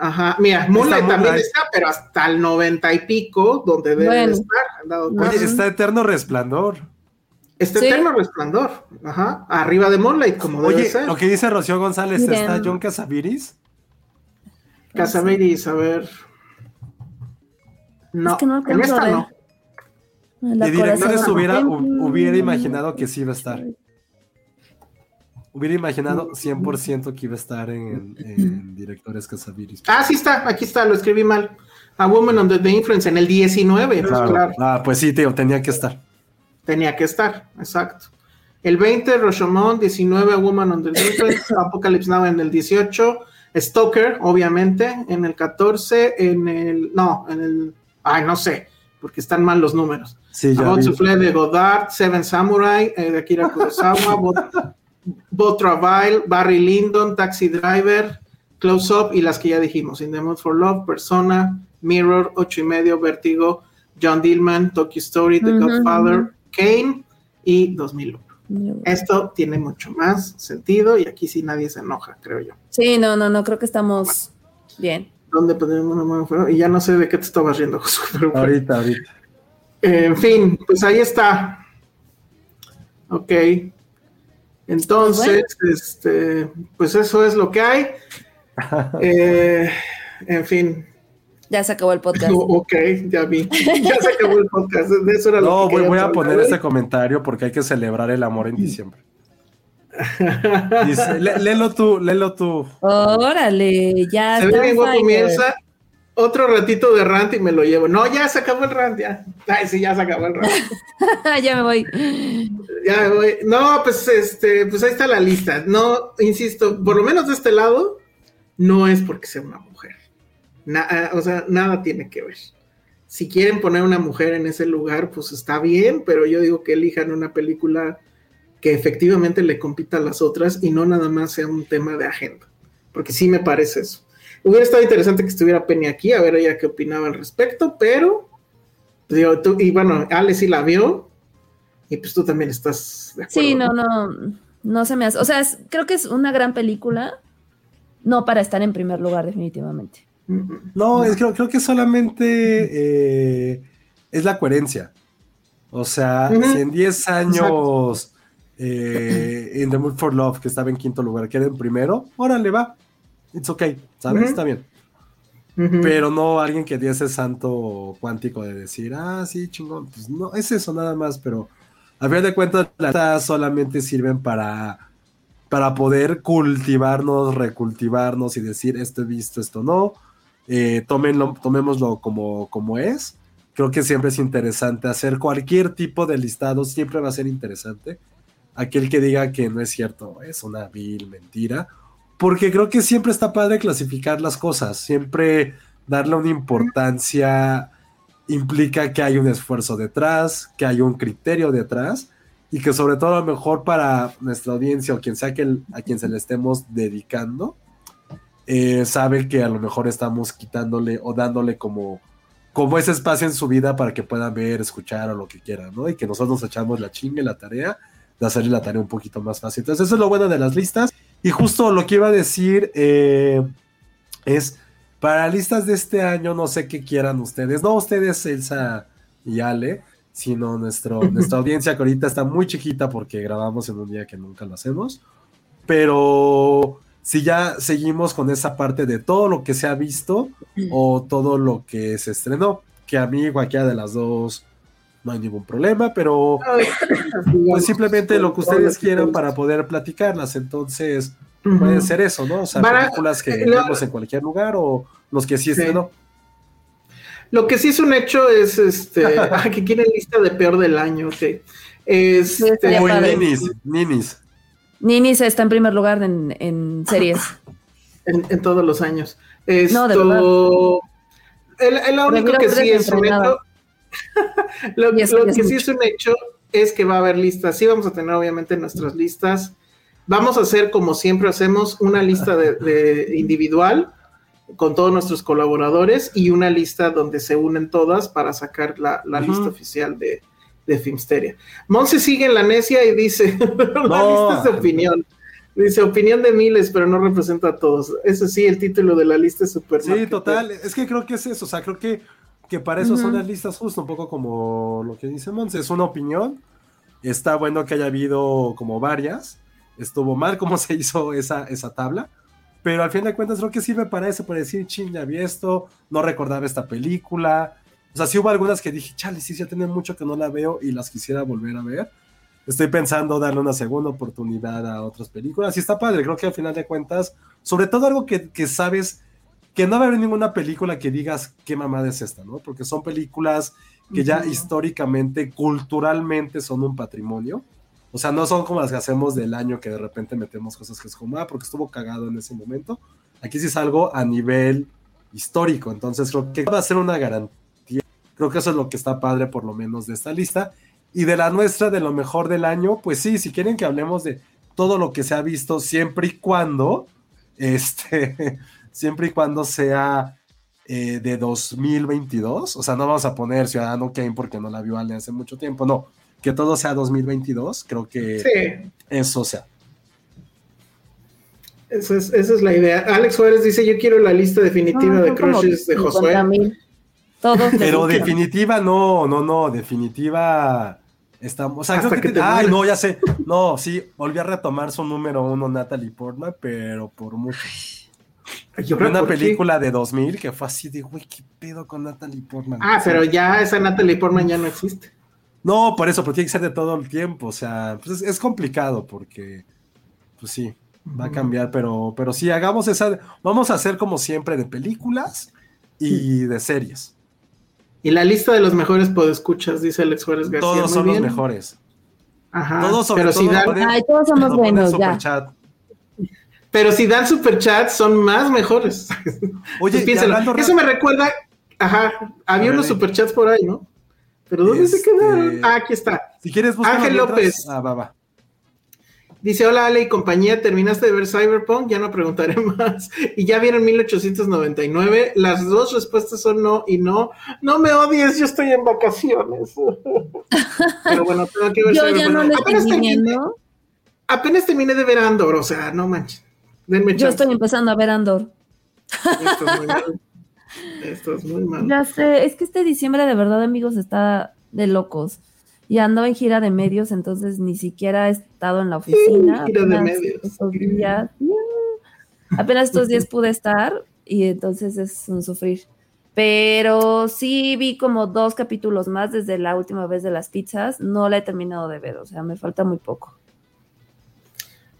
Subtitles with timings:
[0.00, 1.44] Ajá, mira, Moonlight también Moonlight.
[1.46, 4.26] está, pero hasta el 90 y pico, donde debe Bueno.
[4.26, 5.28] de estar.
[5.34, 6.76] Oye, está Eterno Resplandor.
[7.60, 7.76] Sí.
[7.86, 8.70] eterno resplandor.
[9.04, 9.44] Ajá.
[9.48, 11.06] Arriba de Moonlight, como debe Oye, ser.
[11.08, 12.38] lo que dice Rocío González, Miren.
[12.42, 13.58] ¿está John Casaviris?
[14.94, 16.08] Casaveris, a ver.
[18.12, 19.28] No, Es que no en esta no.
[20.40, 23.64] Directores corazón- hubiera, hu- hubiera imaginado que sí iba a estar.
[25.52, 29.82] Hubiera imaginado 100% que iba a estar en, en directores Casaviris.
[29.86, 31.56] Ah, sí está, aquí está, lo escribí mal.
[31.96, 34.28] A Woman Under the Influence en el 19, pues Claro.
[34.30, 36.00] claro, Ah, pues sí, tío, tenía que estar.
[36.64, 38.06] tenía que estar, exacto.
[38.62, 43.18] El 20, Rashomon, 19, A Woman Under the Influence, Apocalypse Now en el 18,
[43.56, 47.74] Stoker, obviamente, en el 14, en el, no, en el,
[48.04, 48.68] ay, no sé,
[49.00, 50.16] porque están mal los números.
[50.30, 57.16] Sí, ya de Godard, Seven Samurai eh, de Akira Kurosawa, Bot, Bot Travail, Barry Lyndon,
[57.16, 58.20] Taxi Driver,
[58.58, 62.60] Close Up y las que ya dijimos, In the Mood for Love, Persona, Mirror, Ocho
[62.60, 63.62] y medio, Vertigo,
[64.00, 67.04] John Dillman, Tokyo Story, The Godfather, Kane
[67.44, 68.28] y 2001.
[68.84, 72.54] Esto tiene mucho más sentido y aquí sí nadie se enoja, creo yo.
[72.70, 74.32] Sí, no, no, no, creo que estamos
[74.78, 75.10] bien.
[75.30, 76.50] ¿Dónde podemos una mano fuera?
[76.50, 78.46] Y ya no sé de qué te estabas riendo, Josué, pero bueno.
[78.46, 79.10] Ahorita, ahorita.
[79.82, 81.66] Eh, en fin, pues ahí está.
[83.10, 83.32] Ok.
[84.68, 87.86] Entonces, este, pues eso es lo que hay.
[89.00, 89.70] Eh,
[90.26, 90.84] en fin.
[91.48, 92.32] Ya se acabó el podcast.
[92.32, 92.72] No, ok,
[93.08, 93.48] ya vi.
[93.48, 94.90] Ya se acabó el podcast.
[94.90, 97.62] De eso era lo No, que voy, voy a poner este comentario porque hay que
[97.62, 99.00] celebrar el amor en diciembre.
[100.86, 102.66] Dice, lé- léelo tú, léelo tú.
[102.80, 105.54] Órale, ya Se ve está bien guapo fire.
[106.20, 107.86] Otro ratito de rant y me lo llevo.
[107.86, 109.24] No, ya se acabó el rant, ya.
[109.46, 110.52] Ay, sí, ya se acabó el rant.
[111.44, 111.86] ya me voy.
[112.84, 113.36] Ya me voy.
[113.44, 115.62] No, pues este, pues ahí está la lista.
[115.64, 117.98] No, insisto, por lo menos de este lado,
[118.56, 119.94] no es porque sea una mujer.
[120.64, 122.36] Na- ah, o sea, nada tiene que ver.
[123.06, 126.72] Si quieren poner una mujer en ese lugar, pues está bien, pero yo digo que
[126.72, 128.00] elijan una película
[128.60, 132.06] que efectivamente le compita a las otras y no nada más sea un tema de
[132.06, 132.48] agenda.
[132.92, 134.04] Porque sí me parece eso.
[134.44, 138.28] Hubiera estado interesante que estuviera Penny aquí, a ver ella qué opinaba al respecto, pero
[139.08, 141.08] digo, tú, y bueno, Ale sí la vio,
[141.88, 143.48] y pues tú también estás de acuerdo.
[143.48, 145.18] Sí, no, no, no se me hace.
[145.18, 147.20] O sea, es- creo que es una gran película,
[148.04, 150.06] no para estar en primer lugar, definitivamente.
[150.74, 152.68] No, es, creo, creo que solamente
[153.52, 153.62] eh,
[154.12, 154.92] es la coherencia.
[155.70, 158.14] O sea, si en 10 años
[158.58, 162.50] eh, In the Mood for Love, que estaba en quinto lugar, queda en primero, órale,
[162.50, 162.76] va.
[163.32, 164.22] It's okay, ¿sabes?
[164.22, 164.30] Ujú.
[164.30, 164.64] Está bien.
[165.56, 165.80] Ujú.
[165.82, 169.86] Pero no alguien que diese ese santo cuántico de decir, ah, sí, chingón.
[169.86, 171.48] Pues no, es eso nada más, pero
[171.98, 174.90] a fin de cuentas, las solamente sirven para,
[175.48, 179.94] para poder cultivarnos, recultivarnos y decir, esto he visto, esto no.
[180.46, 183.16] Eh, tómenlo, tomémoslo como, como es.
[183.52, 187.98] Creo que siempre es interesante hacer cualquier tipo de listado, siempre va a ser interesante.
[188.54, 191.68] Aquel que diga que no es cierto es una vil mentira
[192.18, 195.54] porque creo que siempre está padre clasificar las cosas, siempre
[195.86, 197.70] darle una importancia
[198.28, 202.10] implica que hay un esfuerzo detrás, que hay un criterio detrás
[202.50, 205.64] y que sobre todo a lo mejor para nuestra audiencia o quien sea que el-
[205.72, 207.56] a quien se le estemos dedicando,
[208.46, 212.00] eh, sabe que a lo mejor estamos quitándole o dándole como,
[212.52, 215.74] como ese espacio en su vida para que puedan ver, escuchar o lo que quieran,
[215.74, 215.88] ¿no?
[215.88, 217.78] Y que nosotros nos echamos la chinga y la tarea
[218.18, 219.62] de hacerle la tarea un poquito más fácil.
[219.62, 220.90] Entonces eso es lo bueno de las listas.
[221.22, 223.42] Y justo lo que iba a decir eh,
[224.24, 224.58] es,
[225.00, 228.86] para listas de este año, no sé qué quieran ustedes, no ustedes, Elsa
[229.24, 233.90] y Ale, sino nuestro, nuestra audiencia que ahorita está muy chiquita porque grabamos en un
[233.90, 235.02] día que nunca lo hacemos,
[235.66, 240.30] pero si ya seguimos con esa parte de todo lo que se ha visto
[240.70, 244.44] o todo lo que se estrenó, que a mí cualquiera de las dos
[245.08, 246.38] no hay ningún problema, pero
[247.46, 250.36] pues simplemente lo que ustedes quieran para poder platicarlas.
[250.36, 252.42] Entonces, puede ser eso, ¿no?
[252.42, 255.44] O sea, Para- películas que eh, lo- vemos en cualquier lugar o los que sí
[255.44, 255.50] Sí.
[255.52, 255.90] estrenó.
[257.30, 259.02] Lo que sí es un hecho es este
[259.52, 261.40] que quieren lista de peor del año, ok.
[261.86, 263.16] Este, estaría Uy, padre.
[263.16, 264.18] ninis, ninis.
[264.80, 267.18] Ninis está en primer lugar en, en series.
[268.06, 269.18] en, en todos los años.
[269.46, 270.18] Esto, No, de verdad.
[271.58, 273.38] el, el- lo único que sí es un hecho,
[274.76, 276.14] lo, es que sí es un hecho
[276.52, 277.58] es que va a haber listas.
[277.58, 279.54] Sí vamos a tener obviamente nuestras listas.
[280.06, 283.92] Vamos a hacer como siempre hacemos una lista de, de individual
[284.56, 289.48] con todos nuestros colaboradores y una lista donde se unen todas para sacar la, lista
[289.48, 290.22] oficial de,
[290.66, 291.36] de Filmsteria.
[291.68, 294.28] Monse sigue en la necia y dice, la No.
[294.30, 295.06] lista es de opinión.
[295.54, 297.92] Dice opinión de miles, pero no representa a todos.
[298.04, 299.82] Eso sí, el título de la lista es súper.
[299.82, 300.52] Sí, total.
[300.52, 301.46] Es que creo que es eso.
[301.46, 302.00] O sea, creo que,
[302.48, 305.58] que para eso son las listas justo un poco como lo que dice Monse.
[305.58, 306.42] Es una opinión.
[307.02, 309.38] está bueno que haya habido como varias.
[309.76, 312.08] Estuvo mal cómo se hizo esa, esa tabla.
[312.62, 315.18] Pero al fin de cuentas creo que sirve para eso, para decir, ching, ya vi
[315.18, 317.56] esto, no recordaba esta película.
[317.94, 320.28] O sea, sí hubo algunas que dije, chale, sí, ya tiene mucho que no la
[320.28, 321.90] veo y las quisiera volver a ver.
[322.46, 326.32] Estoy pensando darle una segunda oportunidad a otras películas y está padre, creo que al
[326.32, 329.02] final de cuentas, sobre todo algo que, que sabes
[329.58, 332.38] que no va a haber ninguna película que digas qué mamada es esta, ¿no?
[332.38, 333.54] Porque son películas
[333.92, 337.42] que ya históricamente, culturalmente son un patrimonio.
[337.90, 340.80] O sea, no son como las que hacemos del año que de repente metemos cosas
[340.80, 342.78] que es como, ah, porque estuvo cagado en ese momento.
[343.20, 344.68] Aquí sí es algo a nivel
[345.12, 347.82] histórico, entonces creo que va a ser una garantía.
[348.14, 350.52] Creo que eso es lo que está padre por lo menos de esta lista.
[350.94, 354.04] Y de la nuestra, de lo mejor del año, pues sí, si quieren que hablemos
[354.04, 354.20] de
[354.54, 356.86] todo lo que se ha visto, siempre y cuando,
[357.36, 358.38] este,
[358.78, 360.16] siempre y cuando sea
[360.66, 364.78] eh, de 2022, o sea, no vamos a poner Ciudadano Kane porque no la vio
[364.78, 365.86] Ale hace mucho tiempo, no,
[366.22, 369.46] que todo sea 2022, creo que Sí, eso sea.
[371.70, 372.80] esa es, esa es la idea.
[372.86, 376.52] Alex Juárez dice, yo quiero la lista definitiva No, de crushes de 50 Josué.
[377.20, 380.78] Todos Pero de definitiva, no, no, no, definitiva.
[381.20, 383.00] Estamos, o sea, Hasta creo que, que te ay, no, ya sé.
[383.26, 387.40] No, sí, volví a retomar su número uno, Natalie Portman, pero por mucho.
[387.42, 387.87] Ay,
[388.64, 389.14] yo Vi una ¿por qué?
[389.14, 392.58] película de 2000 que fue así de, güey, ¿qué pedo con Natalie Portman?
[392.62, 394.92] Ah, pero ya esa Natalie Portman ya no existe.
[395.42, 397.28] No, por eso, pero tiene que ser de todo el tiempo.
[397.28, 399.44] O sea, pues es, es complicado porque,
[400.20, 400.54] pues sí,
[400.98, 402.98] va a cambiar, pero, pero sí, hagamos esa.
[403.22, 405.32] Vamos a hacer como siempre de películas
[405.78, 406.96] y de series.
[407.82, 410.52] Y la lista de los mejores podescuchas, dice Alex Juárez García.
[410.52, 411.02] Todos son bien.
[411.02, 411.58] los mejores.
[412.30, 412.60] Ajá.
[412.60, 415.32] Todos sobre pero, todo si dan, Ay, todos somos buenos, ya.
[416.58, 418.88] Pero si dan superchats, son más mejores.
[419.60, 421.12] Oye, Pues Eso me recuerda.
[421.60, 421.92] Ajá,
[422.26, 423.64] había ver, unos superchats por ahí, ¿no?
[424.28, 425.40] Pero ¿dónde se Este- quedaron?
[425.44, 426.02] Ah, aquí está.
[426.20, 427.46] Si quieres buscar Ángel López.
[427.48, 427.94] Ah, va, va.
[429.22, 431.68] Dice, hola Ale y compañía, ¿terminaste de ver Cyberpunk?
[431.68, 432.90] Ya no preguntaré más.
[433.16, 435.12] Y ya vieron 1899.
[435.14, 437.10] Las dos respuestas son no y no.
[437.40, 439.54] No me odies, yo estoy en vacaciones.
[440.84, 442.28] Pero bueno, tengo que ver Yo ya Cyberpunk.
[442.30, 443.16] no apenas, terminé,
[444.08, 446.24] apenas terminé de ver Andor, o sea, no manches.
[446.68, 447.16] Denme Yo chance.
[447.22, 448.30] estoy empezando a ver Andor.
[448.92, 450.00] Esto es muy mal.
[450.84, 451.66] Esto es muy mal.
[451.68, 455.18] Ya sé, es que este diciembre de verdad, amigos, está de locos.
[455.66, 459.44] Y ando en gira de medios, entonces ni siquiera he estado en la oficina.
[459.46, 460.24] gira de medios.
[460.24, 461.10] Estos días,
[462.30, 465.62] apenas estos días pude estar y entonces es un sufrir.
[466.14, 470.80] Pero sí vi como dos capítulos más desde la última vez de las pizzas.
[470.80, 473.17] No la he terminado de ver, o sea, me falta muy poco.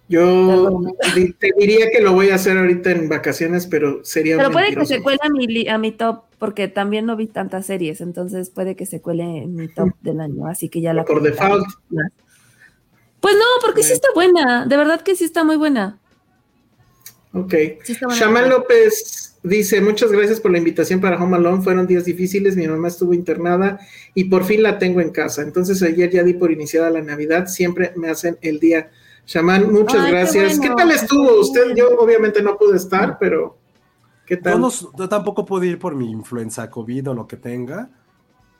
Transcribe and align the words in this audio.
Yo 0.08 0.80
te 1.38 1.52
diría 1.58 1.90
que 1.90 2.00
lo 2.00 2.12
voy 2.14 2.30
a 2.30 2.36
hacer 2.36 2.56
ahorita 2.56 2.92
en 2.92 3.08
vacaciones, 3.08 3.66
pero 3.66 4.02
sería 4.04 4.38
Pero 4.38 4.50
puede 4.50 4.74
que 4.74 4.86
se 4.86 5.02
cuele 5.02 5.18
a 5.22 5.28
mi, 5.28 5.68
a 5.68 5.76
mi 5.76 5.92
top, 5.92 6.24
porque 6.38 6.68
también 6.68 7.04
no 7.04 7.14
vi 7.14 7.26
tantas 7.26 7.66
series, 7.66 8.00
entonces 8.00 8.48
puede 8.48 8.74
que 8.74 8.86
se 8.86 9.02
cuele 9.02 9.24
en 9.24 9.54
mi 9.54 9.68
top 9.68 9.90
del 10.00 10.20
año, 10.20 10.46
así 10.46 10.70
que 10.70 10.80
ya 10.80 10.94
la 10.94 11.04
Por 11.04 11.22
default. 11.22 11.66
Pues 13.20 13.34
no, 13.34 13.44
porque 13.60 13.82
sí 13.82 13.92
está 13.92 14.08
buena, 14.14 14.64
de 14.64 14.76
verdad 14.76 15.02
que 15.02 15.14
sí 15.14 15.24
está 15.24 15.44
muy 15.44 15.56
buena. 15.56 15.98
Ok. 17.34 17.54
Sí 17.82 17.92
está 17.92 18.06
buena. 18.06 18.20
Shaman 18.20 18.48
López 18.48 19.38
dice, 19.42 19.80
muchas 19.80 20.10
gracias 20.10 20.40
por 20.40 20.52
la 20.52 20.58
invitación 20.58 21.00
para 21.00 21.22
Home 21.22 21.36
Alone, 21.36 21.62
fueron 21.62 21.86
días 21.86 22.04
difíciles, 22.04 22.56
mi 22.56 22.66
mamá 22.66 22.88
estuvo 22.88 23.12
internada 23.12 23.78
y 24.14 24.24
por 24.24 24.44
fin 24.44 24.62
la 24.62 24.78
tengo 24.78 25.00
en 25.00 25.10
casa. 25.10 25.42
Entonces 25.42 25.82
ayer 25.82 26.10
ya 26.10 26.22
di 26.22 26.34
por 26.34 26.50
iniciada 26.50 26.90
la 26.90 27.02
Navidad, 27.02 27.46
siempre 27.46 27.92
me 27.96 28.08
hacen 28.08 28.38
el 28.40 28.58
día. 28.58 28.90
Shaman, 29.28 29.70
muchas 29.70 30.00
Ay, 30.00 30.04
qué 30.06 30.10
gracias. 30.10 30.52
¿Qué, 30.58 30.68
bueno. 30.70 30.76
tal 30.76 30.90
estuvo 30.90 31.40
usted? 31.40 31.74
Yo 31.76 31.90
obviamente 31.98 32.42
no 32.42 32.56
pude 32.56 32.78
estar, 32.78 33.18
pero 33.18 33.58
¿qué 34.24 34.38
tal? 34.38 34.58
no- 34.58 34.70
yo 34.70 35.06
tampoco 35.06 35.44
pude 35.44 35.66
ir 35.66 35.78
por 35.78 35.94
mi 35.94 36.10
influenza 36.10 36.70
COVID 36.70 37.10
o 37.10 37.14
lo 37.14 37.26
que 37.26 37.36
tenga. 37.36 37.90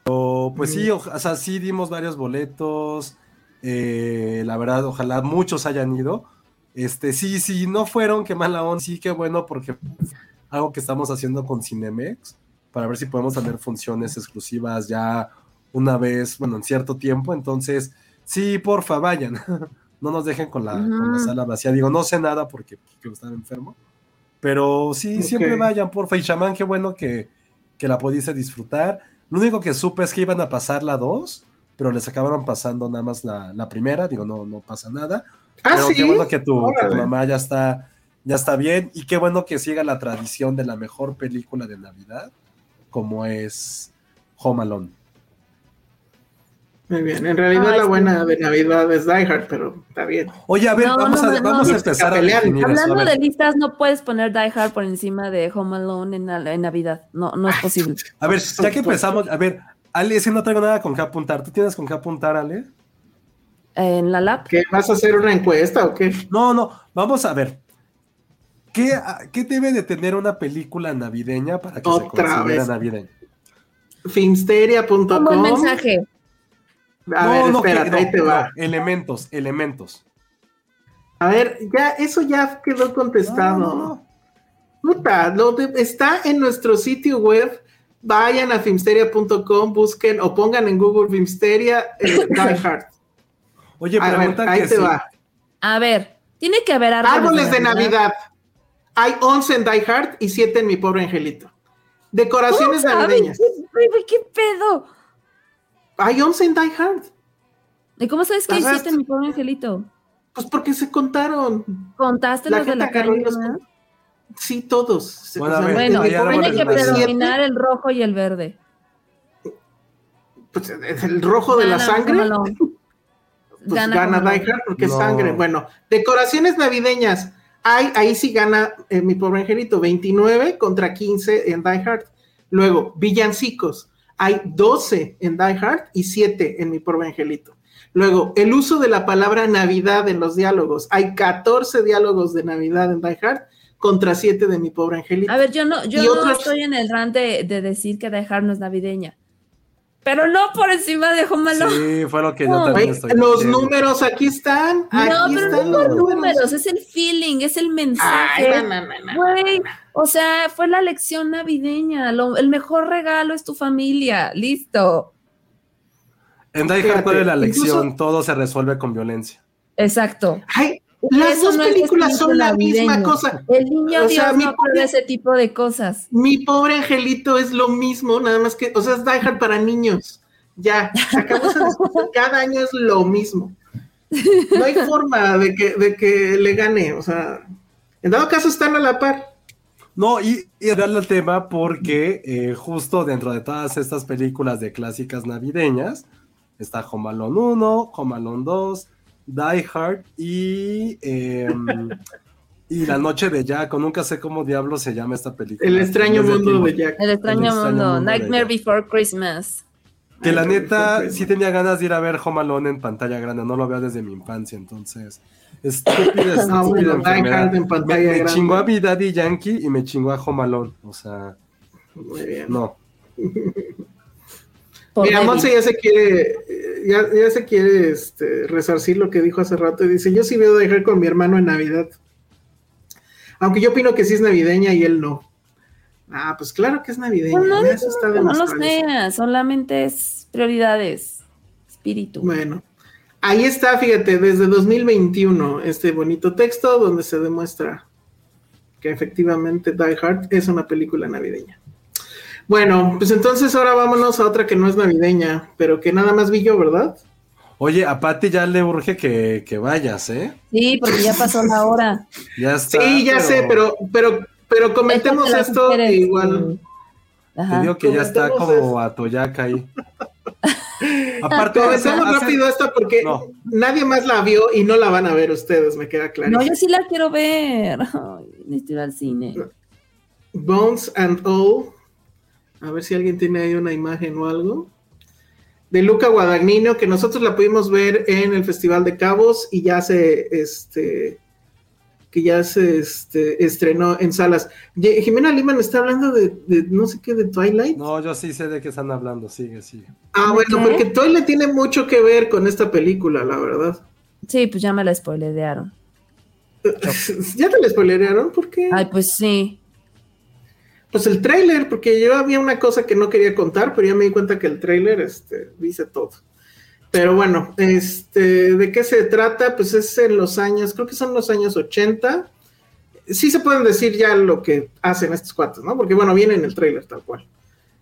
Pero 0.04 0.52
pues 0.54 0.74
sí, 0.74 0.90
o, 0.90 0.96
o 0.98 1.18
sea, 1.18 1.36
sí 1.36 1.58
dimos 1.58 1.88
varios 1.88 2.16
boletos. 2.18 3.16
eh, 3.62 4.42
la 4.44 4.58
verdad, 4.58 4.84
ojalá 4.84 5.22
muchos 5.22 5.64
hayan 5.64 5.96
ido. 5.96 6.24
Este, 6.74 7.14
sí, 7.14 7.40
sí, 7.40 7.66
no 7.66 7.86
fueron, 7.86 8.24
qué 8.24 8.34
mala 8.34 8.62
onda, 8.62 8.80
sí, 8.84 9.00
qué 9.00 9.10
bueno, 9.10 9.46
porque 9.46 9.76
algo 10.50 10.70
que 10.70 10.80
estamos 10.80 11.10
haciendo 11.10 11.44
con 11.46 11.62
Cinemex, 11.62 12.36
para 12.72 12.86
ver 12.86 12.98
si 12.98 13.06
podemos 13.06 13.32
tener 13.32 13.56
funciones 13.56 14.18
exclusivas 14.18 14.86
ya 14.86 15.30
una 15.72 15.96
vez, 15.96 16.38
bueno, 16.38 16.56
en 16.56 16.62
cierto 16.62 16.96
tiempo. 16.98 17.32
Entonces, 17.32 17.90
sí, 18.24 18.58
porfa, 18.58 18.98
vayan. 18.98 19.38
no 20.01 20.11
nos 20.11 20.24
dejen 20.24 20.49
con 20.49 20.64
la, 20.64 20.72
con 20.72 21.12
la 21.12 21.18
sala 21.18 21.44
vacía. 21.44 21.72
Digo, 21.72 21.90
no 21.90 22.03
sé 22.03 22.20
nada 22.20 22.46
porque, 22.46 22.76
porque 22.76 23.09
estaba 23.14 23.32
enfermo. 23.32 23.76
Pero 24.40 24.92
sí, 24.94 25.22
siempre 25.22 25.57
vayan, 25.57 25.90
porfa. 25.90 26.16
Y 26.16 26.22
chamán, 26.22 26.55
qué 26.55 26.64
bueno 26.64 26.94
que, 26.94 27.28
que 27.76 27.88
la 27.88 27.99
pudiste 27.99 28.32
disfrutar. 28.32 29.01
Lo 29.30 29.40
único 29.40 29.61
que 29.61 29.74
supe 29.74 30.05
es 30.05 30.14
que 30.14 30.20
iban 30.20 30.40
a 30.40 30.49
pasar 30.49 30.82
la 30.82 30.96
2, 30.96 31.44
pero 31.76 31.90
les 31.90 32.07
acabaron 32.09 32.44
pasando 32.44 32.88
nada 32.88 33.03
más 33.03 33.24
la, 33.24 33.53
la 33.53 33.68
primera. 33.68 34.07
Digo, 34.07 34.24
no, 34.24 34.46
no 34.46 34.61
pasa 34.61 34.90
nada. 34.90 35.24
ah, 35.64 35.72
pero 35.74 35.88
sí. 35.88 35.94
qué 35.94 36.05
bueno 36.05 36.28
que 36.28 36.38
tu, 36.38 36.66
que 36.80 36.86
tu 36.88 36.94
mamá 36.94 37.24
ya 37.24 37.36
está, 37.36 37.90
ya 38.24 38.36
está 38.36 38.57
bien. 38.57 38.90
Y 38.94 39.07
qué 39.07 39.16
bueno 39.16 39.44
que 39.44 39.59
siga 39.59 39.82
la 39.82 39.99
tradición 39.99 40.55
de 40.55 40.64
la 40.64 40.76
mejor 40.76 41.16
película 41.16 41.66
de 41.66 41.76
Navidad, 41.76 42.30
como 42.90 43.26
es 43.26 43.92
Home 44.36 44.62
Alone. 44.62 44.97
Muy 46.89 47.03
bien. 47.03 47.26
En 47.26 47.36
realidad 47.36 47.70
Ay, 47.72 47.78
la 47.80 47.84
buena 47.84 48.24
de 48.24 48.39
Navidad 48.39 48.91
es 48.91 49.05
Die 49.05 49.12
Hard, 49.12 49.47
pero 49.49 49.84
está 49.91 50.07
bien. 50.07 50.28
Oye, 50.47 50.68
a 50.70 50.74
ver, 50.74 50.86
No, 50.89 50.97
vamos, 50.97 51.22
no, 51.22 51.28
a, 51.28 51.34
no, 51.34 51.43
vamos 51.43 51.68
no. 51.68 51.74
a 51.74 51.76
empezar 51.76 52.12
a 52.12 52.16
Pelear. 52.16 52.43
definir 52.43 52.64
eso. 52.64 52.80
A 52.80 52.84
Hablando 52.84 53.05
de 53.11 53.16
listas, 53.18 53.57
no 53.57 53.76
puedes 53.76 54.01
poner 54.01 54.32
Die 54.32 54.53
Hard 54.55 54.72
por 54.72 54.84
encima 54.84 55.30
de 55.30 55.53
Home 55.55 55.76
Alone 55.76 56.16
en, 56.16 56.30
en 56.30 56.61
Navidad. 56.62 57.03
No, 57.12 57.32
no 57.32 57.49
es 57.51 57.57
posible. 57.61 57.95
a 58.18 58.26
ver, 58.26 58.41
ya 58.41 58.70
que 58.70 58.78
empezamos, 58.78 59.28
a 59.28 59.36
ver, 59.36 59.61
Ale, 59.93 60.16
es 60.16 60.24
que 60.24 60.30
no 60.30 60.43
traigo 60.43 60.61
nada 60.62 60.80
con 60.80 60.95
qué 60.95 61.03
apuntar. 61.03 61.43
¿Tú 61.45 61.51
tienes 61.51 61.76
con 61.76 61.86
qué 61.86 61.93
apuntar, 61.93 62.36
Ale? 62.36 62.64
En 63.74 64.11
la 64.11 64.20
lap. 64.22 64.47
¿Qué 64.49 64.62
vas 64.72 64.89
a 64.89 64.95
hacer 64.95 65.14
una 65.14 65.32
encuesta 65.32 65.84
o 65.84 65.93
qué? 65.95 66.12
No, 66.30 66.55
no, 66.55 66.72
vamos 66.95 67.24
a 67.26 67.34
ver. 67.34 67.59
¿Qué, 68.72 68.95
a- 68.95 69.28
qué 69.30 69.45
debe 69.45 69.72
de 69.72 69.82
tener 69.82 70.14
una 70.14 70.39
película 70.39 70.95
navideña 70.95 71.59
para 71.59 71.76
que 71.82 71.82
se 71.82 71.89
Otra 71.97 72.09
considere 72.36 72.59
vez. 72.61 72.68
navideña? 72.68 73.09
Filmsteria.com. 74.07 75.07
Como 75.07 75.30
el 75.32 75.41
mensaje. 75.53 76.07
A 77.16 77.26
ver, 77.28 77.46
no, 77.46 77.62
que- 77.62 77.68
espérate, 77.68 77.90
no, 77.90 77.96
ahí 77.96 78.11
te 78.11 78.18
no, 78.18 78.24
va. 78.26 78.50
elementos, 78.56 79.28
elementos. 79.30 80.04
A 81.18 81.28
ver, 81.28 81.59
ya, 81.76 81.90
eso 81.90 82.22
ya 82.22 82.61
quedó 82.62 82.94
contestado. 82.94 83.59
No, 83.59 83.74
no, 83.74 83.88
no. 83.88 84.06
Puta, 84.82 85.28
lo 85.34 85.52
de- 85.52 85.80
está 85.80 86.20
en 86.24 86.38
nuestro 86.38 86.76
sitio 86.76 87.18
web. 87.18 87.62
Vayan 88.00 88.52
a 88.52 88.61
filmsteria.com, 88.61 89.72
busquen 89.72 90.20
o 90.20 90.32
pongan 90.34 90.68
en 90.68 90.78
Google 90.78 91.09
Filmsteria 91.11 91.84
eh, 91.98 92.26
Die 92.30 92.40
Hard. 92.40 92.84
Oye, 93.80 93.98
A 94.00 94.11
ver, 94.16 94.40
ahí 94.48 94.61
que 94.62 94.66
te 94.68 94.76
sí. 94.76 94.80
va. 94.82 95.04
A 95.61 95.78
ver, 95.80 96.16
tiene 96.38 96.59
que 96.64 96.72
haber 96.72 96.94
árboles, 96.94 97.16
Árboles 97.18 97.50
de 97.50 97.61
Navidad. 97.61 98.12
Hay 98.94 99.16
11 99.20 99.54
en 99.56 99.64
Die 99.64 99.84
Hard 99.86 100.16
y 100.20 100.28
7 100.28 100.61
en 100.61 100.66
Mi 100.68 100.76
Pobre 100.76 101.02
Angelito. 101.02 101.50
Decoraciones 102.12 102.84
navideñas. 102.84 103.38
Güey, 103.72 103.88
güey, 103.88 104.04
¿Qué 104.06 104.16
pedo? 104.32 104.86
Hay 105.99 106.20
11 106.20 106.44
en 106.44 106.55
Die 106.55 106.72
Hard. 106.78 107.03
¿Y 107.99 108.09
cómo 108.09 108.24
sabes 108.24 108.46
que 108.46 108.57
hiciste 108.57 108.90
rast- 108.90 108.96
mi 108.96 109.05
pobre 109.05 109.26
angelito? 109.26 109.84
Pues 110.32 110.46
porque 110.46 110.72
se 110.72 110.90
contaron. 110.90 111.64
¿Contaste 111.96 112.49
La 112.49 112.59
los 112.59 112.66
de 112.68 112.76
la 112.76 112.90
calle? 112.90 113.24
Sí, 114.36 114.62
todos. 114.62 115.32
Bueno, 115.36 115.61
ver, 115.62 115.74
Bueno, 115.74 116.03
hay 116.03 116.57
que 116.57 116.64
predominar 116.64 117.40
el 117.40 117.57
rojo 117.57 117.90
y 117.90 118.03
el 118.03 118.14
verde. 118.14 118.57
Pues, 120.53 120.70
el 120.70 121.20
rojo 121.22 121.57
de 121.57 121.66
la 121.66 121.78
sangre. 121.78 122.20
Pues 123.66 123.74
gana. 123.74 124.20
Die 124.20 124.51
Hard 124.51 124.61
porque 124.66 124.84
es 124.86 124.92
sangre. 124.92 125.32
Bueno, 125.32 125.66
decoraciones 125.90 126.57
navideñas. 126.57 127.32
Hay, 127.64 127.92
ahí 127.96 128.14
sí 128.14 128.32
gana 128.32 128.72
eh, 128.88 129.03
mi 129.03 129.14
pobre 129.16 129.40
angelito, 129.42 129.80
29 129.80 130.57
contra 130.57 130.94
15 130.94 131.51
en 131.51 131.62
Die 131.62 131.82
Hard. 131.84 132.05
Luego, 132.51 132.94
villancicos. 132.96 133.90
Hay 134.18 134.40
12 134.44 135.16
en 135.20 135.36
Die 135.36 135.44
Hard 135.44 135.84
y 135.94 136.04
7 136.04 136.62
en 136.62 136.70
mi 136.70 136.80
pobre 136.80 137.08
angelito. 137.08 137.56
Luego, 137.94 138.32
el 138.36 138.52
uso 138.52 138.78
de 138.78 138.88
la 138.88 139.06
palabra 139.06 139.46
Navidad 139.46 140.08
en 140.08 140.20
los 140.20 140.36
diálogos. 140.36 140.88
Hay 140.90 141.14
14 141.14 141.82
diálogos 141.82 142.34
de 142.34 142.44
Navidad 142.44 142.92
en 142.92 143.00
Die 143.00 143.18
Hard 143.22 143.42
contra 143.78 144.14
7 144.14 144.46
de 144.46 144.58
mi 144.58 144.70
pobre 144.70 144.98
angelito. 144.98 145.32
A 145.32 145.36
ver, 145.36 145.52
yo 145.52 145.64
no, 145.64 145.84
yo 145.84 146.02
no 146.02 146.30
estoy 146.32 146.62
en 146.62 146.74
el 146.74 146.88
rant 146.88 147.14
de, 147.14 147.44
de 147.44 147.62
decir 147.62 147.98
que 147.98 148.10
dejar 148.10 148.42
no 148.42 148.52
es 148.52 148.58
navideña. 148.58 149.16
Pero 150.11 150.26
no 150.26 150.40
por 150.54 150.70
encima 150.70 151.12
de 151.12 151.26
Home 151.26 151.50
Alone. 151.50 151.70
Sí, 152.02 152.06
fue 152.09 152.22
lo 152.22 152.34
que 152.34 152.46
yo 152.46 152.64
también 152.64 152.88
estoy 152.90 153.11
los 153.14 153.32
diciendo. 153.40 153.61
números 153.61 154.02
aquí 154.02 154.28
están. 154.28 154.88
No, 154.90 154.98
Aquí 155.26 155.34
pero 155.34 155.46
están 155.50 155.70
no 155.70 155.82
los 155.84 155.96
números, 155.96 156.50
es 156.54 156.66
el 156.66 156.78
feeling, 156.78 157.42
es 157.42 157.59
el 157.59 157.68
mensaje. 157.68 158.48
Ay, 158.48 158.62
no, 158.62 158.68
no, 158.68 158.86
no, 158.86 159.04
no. 159.04 159.14
Güey, 159.14 159.61
o 159.92 160.06
sea, 160.06 160.48
fue 160.48 160.66
la 160.66 160.80
lección 160.80 161.30
navideña. 161.32 162.11
lo- 162.12 162.38
el 162.38 162.48
mejor 162.48 162.88
regalo 162.88 163.34
es 163.34 163.44
tu 163.44 163.54
familia. 163.54 164.32
Listo. 164.34 165.12
En 166.54 166.66
Die 166.68 166.76
Hard, 166.76 166.82
Fíjate, 166.82 167.02
¿cuál 167.02 167.16
es 167.18 167.26
la 167.26 167.36
lección? 167.36 167.66
incluso- 167.88 167.96
Todo 167.96 168.22
se 168.22 168.34
resuelve 168.34 168.78
con 168.78 168.94
violencia. 168.94 169.44
Exacto. 169.76 170.40
Ay, 170.54 170.80
las 171.11 171.36
Eso 171.38 171.46
dos 171.46 171.57
no 171.57 171.62
películas 171.64 172.18
son 172.18 172.36
la 172.38 172.55
misma 172.55 173.03
cosa. 173.03 173.44
El 173.49 173.64
niño 173.66 174.05
O 174.05 174.09
sea, 174.09 174.24
Dios 174.32 174.36
mi 174.36 174.44
no 174.44 174.55
pobre- 174.55 174.82
ese 174.82 175.03
tipo 175.03 175.32
de 175.32 175.53
cosas. 175.53 176.09
Mi 176.11 176.38
pobre 176.38 176.74
angelito 176.76 177.38
es 177.38 177.53
lo 177.53 177.68
mismo, 177.68 178.18
nada 178.20 178.38
más 178.38 178.57
que, 178.57 178.72
o 178.74 178.82
sea, 178.82 178.94
es 178.94 179.05
Die 179.05 179.11
Hard 179.11 179.38
para 179.38 179.59
niños. 179.61 180.20
Ya. 180.57 180.90
Cada 182.12 182.38
año 182.40 182.61
es 182.61 182.70
lo 182.72 183.05
mismo. 183.05 183.53
No 184.11 184.64
hay 184.64 184.74
forma 184.74 185.36
de 185.38 185.55
que, 185.55 185.74
de 185.74 185.94
que 185.94 186.36
le 186.38 186.55
gane, 186.55 186.94
o 186.94 187.03
sea, 187.03 187.46
en 188.03 188.11
dado 188.11 188.28
caso 188.28 188.49
están 188.49 188.74
a 188.74 188.78
la 188.78 188.99
par. 188.99 189.34
No, 189.94 190.20
y, 190.20 190.49
y 190.61 190.68
darle 190.70 191.01
el 191.01 191.07
tema 191.07 191.49
porque 191.49 192.22
eh, 192.24 192.55
justo 192.55 193.05
dentro 193.05 193.32
de 193.32 193.40
todas 193.40 193.76
estas 193.76 194.05
películas 194.05 194.61
de 194.61 194.72
clásicas 194.72 195.26
navideñas 195.26 196.07
está 196.59 196.80
Home 196.88 197.11
Alone 197.11 197.38
1, 197.38 197.92
Home 197.94 198.14
Alone 198.16 198.44
2, 198.44 198.88
Die 199.28 199.66
Hard 199.74 200.04
y, 200.16 200.98
em, 201.02 201.66
y 202.68 202.86
La 202.86 202.98
Noche 202.98 203.28
de 203.30 203.44
Jack, 203.44 203.72
o 203.74 203.78
nunca 203.78 204.02
sé 204.02 204.18
cómo 204.18 204.42
diablo 204.44 204.76
se 204.78 204.94
llama 204.94 205.14
esta 205.14 205.34
película. 205.36 205.68
El 205.68 205.78
extraño 205.78 206.22
de 206.22 206.28
mundo 206.30 206.50
Tim- 206.52 206.64
de 206.64 206.76
Jack. 206.76 206.96
El 206.98 207.10
extraño, 207.10 207.44
extraño 207.46 207.54
mundo, 207.70 207.84
mundo 207.84 207.94
de 207.94 208.00
Nightmare. 208.18 208.44
Before 208.46 208.86
Christmas. 208.88 209.64
Que 210.22 210.32
la 210.32 210.44
neta 210.44 211.08
sí 211.10 211.26
tenía 211.26 211.50
ganas 211.50 211.78
de 211.78 211.84
ir 211.84 211.92
a 211.92 212.00
ver 212.00 212.18
Home 212.24 212.40
Alone 212.40 212.70
en 212.70 212.80
pantalla 212.80 213.20
grande, 213.20 213.44
no 213.44 213.56
lo 213.56 213.68
veo 213.68 213.80
desde 213.80 214.02
mi 214.02 214.12
infancia, 214.12 214.56
entonces. 214.58 215.20
Estúpida, 215.62 216.04
estúpida 216.34 216.46
No, 216.46 216.68
bueno, 216.68 216.88
Die 216.90 216.96
enfermedad. 216.96 217.42
Hard 217.42 217.54
en 217.54 217.62
Me, 217.62 217.68
pantalla 217.68 218.10
me 218.10 218.14
grande. 218.18 218.32
chingó 218.32 218.54
a 218.56 218.64
mi 218.64 218.80
Daddy 218.80 219.12
Yankee 219.12 219.58
y 219.62 219.68
me 219.68 219.84
chingó 219.84 220.10
a 220.12 220.20
Home 220.20 220.42
Alone, 220.42 220.72
o 220.82 220.92
sea, 220.92 221.36
Muy 221.94 222.24
bien. 222.26 222.46
no. 222.48 222.76
Mira. 225.03 225.22
Monse 225.22 225.53
ya 225.53 225.62
se 225.62 225.74
quiere, 225.74 226.36
ya, 226.86 227.07
ya 227.12 227.30
se 227.30 227.44
quiere 227.44 227.90
este, 227.90 228.46
resarcir 228.46 228.96
lo 228.96 229.11
que 229.11 229.22
dijo 229.22 229.40
hace 229.40 229.57
rato 229.57 229.84
y 229.84 229.88
dice, 229.88 230.12
yo 230.12 230.24
sí 230.24 230.36
veo 230.36 230.57
dejar 230.57 230.82
con 230.82 230.99
mi 230.99 231.07
hermano 231.07 231.38
en 231.38 231.46
Navidad. 231.46 231.88
Aunque 233.38 233.61
yo 233.61 233.70
opino 233.70 233.94
que 233.94 234.05
sí 234.05 234.14
es 234.14 234.20
navideña 234.20 234.72
y 234.74 234.84
él 234.84 235.01
no. 235.01 235.28
Ah, 236.11 236.34
pues 236.38 236.53
claro 236.53 236.82
que 236.82 236.92
es 236.92 236.99
navideña. 236.99 237.38
Pues 237.38 237.49
no, 237.49 237.64
eso 237.64 237.88
está 237.88 238.09
no 238.09 238.32
los 238.32 238.55
veas, 238.55 239.14
solamente 239.14 239.84
es 239.84 240.26
prioridades, 240.32 241.20
espíritu. 241.68 242.22
Bueno, 242.22 242.62
ahí 243.20 243.44
está, 243.44 243.78
fíjate, 243.78 244.18
desde 244.18 244.46
2021, 244.46 245.61
este 245.61 245.92
bonito 245.92 246.34
texto 246.34 246.78
donde 246.78 247.03
se 247.03 247.18
demuestra 247.18 247.86
que 248.80 248.90
efectivamente 248.90 249.72
Die 249.72 249.99
Hard 250.01 250.28
es 250.30 250.49
una 250.49 250.66
película 250.66 251.09
navideña. 251.09 251.61
Bueno, 252.49 252.96
pues 252.99 253.11
entonces 253.11 253.55
ahora 253.55 253.74
vámonos 253.74 254.18
a 254.20 254.26
otra 254.26 254.46
que 254.46 254.57
no 254.57 254.68
es 254.68 254.76
navideña, 254.76 255.51
pero 255.57 255.80
que 255.80 255.92
nada 255.92 256.12
más 256.12 256.30
vi 256.30 256.42
yo, 256.42 256.59
¿verdad? 256.59 256.96
Oye, 257.59 257.84
a 257.84 258.01
Pati 258.01 258.30
ya 258.30 258.46
le 258.46 258.62
urge 258.62 258.96
que, 258.96 259.44
que 259.46 259.59
vayas, 259.59 260.09
¿eh? 260.11 260.32
Sí, 260.51 260.78
porque 260.80 261.03
ya 261.03 261.12
pasó 261.14 261.42
la 261.42 261.64
hora. 261.66 262.07
Ya 262.38 262.55
está. 262.55 262.80
Sí, 262.80 263.05
ya 263.05 263.20
sé, 263.20 263.44
pero, 263.49 263.74
pero, 263.92 264.20
pero 264.49 264.72
comentemos 264.74 265.32
esto 265.34 265.64
mujeres, 265.66 265.92
igual. 265.92 266.59
Te 267.34 267.61
digo 267.61 267.76
que 267.78 267.92
ya 267.92 268.03
está 268.03 268.30
como 268.30 268.78
a 268.80 268.94
Toyaca 268.94 269.44
ahí. 269.44 269.64
Aparte, 271.22 271.61
Comentemos 271.61 272.07
hace- 272.07 272.20
rápido 272.20 272.49
esto 272.49 272.70
porque 272.74 273.03
No. 273.03 273.24
nadie 273.44 273.84
más 273.84 274.07
la 274.07 274.22
vio 274.22 274.53
y 274.55 274.62
no 274.64 274.76
la 274.76 274.88
van 274.88 275.07
a 275.07 275.14
ver 275.14 275.30
ustedes, 275.32 275.76
me 275.76 275.88
queda 275.88 276.11
claro. 276.12 276.30
No, 276.32 276.42
yo 276.42 276.55
sí 276.55 276.68
la 276.68 276.86
quiero 276.88 277.11
ver. 277.11 277.80
Ay, 277.92 278.24
necesito 278.46 278.72
ir 278.74 278.78
al 278.78 278.92
cine. 278.92 279.34
Bones 280.32 280.92
and 280.94 281.20
All. 281.26 281.70
A 282.61 282.70
ver 282.70 282.82
si 282.82 282.94
alguien 282.94 283.18
tiene 283.18 283.40
ahí 283.40 283.54
una 283.54 283.72
imagen 283.72 284.16
o 284.18 284.26
algo. 284.26 284.68
De 285.70 285.82
Luca 285.82 286.09
Guadagnino, 286.09 286.76
que 286.76 286.86
nosotros 286.86 287.22
la 287.22 287.36
pudimos 287.36 287.70
ver 287.70 288.04
en 288.09 288.34
el 288.34 288.44
Festival 288.44 288.84
de 288.84 288.96
Cabos 288.96 289.48
y 289.52 289.62
ya 289.62 289.82
se, 289.82 290.28
este, 290.30 291.18
que 292.11 292.22
ya 292.22 292.42
se 292.42 292.78
este, 292.78 293.44
estrenó 293.44 293.98
en 294.00 294.12
salas. 294.12 294.48
Jimena 294.80 295.30
Lima 295.30 295.52
me 295.52 295.61
está 295.61 295.78
hablando 295.78 296.11
de, 296.12 296.34
de 296.46 296.62
no 296.64 296.86
sé 296.86 297.00
qué, 297.02 297.14
de 297.14 297.26
Twilight. 297.26 297.76
No, 297.76 298.00
yo 298.00 298.14
sí 298.14 298.32
sé 298.32 298.48
de 298.48 298.61
qué 298.62 298.70
están 298.70 298.90
hablando. 298.90 299.28
Sigue, 299.28 299.61
sigue. 299.61 299.86
Ah, 300.14 300.32
bueno, 300.32 300.56
¿Qué? 300.56 300.62
porque 300.64 300.84
Twilight 300.86 301.26
tiene 301.26 301.46
mucho 301.48 301.86
que 301.86 302.00
ver 302.00 302.28
con 302.28 302.46
esta 302.46 302.70
película, 302.70 303.24
la 303.24 303.36
verdad. 303.36 303.80
Sí, 304.26 304.46
pues 304.46 304.62
ya 304.62 304.72
me 304.72 304.84
la 304.84 304.94
spoilerearon. 304.94 305.72
¿Ya 307.36 307.48
te 307.50 307.61
la 307.61 307.68
spoilerearon? 307.68 308.32
¿Por 308.32 308.48
qué? 308.48 308.70
Ay, 308.72 308.88
pues 308.90 309.12
sí. 309.12 309.61
Pues 310.91 311.07
el 311.07 311.20
tráiler, 311.20 311.68
porque 311.68 312.01
yo 312.01 312.14
había 312.16 312.41
una 312.41 312.59
cosa 312.59 312.86
que 312.86 312.97
no 312.97 313.11
quería 313.11 313.34
contar, 313.34 313.74
pero 313.74 313.89
ya 313.89 313.95
me 313.95 314.07
di 314.07 314.11
cuenta 314.11 314.39
que 314.39 314.47
el 314.47 314.59
tráiler 314.59 315.01
este, 315.01 315.51
dice 315.59 315.84
todo. 315.84 316.11
Pero 316.91 317.14
bueno, 317.14 317.55
este, 317.59 318.55
¿de 318.55 318.72
qué 318.72 318.82
se 318.82 319.05
trata? 319.05 319.55
Pues 319.55 319.74
es 319.74 319.99
en 319.99 320.16
los 320.16 320.39
años, 320.39 320.72
creo 320.72 320.86
que 320.86 320.95
son 320.95 321.12
los 321.12 321.28
años 321.28 321.57
80. 321.57 322.30
Sí 323.07 323.30
se 323.30 323.41
pueden 323.41 323.64
decir 323.64 323.93
ya 323.97 324.14
lo 324.16 324.43
que 324.43 324.70
hacen 324.80 325.12
estos 325.12 325.34
cuates, 325.34 325.62
¿no? 325.62 325.76
Porque 325.76 325.93
bueno, 325.95 326.14
viene 326.14 326.34
en 326.34 326.45
el 326.45 326.55
tráiler 326.55 326.86
tal 326.86 327.03
cual. 327.03 327.26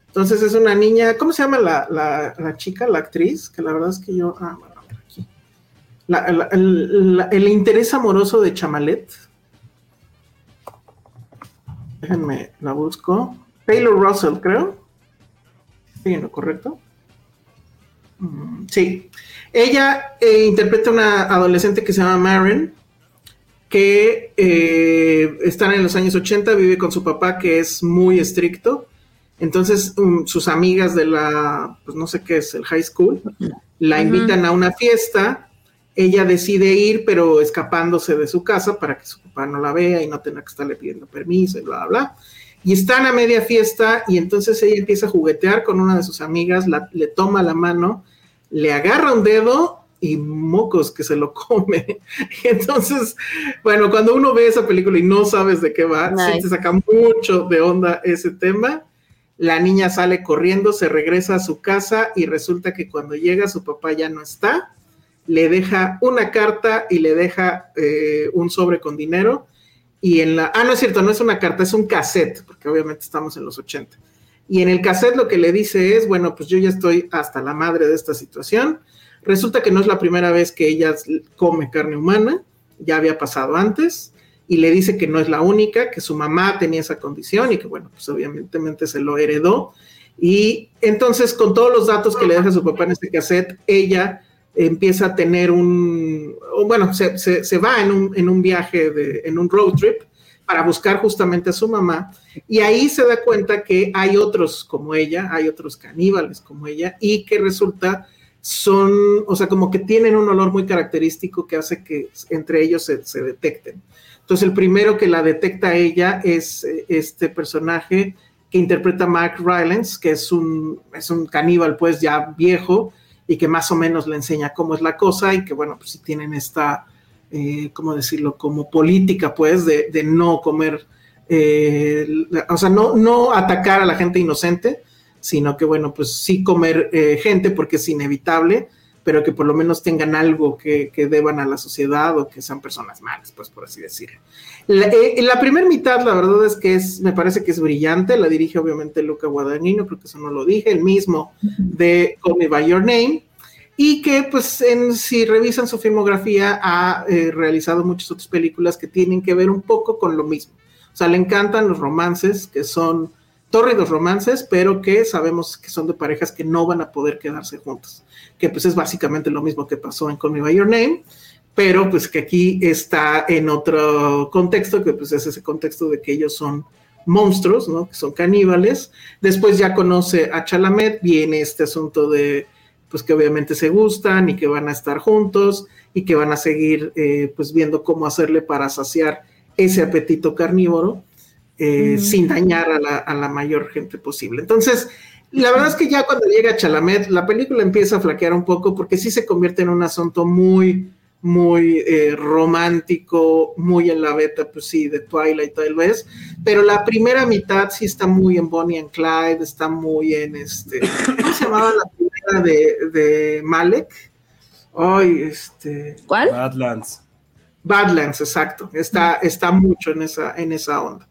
Entonces 0.09 0.43
es 0.43 0.55
una 0.55 0.75
niña, 0.75 1.17
¿cómo 1.17 1.33
se 1.33 1.43
llama 1.43 1.59
la, 1.59 1.87
la- 1.91 2.57
chica, 2.57 2.89
la 2.89 2.99
actriz? 2.99 3.49
Que 3.51 3.63
la 3.63 3.73
verdad 3.73 3.91
es 3.91 3.99
que 4.01 4.17
yo, 4.17 4.35
ah, 4.41 4.57
bueno, 4.59 4.75
aquí. 5.07 5.27
La- 6.09 6.49
el, 6.51 7.25
el 7.31 7.49
interés 7.49 7.95
amoroso 7.95 8.41
de 8.41 8.55
Chamalet. 8.55 9.09
Déjenme, 12.07 12.53
la 12.61 12.73
busco. 12.73 13.37
Taylor 13.65 13.99
Russell, 13.99 14.35
creo. 14.41 14.77
Sí, 16.05 16.17
¿no? 16.17 16.31
¿Correcto? 16.31 16.79
Mm, 18.21 18.67
Sí. 18.69 19.11
Ella 19.53 20.17
eh, 20.21 20.45
interpreta 20.45 20.91
a 20.91 20.93
una 20.93 21.23
adolescente 21.23 21.83
que 21.83 21.93
se 21.93 22.01
llama 22.03 22.19
Maren, 22.19 22.75
que 23.69 24.33
eh, 24.37 25.39
está 25.45 25.75
en 25.75 25.83
los 25.83 25.97
años 25.97 26.15
80, 26.15 26.55
vive 26.55 26.79
con 26.79 26.93
su 26.93 27.03
papá 27.03 27.39
que 27.39 27.59
es 27.59 27.83
muy 27.83 28.21
estricto. 28.21 28.87
Entonces, 29.41 29.95
um, 29.97 30.27
sus 30.27 30.47
amigas 30.47 30.95
de 30.95 31.07
la, 31.07 31.79
pues 31.85 31.97
no 31.97 32.07
sé 32.07 32.23
qué 32.23 32.37
es, 32.39 32.55
el 32.55 32.65
high 32.65 32.83
school, 32.83 33.21
la 33.81 34.01
invitan 34.01 34.45
a 34.45 34.53
una 34.53 34.73
fiesta. 34.73 35.46
Ella 35.97 36.25
decide 36.27 36.75
ir, 36.75 37.05
pero 37.07 37.41
escapándose 37.41 38.17
de 38.17 38.27
su 38.29 38.45
casa 38.45 38.79
para 38.79 38.99
que 38.99 39.07
su 39.07 39.19
papá 39.21 39.47
no 39.47 39.59
la 39.61 39.73
vea 39.73 40.03
y 40.03 40.07
no 40.09 40.21
tenga 40.21 40.43
que 40.43 40.51
estarle 40.51 40.77
pidiendo 40.77 41.07
permiso 41.07 41.59
y 41.59 41.63
bla, 41.63 41.79
bla, 41.87 41.89
bla. 41.89 42.17
Y 42.63 42.73
están 42.75 43.07
a 43.07 43.13
media 43.13 43.41
fiesta 43.43 44.05
y 44.07 44.19
entonces 44.19 44.63
ella 44.63 44.77
empieza 44.77 45.07
a 45.07 45.11
juguetear 45.11 45.65
con 45.65 45.81
una 45.81 45.97
de 45.97 46.03
sus 46.03 46.21
amigas, 46.21 46.67
la- 46.69 46.89
le 46.93 47.07
toma 47.07 47.43
la 47.43 47.55
mano, 47.55 48.05
le 48.51 48.73
agarra 48.73 49.13
un 49.13 49.23
dedo 49.25 49.81
y 50.01 50.19
mocos 50.19 50.93
que 50.93 51.03
se 51.03 51.17
lo 51.17 51.33
come. 51.49 52.01
Entonces, 52.45 53.17
bueno, 53.63 53.91
cuando 53.91 54.15
uno 54.15 54.35
ve 54.35 54.47
esa 54.49 54.67
película 54.67 54.99
y 54.99 55.03
no 55.03 55.25
sabes 55.25 55.61
de 55.61 55.73
qué 55.73 55.85
va, 55.85 56.11
sí 56.11 56.33
Nice. 56.35 56.43
te 56.43 56.49
saca 56.51 56.73
mucho 56.73 57.45
de 57.49 57.61
onda 57.61 58.01
ese 58.05 58.31
tema. 58.33 58.83
La 59.39 59.61
niña 59.61 59.91
sale 59.91 60.23
corriendo, 60.23 60.73
se 60.73 60.89
regresa 60.89 61.37
a 61.37 61.41
su 61.41 61.61
casa 61.61 62.09
y 62.17 62.27
resulta 62.27 62.73
que 62.75 62.89
cuando 62.89 63.15
llega 63.15 63.49
su 63.49 63.65
papá 63.65 63.93
ya 63.93 64.09
no 64.09 64.23
está. 64.23 64.75
Le 65.27 65.49
deja 65.49 65.99
una 66.01 66.31
carta 66.31 66.87
y 66.89 66.99
le 67.01 67.15
deja 67.15 67.73
eh, 67.77 68.31
un 68.33 68.51
sobre 68.51 68.81
con 68.81 68.97
dinero. 68.97 69.47
Y 70.01 70.21
en 70.21 70.37
la. 70.37 70.53
Ah, 70.55 70.65
no 70.65 70.73
es 70.73 70.79
cierto, 70.79 71.03
no 71.03 71.11
es 71.11 71.21
una 71.21 71.39
carta, 71.39 71.63
es 71.63 71.73
un 71.73 71.87
cassette, 71.87 72.45
porque 72.45 72.69
obviamente 72.69 73.03
estamos 73.03 73.37
en 73.37 73.45
los 73.45 73.59
80. 73.59 73.99
Y 74.49 74.63
en 74.63 74.69
el 74.69 74.81
cassette 74.81 75.17
lo 75.17 75.27
que 75.27 75.39
le 75.39 75.53
dice 75.53 75.97
es: 75.97 76.07
bueno, 76.07 76.35
pues 76.35 76.49
yo 76.49 76.59
ya 76.59 76.69
estoy 76.69 77.09
hasta 77.13 77.43
la 77.43 77.55
madre 77.55 77.87
de 77.89 77.95
esta 77.95 78.15
situación. 78.15 78.81
Resulta 79.23 79.63
que 79.63 79.73
no 79.73 79.81
es 79.81 79.87
la 79.87 79.99
primera 79.99 80.31
vez 80.31 80.53
que 80.53 80.69
ella 80.69 80.95
come 81.35 81.71
carne 81.71 81.97
humana, 81.97 82.45
ya 82.79 82.97
había 82.97 83.19
pasado 83.19 83.57
antes. 83.57 84.13
Y 84.49 84.59
le 84.59 84.71
dice 84.71 84.97
que 84.97 85.09
no 85.09 85.19
es 85.19 85.29
la 85.29 85.41
única, 85.41 85.91
que 85.91 86.01
su 86.01 86.15
mamá 86.15 86.61
tenía 86.61 86.81
esa 86.81 87.01
condición 87.01 87.53
y 87.53 87.59
que, 87.59 87.67
bueno, 87.67 87.91
pues 87.93 88.09
obviamente 88.09 88.87
se 88.87 89.01
lo 89.01 89.19
heredó. 89.19 89.73
Y 90.19 90.71
entonces, 90.81 91.35
con 91.35 91.53
todos 91.53 91.73
los 91.73 91.89
datos 91.89 92.17
que 92.17 92.27
le 92.27 92.37
deja 92.37 92.53
su 92.53 92.63
papá 92.63 92.85
en 92.85 92.93
este 92.93 93.11
cassette, 93.11 93.59
ella 93.67 94.23
empieza 94.57 95.07
a 95.07 95.15
tener 95.15 95.51
un, 95.51 96.35
bueno, 96.67 96.93
se, 96.95 97.19
se, 97.19 97.59
va 97.59 97.83
en 97.83 97.93
un, 97.93 98.17
en 98.17 98.29
un 98.29 98.41
viaje, 98.41 98.91
de, 98.91 99.23
en 99.25 99.39
un 99.39 99.49
road 99.51 99.75
trip 99.75 100.03
para 100.47 100.63
buscar 100.63 100.99
justamente 100.99 101.51
a 101.51 101.53
su 101.53 101.69
mamá 101.69 102.11
y 102.49 102.61
ahí 102.61 102.89
se 102.89 103.05
da 103.05 103.23
cuenta 103.23 103.63
que 103.63 103.91
hay 103.95 104.17
otros 104.17 104.65
como 104.65 104.95
ella, 104.95 105.29
hay 105.31 105.49
otros 105.49 105.77
caníbales 105.77 106.41
como 106.41 106.67
ella 106.67 106.97
y 107.01 107.25
que 107.25 107.39
resulta 107.39 108.09
son, 108.41 108.93
o 109.27 109.35
sea, 109.35 109.49
como 109.49 109.73
que 109.73 109.81
tienen 109.81 110.15
un 110.15 110.29
olor 110.29 110.53
muy 110.53 110.67
característico 110.67 111.49
que 111.49 111.57
hace 111.57 111.83
que 111.83 112.11
entre 112.31 112.63
ellos 112.63 112.85
se, 112.85 113.05
se 113.05 113.21
detecten. 113.21 113.83
Entonces 114.21 114.49
el 114.49 114.55
primero 114.55 114.97
que 114.97 115.09
la 115.09 115.23
detecta 115.23 115.75
ella 115.75 116.21
es 116.25 116.65
eh, 116.65 116.85
este 116.89 117.29
personaje 117.29 118.15
que 118.51 118.59
interpreta 118.59 119.07
Mark 119.07 119.37
Rylance, 119.39 119.99
que 120.01 120.11
es 120.11 120.31
un, 120.31 120.81
es 120.95 121.11
un 121.11 121.27
caníbal 121.27 121.77
pues 121.77 122.01
ya 122.01 122.35
viejo, 122.39 122.93
y 123.27 123.37
que 123.37 123.49
más 123.49 123.71
o 123.71 123.77
menos 123.77 124.07
le 124.07 124.17
enseña 124.17 124.55
cómo 124.55 124.75
es 124.75 124.81
la 124.81 124.97
cosa 124.97 125.35
y 125.35 125.45
que 125.45 125.55
bueno, 125.55 125.77
pues 125.79 125.91
si 125.91 125.99
tienen 125.99 126.35
esta, 126.35 126.87
eh, 127.31 127.71
¿cómo 127.73 127.95
decirlo?, 127.95 128.37
como 128.37 128.71
política 128.71 129.35
pues 129.35 129.67
de, 129.67 130.03
no 130.05 130.41
comer, 130.41 130.87
eh, 131.29 132.07
o 132.49 132.57
sea, 132.57 132.69
no, 132.69 132.95
no 132.95 133.33
atacar 133.33 133.81
a 133.81 133.87
la 133.87 133.97
gente 133.97 134.19
inocente, 134.19 134.83
sino 135.21 135.57
que 135.57 135.65
bueno, 135.65 135.93
pues 135.93 136.17
sí 136.17 136.45
comer 136.45 136.89
eh, 136.93 137.19
gente 137.21 137.51
porque 137.51 137.77
es 137.77 137.89
inevitable, 137.89 138.69
pero 139.07 139.23
que 139.23 139.31
por 139.31 139.47
lo 139.47 139.55
menos 139.55 139.85
tengan 139.85 140.17
algo 140.17 140.59
que, 140.59 140.91
deban 141.09 141.39
a 141.39 141.47
la 141.47 141.57
sociedad 141.57 142.19
o 142.19 142.27
que 142.27 142.43
sean 142.43 142.61
personas 142.61 143.01
malas, 143.01 143.31
pues 143.31 143.49
por 143.49 143.63
así 143.63 143.81
decirlo. 143.81 144.19
La, 144.67 144.91
la 145.19 145.39
primera 145.39 145.65
mitad, 145.69 146.05
la 146.05 146.13
verdad 146.13 146.45
es 146.45 146.57
que 146.57 146.75
es, 146.75 146.99
me 146.99 147.13
parece 147.13 147.45
que 147.45 147.53
es 147.53 147.61
brillante, 147.61 148.17
la 148.17 148.27
dirige 148.27 148.59
obviamente 148.59 149.05
Luca 149.05 149.29
Guadagnino, 149.29 149.87
creo 149.87 150.01
que 150.01 150.09
eso 150.09 150.19
no 150.19 150.33
lo 150.33 150.45
dije, 150.45 150.73
el 150.73 150.83
mismo 150.83 151.35
de 151.41 152.19
Call 152.21 152.35
Me 152.37 152.49
By 152.49 152.67
Your 152.67 152.81
Name, 152.81 153.23
y 153.77 154.03
que 154.03 154.25
pues 154.29 154.61
en, 154.61 154.93
si 154.93 155.25
revisan 155.25 155.69
su 155.69 155.79
filmografía 155.79 156.59
ha 156.61 157.05
eh, 157.09 157.31
realizado 157.33 157.85
muchas 157.85 158.11
otras 158.11 158.27
películas 158.27 158.77
que 158.77 158.89
tienen 158.89 159.23
que 159.23 159.35
ver 159.35 159.51
un 159.51 159.63
poco 159.63 160.01
con 160.01 160.17
lo 160.17 160.25
mismo. 160.25 160.53
O 160.93 160.97
sea, 160.97 161.07
le 161.07 161.17
encantan 161.17 161.69
los 161.69 161.79
romances, 161.79 162.49
que 162.49 162.65
son 162.65 163.13
tórridos 163.51 163.89
romances, 163.89 164.47
pero 164.49 164.83
que 164.83 165.05
sabemos 165.05 165.57
que 165.57 165.71
son 165.71 165.87
de 165.87 165.95
parejas 165.95 166.33
que 166.33 166.45
no 166.45 166.67
van 166.67 166.81
a 166.81 166.91
poder 166.91 167.19
quedarse 167.19 167.59
juntas, 167.59 168.05
que 168.39 168.49
pues 168.49 168.65
es 168.67 168.75
básicamente 168.75 169.31
lo 169.31 169.43
mismo 169.43 169.67
que 169.67 169.77
pasó 169.77 170.11
en 170.11 170.17
Call 170.17 170.33
Me 170.33 170.41
By 170.41 170.55
Your 170.55 170.69
Name, 170.69 171.05
pero 171.55 171.89
pues 171.89 172.07
que 172.09 172.21
aquí 172.21 172.59
está 172.63 173.25
en 173.29 173.49
otro 173.49 174.29
contexto, 174.31 174.85
que 174.85 174.93
pues 174.93 175.13
es 175.13 175.27
ese 175.27 175.43
contexto 175.43 175.89
de 175.89 176.03
que 176.03 176.13
ellos 176.13 176.37
son 176.37 176.67
monstruos, 177.07 177.69
¿no? 177.69 177.89
Que 177.89 177.95
son 177.95 178.13
caníbales. 178.13 178.91
Después 179.23 179.57
ya 179.57 179.73
conoce 179.73 180.29
a 180.33 180.45
Chalamet, 180.45 181.01
viene 181.01 181.41
este 181.41 181.63
asunto 181.63 182.11
de, 182.11 182.47
pues 182.91 183.03
que 183.03 183.15
obviamente 183.15 183.55
se 183.55 183.71
gustan 183.71 184.29
y 184.29 184.37
que 184.37 184.49
van 184.49 184.69
a 184.69 184.73
estar 184.73 184.99
juntos 184.99 185.67
y 185.95 186.05
que 186.05 186.15
van 186.15 186.33
a 186.33 186.37
seguir, 186.37 186.93
eh, 186.95 187.33
pues 187.35 187.55
viendo 187.55 187.83
cómo 187.83 188.07
hacerle 188.07 188.43
para 188.43 188.69
saciar 188.69 189.23
ese 189.57 189.83
apetito 189.83 190.35
carnívoro 190.35 191.05
eh, 191.59 191.99
sin 191.99 192.29
dañar 192.29 192.71
a 192.71 192.81
la, 192.81 192.97
a 192.99 193.15
la 193.15 193.29
mayor 193.29 193.71
gente 193.71 193.99
posible. 193.99 194.43
Entonces, 194.43 194.89
la 195.31 195.51
verdad 195.51 195.69
es 195.69 195.75
que 195.75 195.89
ya 195.89 196.05
cuando 196.05 196.27
llega 196.27 196.57
Chalamet, 196.57 197.09
la 197.09 197.27
película 197.27 197.63
empieza 197.63 197.97
a 197.97 198.01
flaquear 198.01 198.33
un 198.33 198.45
poco 198.45 198.75
porque 198.75 198.97
sí 198.97 199.11
se 199.11 199.27
convierte 199.27 199.63
en 199.63 199.69
un 199.69 199.83
asunto 199.83 200.25
muy 200.25 200.91
muy 201.23 201.83
eh, 201.87 202.15
romántico, 202.15 203.55
muy 203.57 203.91
en 203.91 204.01
la 204.01 204.15
beta, 204.15 204.49
pues 204.49 204.67
sí, 204.67 204.89
de 204.89 205.01
Twilight 205.01 205.55
tal 205.55 205.75
vez, 205.75 206.07
pero 206.45 206.63
la 206.63 206.85
primera 206.85 207.27
mitad 207.27 207.71
sí 207.71 207.87
está 207.87 208.07
muy 208.07 208.39
en 208.39 208.49
Bonnie 208.49 208.79
and 208.79 208.91
Clyde, 208.91 209.43
está 209.43 209.69
muy 209.69 210.15
en 210.15 210.37
este, 210.37 210.81
¿cómo 211.05 211.33
se 211.33 211.45
llamaba 211.45 211.73
la 211.73 211.91
primera 211.91 212.43
de, 212.45 212.91
de 212.93 213.43
Malek? 213.43 213.89
Ay, 214.77 215.23
este... 215.23 215.97
¿Cuál? 216.07 216.31
Badlands. 216.31 217.03
Badlands, 217.65 218.21
exacto, 218.21 218.71
está, 218.73 219.15
está 219.15 219.51
mucho 219.51 219.91
en 219.91 220.03
esa, 220.03 220.33
en 220.37 220.53
esa 220.53 220.81
onda. 220.81 221.09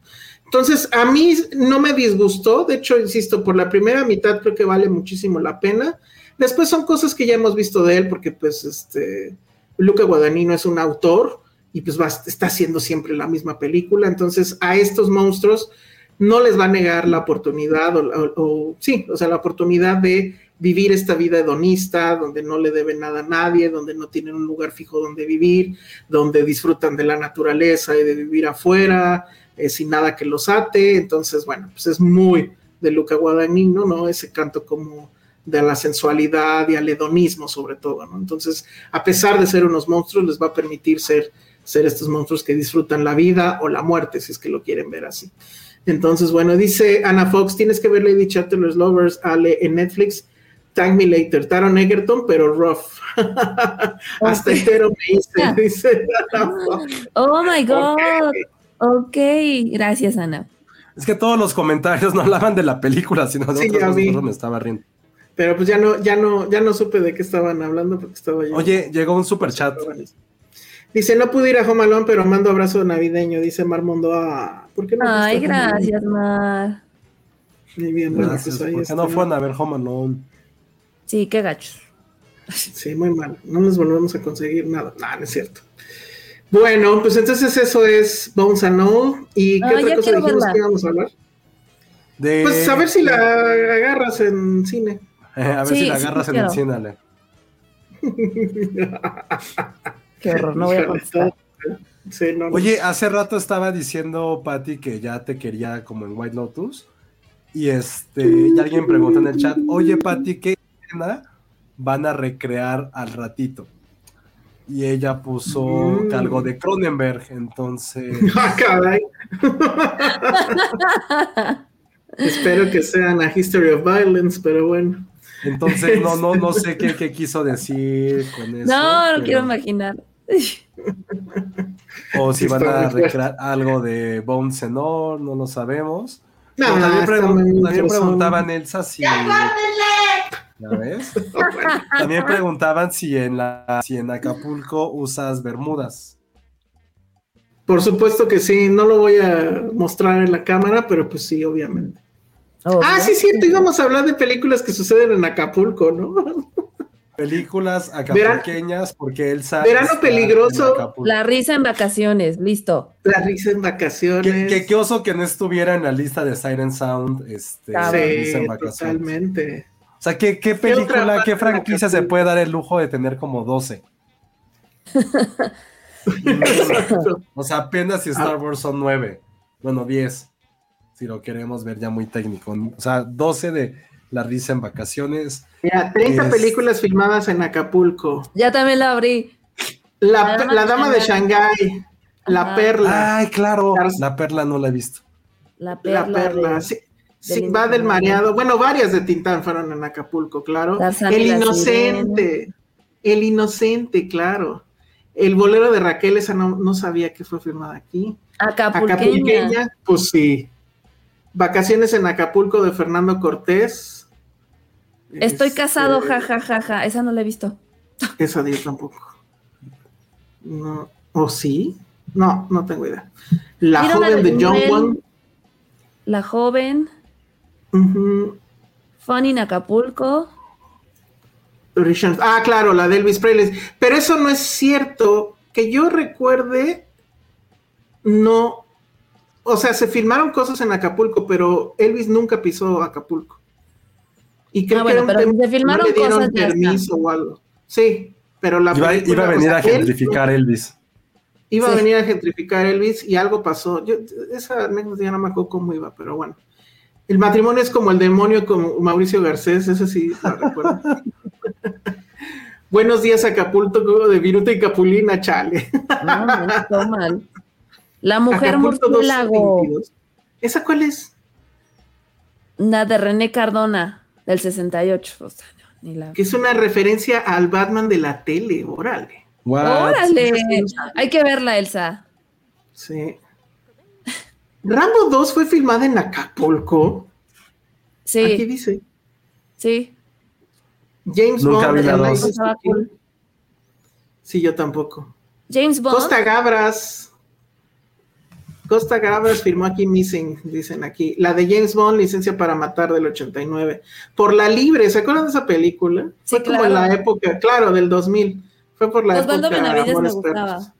Entonces, 0.55 0.87
a 0.93 1.03
mí 1.03 1.35
no 1.53 1.81
me 1.81 1.91
disgustó, 1.91 2.63
de 2.63 2.75
hecho, 2.75 2.97
insisto, 2.97 3.43
por 3.43 3.57
la 3.57 3.67
primera 3.67 4.05
mitad 4.05 4.39
creo 4.39 4.55
que 4.55 4.63
vale 4.63 4.87
muchísimo 4.87 5.37
la 5.41 5.59
pena. 5.59 5.99
Después 6.37 6.69
son 6.69 6.85
cosas 6.85 7.13
que 7.13 7.25
ya 7.25 7.33
hemos 7.33 7.55
visto 7.55 7.83
de 7.83 7.97
él, 7.97 8.07
porque 8.07 8.31
pues 8.31 8.63
este 8.63 9.35
Luca 9.75 10.05
Guadagnino 10.05 10.53
es 10.53 10.65
un 10.65 10.79
autor 10.79 11.41
y 11.73 11.81
pues 11.81 11.99
está 12.25 12.45
haciendo 12.45 12.79
siempre 12.79 13.17
la 13.17 13.27
misma 13.27 13.59
película, 13.59 14.07
entonces 14.07 14.57
a 14.61 14.77
estos 14.77 15.09
monstruos 15.09 15.69
no 16.19 16.39
les 16.39 16.57
va 16.57 16.63
a 16.63 16.69
negar 16.69 17.05
la 17.05 17.17
oportunidad, 17.17 17.93
o, 18.37 18.77
sí, 18.79 19.05
o 19.11 19.17
sea, 19.17 19.27
la 19.27 19.35
oportunidad 19.35 19.97
de 19.97 20.39
vivir 20.57 20.93
esta 20.93 21.15
vida 21.15 21.39
hedonista, 21.39 22.15
donde 22.15 22.41
no 22.41 22.57
le 22.57 22.71
deben 22.71 23.01
nada 23.01 23.19
a 23.19 23.27
nadie, 23.27 23.69
donde 23.69 23.93
no 23.93 24.07
tienen 24.07 24.35
un 24.35 24.47
lugar 24.47 24.71
fijo 24.71 25.01
donde 25.01 25.25
vivir, 25.25 25.75
donde 26.07 26.43
disfrutan 26.43 26.95
de 26.95 27.03
la 27.03 27.17
naturaleza 27.17 27.93
y 27.97 28.05
de 28.05 28.15
vivir 28.15 28.47
afuera, 28.47 29.25
eh, 29.57 29.69
sin 29.69 29.89
nada 29.89 30.15
que 30.15 30.25
los 30.25 30.49
ate. 30.49 30.97
Entonces, 30.97 31.45
bueno, 31.45 31.69
pues 31.71 31.87
es 31.87 31.99
muy 31.99 32.51
de 32.81 32.91
Luca 32.91 33.15
Guadagnino, 33.15 33.85
¿no? 33.85 34.07
Ese 34.07 34.31
canto 34.31 34.65
como 34.65 35.11
de 35.45 35.61
la 35.61 35.75
sensualidad 35.75 36.67
y 36.69 36.75
al 36.75 36.89
hedonismo 36.89 37.47
sobre 37.47 37.75
todo, 37.75 38.05
¿no? 38.05 38.17
Entonces, 38.17 38.65
a 38.91 39.03
pesar 39.03 39.39
de 39.39 39.47
ser 39.47 39.63
unos 39.63 39.87
monstruos, 39.87 40.25
les 40.25 40.41
va 40.41 40.47
a 40.47 40.53
permitir 40.53 40.99
ser, 40.99 41.31
ser 41.63 41.85
estos 41.85 42.07
monstruos 42.07 42.43
que 42.43 42.55
disfrutan 42.55 43.03
la 43.03 43.13
vida 43.13 43.59
o 43.61 43.69
la 43.69 43.83
muerte, 43.83 44.19
si 44.19 44.31
es 44.31 44.39
que 44.39 44.49
lo 44.49 44.63
quieren 44.63 44.89
ver 44.89 45.05
así. 45.05 45.31
Entonces, 45.85 46.31
bueno, 46.31 46.57
dice 46.57 47.03
Ana 47.05 47.27
Fox, 47.27 47.55
tienes 47.55 47.79
que 47.79 47.87
ver 47.87 48.03
Lady 48.03 48.27
Chatterley's 48.27 48.75
Lovers, 48.75 49.19
Ale, 49.23 49.59
en 49.61 49.75
Netflix, 49.75 50.27
Thank 50.73 50.95
Me 50.95 51.05
Later, 51.05 51.45
Taron 51.45 51.77
Egerton, 51.77 52.25
pero 52.27 52.51
rough. 52.51 52.99
Hasta 54.21 54.51
entero 54.51 54.89
me 54.89 55.17
hice, 55.17 55.53
dice 55.61 56.07
Ana 56.33 56.51
Fox. 56.65 57.09
Oh, 57.13 57.43
my 57.43 57.63
God. 57.63 58.33
Ok, 58.77 59.17
gracias, 59.71 60.17
Ana. 60.17 60.47
Es 60.95 61.05
que 61.05 61.15
todos 61.15 61.37
los 61.37 61.53
comentarios 61.53 62.13
no 62.13 62.21
hablaban 62.21 62.55
de 62.55 62.63
la 62.63 62.79
película, 62.79 63.27
sino 63.27 63.53
de 63.53 63.63
sí, 63.63 63.69
otras 63.69 63.95
cosas, 63.95 64.23
me 64.23 64.31
estaba 64.31 64.59
riendo. 64.59 64.83
Pero 65.35 65.57
pues 65.57 65.67
ya 65.67 65.77
no, 65.77 66.01
ya 66.01 66.15
no, 66.15 66.49
ya 66.49 66.61
no 66.61 66.73
supe 66.73 67.01
de 67.01 67.13
qué 67.13 67.21
estaban 67.21 67.61
hablando 67.61 67.99
porque 67.99 68.13
estaba 68.13 68.47
yo. 68.47 68.55
Oye, 68.55 68.89
llegó 68.93 69.15
un 69.15 69.25
super 69.25 69.51
chat. 69.51 69.77
Dice, 70.93 71.17
no 71.17 71.29
pude 71.29 71.49
ir 71.49 71.57
a 71.57 71.65
Jomalón, 71.65 72.05
pero 72.05 72.23
mando 72.23 72.49
abrazo 72.49 72.85
navideño, 72.85 73.41
dice 73.41 73.65
Marmondo. 73.65 74.13
Ah, 74.13 74.69
¿por 74.73 74.87
qué 74.87 74.95
no? 74.95 75.03
Ay, 75.05 75.41
gracias, 75.41 76.01
Mar. 76.03 76.83
Muy 77.75 77.91
bien, 77.91 78.15
gracias. 78.15 78.57
Pues 78.57 78.71
¿Por 78.71 78.85
qué 78.85 78.95
no 78.95 79.09
fueron 79.09 79.33
a 79.33 79.39
ver 79.39 79.53
Home 79.57 80.15
Sí, 81.05 81.27
qué 81.27 81.41
gachos. 81.41 81.81
Sí, 82.47 82.95
muy 82.95 83.09
mal. 83.09 83.37
No 83.43 83.59
nos 83.59 83.77
volvemos 83.77 84.15
a 84.15 84.21
conseguir 84.21 84.67
nada. 84.67 84.93
No, 84.97 85.17
no 85.17 85.23
es 85.23 85.29
cierto. 85.31 85.61
Bueno, 86.51 87.01
pues 87.01 87.17
entonces 87.17 87.57
eso 87.57 87.85
es 87.85 88.31
Bones 88.35 88.63
and 88.63 88.79
All. 88.81 89.27
¿Y 89.35 89.59
qué 89.59 89.75
otra 89.75 89.95
cosa 89.95 90.11
dijimos 90.11 90.45
que 90.51 90.57
íbamos 90.57 90.85
a 90.85 90.87
hablar? 90.87 91.11
Pues 92.17 92.69
a 92.69 92.75
ver 92.75 92.89
si 92.89 93.01
la 93.03 93.15
agarras 93.15 94.21
en 94.21 94.65
cine. 94.65 94.99
a 95.35 95.63
ver 95.63 95.67
si 95.67 95.85
la 95.85 95.95
agarras 95.95 96.29
en 96.29 96.35
el 96.37 96.49
cine, 96.49 96.97
Qué 100.19 100.31
horror, 100.31 100.55
no 100.55 100.67
voy 100.67 100.77
a 100.77 100.87
contestar. 100.87 101.33
Oye, 102.51 102.79
hace 102.81 103.09
rato 103.09 103.35
estaba 103.35 103.71
diciendo 103.71 104.41
Patty 104.43 104.77
que 104.77 104.99
ya 104.99 105.25
te 105.25 105.37
quería 105.37 105.83
como 105.83 106.05
en 106.05 106.15
White 106.15 106.35
Lotus. 106.35 106.87
Y 107.53 107.69
este, 107.69 108.23
y 108.25 108.59
alguien 108.59 108.85
pregunta 108.85 109.19
en 109.19 109.27
el 109.27 109.37
chat, 109.37 109.57
oye 109.67 109.97
Patty, 109.97 110.35
¿qué 110.35 110.57
escena 110.83 111.23
van 111.77 112.05
a 112.05 112.13
recrear 112.13 112.91
al 112.93 113.13
ratito? 113.13 113.65
Y 114.67 114.85
ella 114.85 115.21
puso 115.21 115.63
mm. 115.63 116.13
algo 116.13 116.41
de 116.41 116.57
Cronenberg, 116.57 117.27
entonces. 117.29 118.17
¡Ah, 118.35 118.55
caray! 118.57 119.01
Espero 122.17 122.71
que 122.71 122.81
sean 122.81 123.21
a 123.21 123.31
History 123.33 123.69
of 123.69 123.83
Violence, 123.83 124.39
pero 124.41 124.67
bueno. 124.67 125.05
Entonces, 125.43 126.01
no, 126.01 126.15
no, 126.15 126.35
no 126.35 126.53
sé 126.53 126.77
qué, 126.77 126.95
qué 126.97 127.11
quiso 127.11 127.43
decir 127.43 128.25
con 128.35 128.55
eso. 128.55 128.71
No, 128.71 129.17
no 129.17 129.23
quiero 129.23 129.41
imaginar. 129.41 129.97
O 132.17 132.33
si 132.33 132.47
van 132.47 132.67
a 132.67 132.89
recrear 132.89 133.35
algo 133.37 133.81
de 133.81 134.21
Bones 134.21 134.57
Senor, 134.57 135.21
no 135.21 135.35
lo 135.35 135.45
sabemos. 135.45 136.23
No, 136.57 136.79
también, 136.79 137.61
también 137.61 137.87
preguntaban 137.87 138.49
Elsa 138.49 138.81
si. 138.81 139.03
¿Ya 139.03 139.51
ves? 140.59 141.13
También 141.99 142.25
preguntaban 142.25 142.91
si 142.91 143.17
en, 143.17 143.37
la, 143.37 143.81
si 143.83 143.97
en 143.97 144.09
Acapulco 144.11 144.91
usas 144.91 145.43
bermudas. 145.43 146.17
Por 147.65 147.81
supuesto 147.81 148.27
que 148.27 148.39
sí, 148.39 148.69
no 148.69 148.85
lo 148.85 148.99
voy 148.99 149.17
a 149.17 149.63
mostrar 149.73 150.21
en 150.21 150.31
la 150.31 150.43
cámara, 150.43 150.87
pero 150.87 151.09
pues 151.09 151.25
sí, 151.25 151.43
obviamente. 151.43 151.99
Ah, 152.63 152.99
sí, 152.99 153.13
cierto, 153.15 153.45
íbamos 153.45 153.79
a 153.79 153.83
hablar 153.83 154.05
de 154.05 154.13
películas 154.13 154.61
que 154.61 154.71
suceden 154.71 155.11
en 155.11 155.25
Acapulco, 155.25 155.91
¿no? 155.91 156.51
Películas 157.15 157.91
acapulqueñas, 157.93 158.93
porque 158.93 159.31
él 159.31 159.43
sabe. 159.43 159.69
Verano 159.69 159.99
peligroso. 160.01 160.93
La 161.03 161.23
risa 161.23 161.53
en 161.53 161.63
vacaciones, 161.63 162.39
listo. 162.39 162.93
La 163.03 163.21
risa 163.21 163.51
en 163.51 163.61
vacaciones. 163.61 164.51
Qué, 164.51 164.65
qué, 164.65 164.75
oso 164.75 165.03
que 165.03 165.13
no 165.13 165.23
estuviera 165.23 165.75
en 165.75 165.83
la 165.83 165.91
lista 165.91 166.25
de 166.25 166.35
Siren 166.35 166.71
Sound. 166.71 167.29
Este, 167.31 167.73
sí, 168.25 168.47
totalmente. 168.59 169.67
O 170.05 170.07
sea, 170.07 170.19
¿qué, 170.19 170.39
qué 170.39 170.53
película, 170.53 171.23
qué, 171.25 171.35
franquicia 171.35 171.89
se 171.89 172.03
puede 172.03 172.23
dar 172.23 172.37
el 172.37 172.51
lujo 172.51 172.77
de 172.77 172.87
tener 172.87 173.17
como 173.17 173.43
12? 173.43 173.81
o 177.33 177.43
sea, 177.43 177.57
apenas 177.57 178.03
si 178.03 178.11
Star 178.11 178.35
Wars 178.35 178.59
son 178.59 178.79
9. 178.79 179.19
Bueno, 179.63 179.83
10. 179.83 180.29
Si 180.93 181.07
lo 181.07 181.23
queremos 181.23 181.63
ver 181.63 181.79
ya 181.79 181.89
muy 181.89 182.05
técnico. 182.05 182.51
O 182.51 182.79
sea, 182.79 183.01
12 183.01 183.51
de 183.51 183.83
La 184.11 184.21
risa 184.21 184.53
en 184.53 184.61
vacaciones. 184.61 185.47
Mira, 185.63 185.91
30 185.91 186.29
películas 186.29 186.81
filmadas 186.81 187.27
en 187.27 187.41
Acapulco. 187.41 188.29
Ya 188.35 188.51
también 188.51 188.77
la 188.77 188.91
abrí. 188.91 189.35
La, 190.01 190.37
Dama, 190.67 190.91
de 190.91 190.99
Shanghái. 190.99 191.83
La 192.27 192.53
Perla. 192.53 193.17
Ay, 193.17 193.27
claro. 193.31 193.73
La 193.97 194.15
Perla 194.15 194.45
no 194.45 194.59
la 194.59 194.67
he 194.67 194.71
visto. 194.71 195.01
La 195.57 195.81
Perla. 195.81 196.07
La 196.07 196.13
Perla. 196.13 196.61
Sí. 196.61 196.77
Sí, 197.25 197.47
va 197.47 197.67
del 197.67 197.83
mareado. 197.83 198.35
Bueno, 198.35 198.59
varias 198.59 198.91
de 198.91 199.01
Tintán 199.01 199.43
fueron 199.43 199.71
en 199.71 199.83
Acapulco, 199.83 200.43
claro. 200.43 200.77
El 201.09 201.25
inocente. 201.25 202.53
El 203.01 203.23
inocente, 203.23 204.07
claro. 204.07 204.63
El 205.15 205.33
bolero 205.33 205.71
de 205.71 205.79
Raquel, 205.79 206.17
esa 206.17 206.35
no, 206.35 206.73
sabía 206.75 207.13
que 207.13 207.23
fue 207.23 207.39
filmada 207.39 207.77
aquí. 207.77 208.15
Acapulqueña. 208.37 209.69
Pues 209.83 210.09
sí. 210.09 210.47
Vacaciones 211.33 211.93
en 211.93 212.05
Acapulco 212.05 212.61
de 212.61 212.71
Fernando 212.71 213.19
Cortés. 213.19 214.07
Estoy 215.11 215.49
casado, 215.49 216.01
jajajaja. 216.01 216.37
Este, 216.37 216.43
ja, 216.43 216.61
ja, 216.61 216.79
ja. 216.79 216.85
Esa 216.85 217.01
no 217.01 217.11
la 217.11 217.21
he 217.21 217.23
visto. 217.23 217.57
Esa 218.19 218.47
yo 218.47 218.63
tampoco. 218.63 219.01
No. 220.43 220.89
¿O 221.11 221.27
sí? 221.27 221.75
No, 222.13 222.45
no 222.51 222.63
tengo 222.67 222.85
idea. 222.85 223.09
La 223.61 223.83
joven 223.89 224.21
de 224.21 224.37
John 224.39 224.57
Wayne. 224.69 224.99
La 226.05 226.21
joven. 226.21 226.89
Funny 228.99 229.29
en 229.29 229.39
Acapulco. 229.39 230.29
Ah, 232.21 232.41
claro, 232.43 232.73
la 232.73 232.87
de 232.87 232.97
Elvis 232.97 233.19
Presley. 233.19 233.59
Pero 233.79 233.95
eso 233.95 234.17
no 234.17 234.29
es 234.29 234.39
cierto. 234.39 235.35
Que 235.51 235.71
yo 235.71 235.89
recuerde, 235.89 236.87
no. 238.03 238.65
O 239.43 239.57
sea, 239.57 239.73
se 239.73 239.87
filmaron 239.87 240.31
cosas 240.31 240.59
en 240.61 240.71
Acapulco, 240.71 241.27
pero 241.27 241.75
Elvis 241.77 242.07
nunca 242.07 242.41
pisó 242.41 242.81
Acapulco. 242.81 243.39
Y 244.51 244.65
creo 244.65 244.81
ah, 244.81 244.83
bueno, 244.83 245.01
que 245.05 245.13
pero 245.13 245.31
se 245.31 245.47
filmaron 245.49 245.87
no 245.87 245.93
le 245.93 246.09
cosas 246.09 246.31
permiso 246.31 246.95
o 246.95 247.09
algo. 247.09 247.41
Sí, 247.67 248.15
pero 248.39 248.59
la 248.59 248.75
iba, 248.75 248.95
iba 248.95 249.25
a 249.25 249.29
venir 249.29 249.49
a 249.49 249.61
gentrificar 249.61 250.29
Elvis. 250.29 250.77
Iba 251.49 251.71
a 251.71 251.75
venir 251.75 251.97
a 251.97 252.03
gentrificar 252.03 252.65
Elvis 252.65 253.03
y 253.03 253.15
algo 253.15 253.43
pasó. 253.43 253.85
Yo, 253.85 253.95
esa 254.33 254.65
anécdota 254.65 255.03
ya 255.03 255.11
no 255.11 255.19
me 255.19 255.29
acuerdo 255.29 255.49
cómo 255.49 255.73
iba, 255.73 255.93
pero 255.93 256.15
bueno. 256.15 256.35
El 257.07 257.19
matrimonio 257.19 257.61
es 257.61 257.69
como 257.69 257.91
el 257.91 257.99
demonio 257.99 258.45
con 258.45 258.81
Mauricio 258.81 259.21
Garcés, 259.21 259.67
eso 259.67 259.85
sí 259.85 260.11
lo 260.23 260.31
recuerdo. 260.31 260.81
Buenos 262.71 263.03
días, 263.03 263.23
Acapulco, 263.23 264.07
de 264.07 264.19
Viruta 264.19 264.51
y 264.51 264.59
Capulina, 264.59 265.21
chale. 265.21 265.69
No, 266.03 266.87
mal. 266.89 267.21
La 268.01 268.19
mujer 268.19 268.57
murciélago. 268.57 269.63
¿Esa 270.41 270.63
cuál 270.63 270.81
es? 270.81 271.15
La 272.57 272.85
de 272.85 272.97
René 272.97 273.31
Cardona, 273.31 274.03
del 274.25 274.39
68. 274.39 275.27
Que 276.13 276.21
es 276.21 276.33
una 276.33 276.53
referencia 276.53 277.19
al 277.19 277.47
Batman 277.47 277.87
de 277.87 277.97
la 277.97 278.23
tele, 278.23 278.65
órale. 278.67 279.25
Órale. 279.45 280.33
Hay 280.95 281.09
que 281.09 281.23
verla, 281.23 281.57
Elsa. 281.59 282.05
Sí. 282.73 283.17
Rambo 284.67 285.09
2 285.09 285.33
fue 285.33 285.45
filmada 285.45 285.85
en 285.85 285.97
Acapulco. 285.97 287.07
Sí. 288.03 288.23
Aquí 288.23 288.45
dice. 288.45 288.81
Sí. 289.57 289.95
James 291.05 291.43
Bond. 291.43 292.89
Sí, 294.23 294.41
yo 294.41 294.55
tampoco. 294.55 295.13
James 295.51 295.79
Bond. 295.81 295.95
Costa 295.95 296.21
Gabras. 296.21 297.11
Costa 298.67 298.97
Gabras 298.97 299.43
firmó 299.43 299.65
aquí 299.65 299.85
Missing, 299.85 300.39
dicen 300.43 300.83
aquí. 300.83 301.15
La 301.19 301.35
de 301.35 301.45
James 301.47 301.75
Bond, 301.75 301.99
licencia 301.99 302.35
para 302.35 302.55
matar 302.55 302.91
del 302.91 303.05
89. 303.05 303.83
Por 304.15 304.33
la 304.33 304.49
libre, 304.49 304.89
¿se 304.89 304.99
acuerdan 304.99 305.25
de 305.25 305.29
esa 305.29 305.45
película? 305.45 306.09
Sí, 306.23 306.37
Fue 306.37 306.43
como 306.43 306.65
en 306.65 306.73
la 306.73 306.91
época, 306.91 307.37
claro, 307.37 307.71
del 307.71 307.87
2000. 307.87 308.43
Fue 308.73 308.91
por 308.91 309.05
la 309.05 309.19
Osvaldo 309.19 309.47
época 309.47 309.61
Benavides 309.61 309.99
me 309.99 310.11
gustaba. 310.11 310.73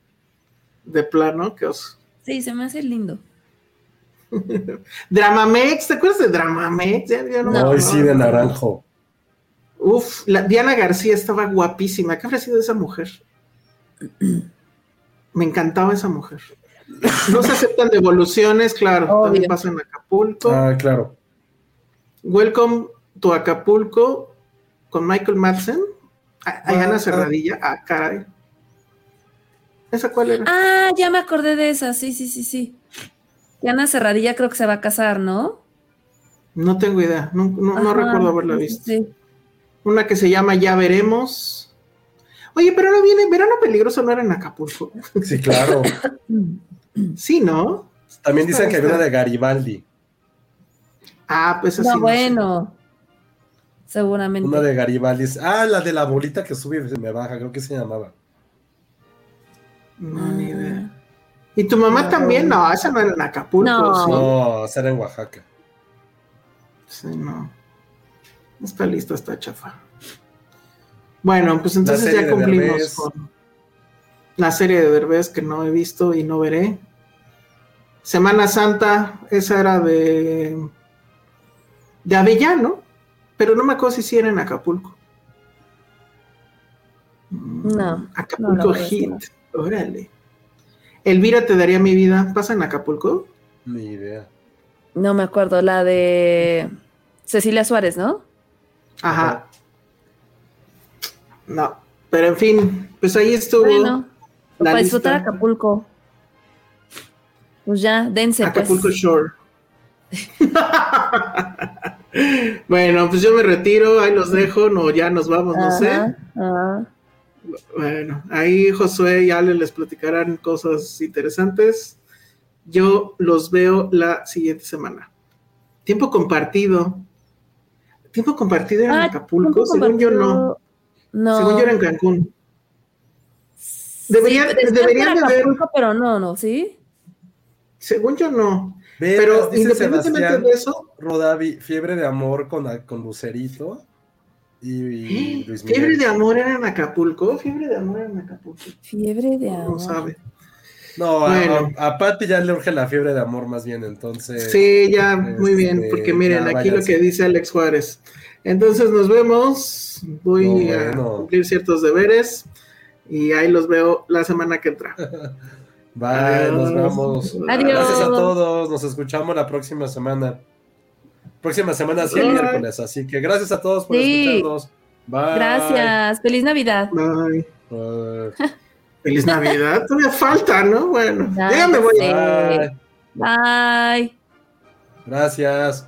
De 0.83 1.03
plano, 1.03 1.55
qué 1.55 1.67
oso. 1.67 1.97
Sí, 2.23 2.41
se 2.41 2.53
me 2.55 2.65
hace 2.65 2.81
lindo. 2.81 3.19
Dramamex, 5.09 5.87
¿te 5.87 5.93
acuerdas 5.93 6.19
de 6.19 6.27
Dramamex? 6.29 7.11
no, 7.43 7.77
sí, 7.79 8.01
de 8.01 8.15
naranjo. 8.15 8.83
Uf, 9.77 10.23
la, 10.25 10.41
Diana 10.41 10.75
García 10.75 11.13
estaba 11.13 11.45
guapísima. 11.45 12.17
¿Qué 12.17 12.27
habría 12.27 12.39
sido 12.39 12.59
esa 12.59 12.73
mujer? 12.73 13.09
Me 15.33 15.45
encantaba 15.45 15.93
esa 15.93 16.07
mujer. 16.07 16.41
No 17.31 17.43
se 17.43 17.51
aceptan 17.51 17.89
devoluciones, 17.89 18.73
claro. 18.73 19.21
También 19.23 19.45
pasa 19.45 19.69
en 19.69 19.79
Acapulco. 19.79 20.51
Ah, 20.51 20.75
claro. 20.77 21.15
Welcome 22.23 22.87
to 23.19 23.33
Acapulco 23.33 24.35
con 24.89 25.05
Michael 25.05 25.37
Madsen. 25.37 25.79
Hay 26.45 26.77
Ana 26.77 26.99
Cerradilla. 26.99 27.59
Ah, 27.61 27.83
caray. 27.85 28.25
¿Esa 29.91 30.11
cuál 30.11 30.31
era? 30.31 30.45
Ah, 30.47 30.91
ya 30.95 31.09
me 31.09 31.17
acordé 31.17 31.55
de 31.55 31.69
esa. 31.69 31.93
Sí, 31.93 32.13
sí, 32.13 32.27
sí, 32.27 32.43
sí. 32.43 32.75
Ana 33.67 33.87
Cerradilla 33.87 34.35
creo 34.35 34.49
que 34.49 34.57
se 34.57 34.65
va 34.65 34.73
a 34.73 34.81
casar, 34.81 35.19
¿no? 35.19 35.61
No 36.53 36.77
tengo 36.77 37.01
idea, 37.01 37.31
no, 37.33 37.93
recuerdo 37.93 38.29
haberla 38.29 38.55
visto. 38.55 38.91
Una 39.83 40.07
que 40.07 40.15
se 40.15 40.29
llama 40.29 40.55
Ya 40.55 40.75
Veremos. 40.75 41.75
Oye, 42.55 42.71
pero 42.71 42.91
no 42.91 43.03
viene, 43.03 43.29
verano 43.29 43.55
peligroso 43.61 44.01
no 44.01 44.11
era 44.11 44.21
en 44.21 44.31
Acapulco. 44.31 44.91
Sí, 45.23 45.39
claro. 45.39 45.81
sí, 47.15 47.41
¿no? 47.41 47.89
También 48.21 48.47
dicen 48.47 48.69
que 48.69 48.77
hay 48.77 48.85
una 48.85 48.97
de 48.97 49.09
Garibaldi. 49.09 49.83
Ah, 51.27 51.59
pues 51.61 51.79
así. 51.79 51.89
No, 51.89 51.99
bueno. 51.99 52.73
Seguramente. 53.85 54.47
Una 54.47 54.61
de 54.61 54.73
Garibaldi. 54.73 55.25
Ah, 55.41 55.65
la 55.65 55.81
de 55.81 55.93
la 55.93 56.05
bolita 56.05 56.43
que 56.43 56.55
sube 56.55 56.83
y 56.83 56.89
se 56.89 56.97
me 56.97 57.11
baja, 57.11 57.37
creo 57.37 57.51
que 57.51 57.61
se 57.61 57.77
llamaba. 57.77 58.13
No, 59.99 60.31
ni 60.31 60.49
idea. 60.49 60.94
¿Y 61.55 61.63
tu 61.65 61.77
mamá 61.77 62.09
también? 62.09 62.49
No, 62.49 62.71
esa 62.71 62.91
no 62.91 62.99
era 62.99 63.13
en 63.13 63.21
Acapulco. 63.21 63.69
No, 63.69 64.07
no 64.07 64.65
esa 64.65 64.79
era 64.81 64.89
en 64.89 64.99
Oaxaca. 64.99 65.43
Sí, 66.87 67.07
no. 67.07 67.49
Está 68.63 68.85
listo, 68.85 69.13
está 69.13 69.39
chafa. 69.39 69.75
Bueno, 71.23 71.61
pues 71.61 71.75
entonces 71.75 72.13
ya 72.13 72.29
cumplimos 72.29 72.93
con 72.95 73.29
la 74.37 74.51
serie 74.51 74.81
de 74.81 74.91
Derbez 74.91 75.29
que 75.29 75.41
no 75.41 75.63
he 75.63 75.71
visto 75.71 76.13
y 76.13 76.23
no 76.23 76.39
veré. 76.39 76.77
Semana 78.01 78.47
Santa, 78.47 79.19
esa 79.31 79.59
era 79.59 79.79
de 79.79 80.69
de 82.05 82.15
Avellano, 82.15 82.81
pero 83.35 83.55
no 83.55 83.63
me 83.65 83.73
acuerdo 83.73 83.95
si 83.97 84.03
sí 84.03 84.17
era 84.17 84.29
en 84.29 84.39
Acapulco. 84.39 84.95
No. 87.31 88.07
Acapulco 88.15 88.73
Hit, 88.73 89.11
órale. 89.53 90.09
Elvira 91.05 91.45
te 91.45 91.55
daría 91.55 91.79
mi 91.79 91.95
vida. 91.95 92.31
¿Pasa 92.33 92.53
en 92.53 92.63
Acapulco? 92.63 93.27
Ni 93.65 93.85
idea. 93.85 94.27
No 94.95 95.13
me 95.13 95.23
acuerdo, 95.23 95.61
la 95.61 95.83
de 95.83 96.69
Cecilia 97.23 97.63
Suárez, 97.63 97.95
¿no? 97.95 98.21
Ajá. 99.01 99.45
No, 101.47 101.77
pero 102.09 102.27
en 102.27 102.37
fin, 102.37 102.89
pues 102.99 103.15
ahí 103.15 103.33
estuvo. 103.33 103.65
Bueno, 103.65 104.05
para 104.57 104.79
disfrutar 104.79 105.15
Acapulco. 105.15 105.85
Pues 107.65 107.81
ya, 107.81 108.09
dense. 108.09 108.43
Pues. 108.43 108.57
Acapulco 108.57 108.89
Shore. 108.89 109.31
bueno, 112.67 113.09
pues 113.09 113.21
yo 113.21 113.33
me 113.33 113.43
retiro, 113.43 113.99
ahí 113.99 114.13
los 114.13 114.31
dejo, 114.31 114.69
no, 114.69 114.89
ya 114.89 115.09
nos 115.09 115.27
vamos, 115.27 115.57
no 115.57 115.77
sé. 115.77 115.89
Ajá. 115.89 116.85
Bueno, 117.77 118.23
ahí 118.29 118.71
Josué 118.71 119.23
y 119.25 119.31
Ale 119.31 119.53
les 119.53 119.71
platicarán 119.71 120.37
cosas 120.37 120.99
interesantes. 121.01 121.97
Yo 122.65 123.15
los 123.19 123.51
veo 123.51 123.89
la 123.91 124.25
siguiente 124.25 124.65
semana. 124.65 125.11
Tiempo 125.83 126.09
compartido. 126.09 126.99
Tiempo 128.11 128.35
compartido 128.35 128.83
era 128.85 128.93
en 128.93 128.99
Ah, 129.01 129.05
Acapulco, 129.05 129.65
según 129.65 129.99
yo 129.99 130.09
no. 130.11 130.57
No. 131.11 131.37
Según 131.37 131.53
yo 131.53 131.59
era 131.59 131.71
en 131.73 131.79
Cancún. 131.79 132.33
Deberían, 134.07 134.49
Sí, 134.49 134.71
deberían 134.71 135.15
de 135.15 135.21
ver, 135.27 135.45
pero 135.73 135.93
no, 135.93 136.19
no, 136.19 136.35
¿sí? 136.35 136.79
según 137.77 138.15
yo 138.15 138.31
no. 138.31 138.79
Veras, 138.99 139.25
Pero 139.25 139.35
independientemente 139.53 140.03
Sebastián 140.03 140.43
de 140.43 140.49
eso, 140.51 140.91
Rodavi, 140.99 141.57
Fiebre 141.57 141.95
de 141.95 142.05
Amor 142.05 142.47
con, 142.47 142.65
con 142.85 143.03
Lucerito 143.03 143.83
y, 144.69 144.71
y 145.41 145.43
Luis 145.45 145.63
Miguel. 145.63 145.79
Fiebre 145.81 145.97
de 145.97 146.05
amor 146.05 146.37
era 146.37 146.55
en 146.55 146.65
Acapulco. 146.65 147.37
Fiebre 147.37 147.67
de 147.67 147.75
amor 147.77 147.99
era 147.99 148.09
en 148.09 148.17
Acapulco. 148.19 148.61
Fiebre 148.81 149.37
de 149.37 149.49
No 149.51 149.63
amor. 149.65 149.79
sabe. 149.79 150.17
No, 150.97 151.25
a- 151.25 151.29
Bueno. 151.37 151.69
a, 151.77 151.87
a 151.87 151.97
Patty 151.97 152.25
ya 152.27 152.39
le 152.39 152.53
urge 152.53 152.71
la 152.71 152.87
fiebre 152.87 153.13
de 153.13 153.19
amor 153.19 153.47
más 153.47 153.65
bien, 153.65 153.83
entonces. 153.83 154.51
Sí, 154.51 154.89
ya, 154.91 155.15
muy 155.17 155.53
bien, 155.55 155.77
este, 155.83 155.89
porque 155.89 156.13
miren, 156.13 156.47
aquí 156.55 156.69
lo 156.69 156.81
que 156.83 156.97
dice 156.97 157.25
Alex 157.25 157.51
Juárez. 157.51 157.99
Entonces 158.43 158.89
nos 158.91 159.07
vemos. 159.09 160.01
Voy 160.23 160.47
No, 160.47 160.73
a 160.73 160.83
bueno. 160.85 161.17
cumplir 161.17 161.45
ciertos 161.45 161.81
deberes 161.81 162.45
y 163.09 163.31
ahí 163.33 163.49
los 163.51 163.67
veo 163.67 164.05
la 164.07 164.23
semana 164.23 164.59
que 164.61 164.69
entra. 164.69 164.95
Bye, 165.95 166.51
nos 166.51 166.73
vemos. 166.73 167.37
Adiós. 167.49 167.69
Gracias 167.69 167.99
a 168.01 168.05
todos. 168.07 168.69
Nos 168.69 168.83
escuchamos 168.83 169.35
la 169.35 169.47
próxima 169.47 169.87
semana. 169.87 170.39
Próxima 171.45 171.73
semana, 171.75 172.07
sí, 172.07 172.19
miércoles. 172.19 172.79
Así 172.79 173.05
que 173.05 173.19
gracias 173.19 173.51
a 173.51 173.61
todos 173.61 173.85
por 173.85 173.95
Sí. 173.97 174.25
escucharnos. 174.37 174.69
Bye. 175.05 175.35
Gracias. 175.35 176.21
Feliz 176.21 176.43
Navidad. 176.43 176.89
Bye. 176.91 177.47
Bye. 177.69 178.31
Feliz 179.03 179.25
Navidad. 179.27 179.85
Todavía 179.87 180.09
falta, 180.11 180.63
¿no? 180.63 180.87
Bueno, 180.87 181.31
Ya 181.37 181.67
me 181.67 181.77
voy. 181.77 181.93
Bye. 181.99 182.75
Bye. 183.13 184.17
Gracias. 185.05 185.87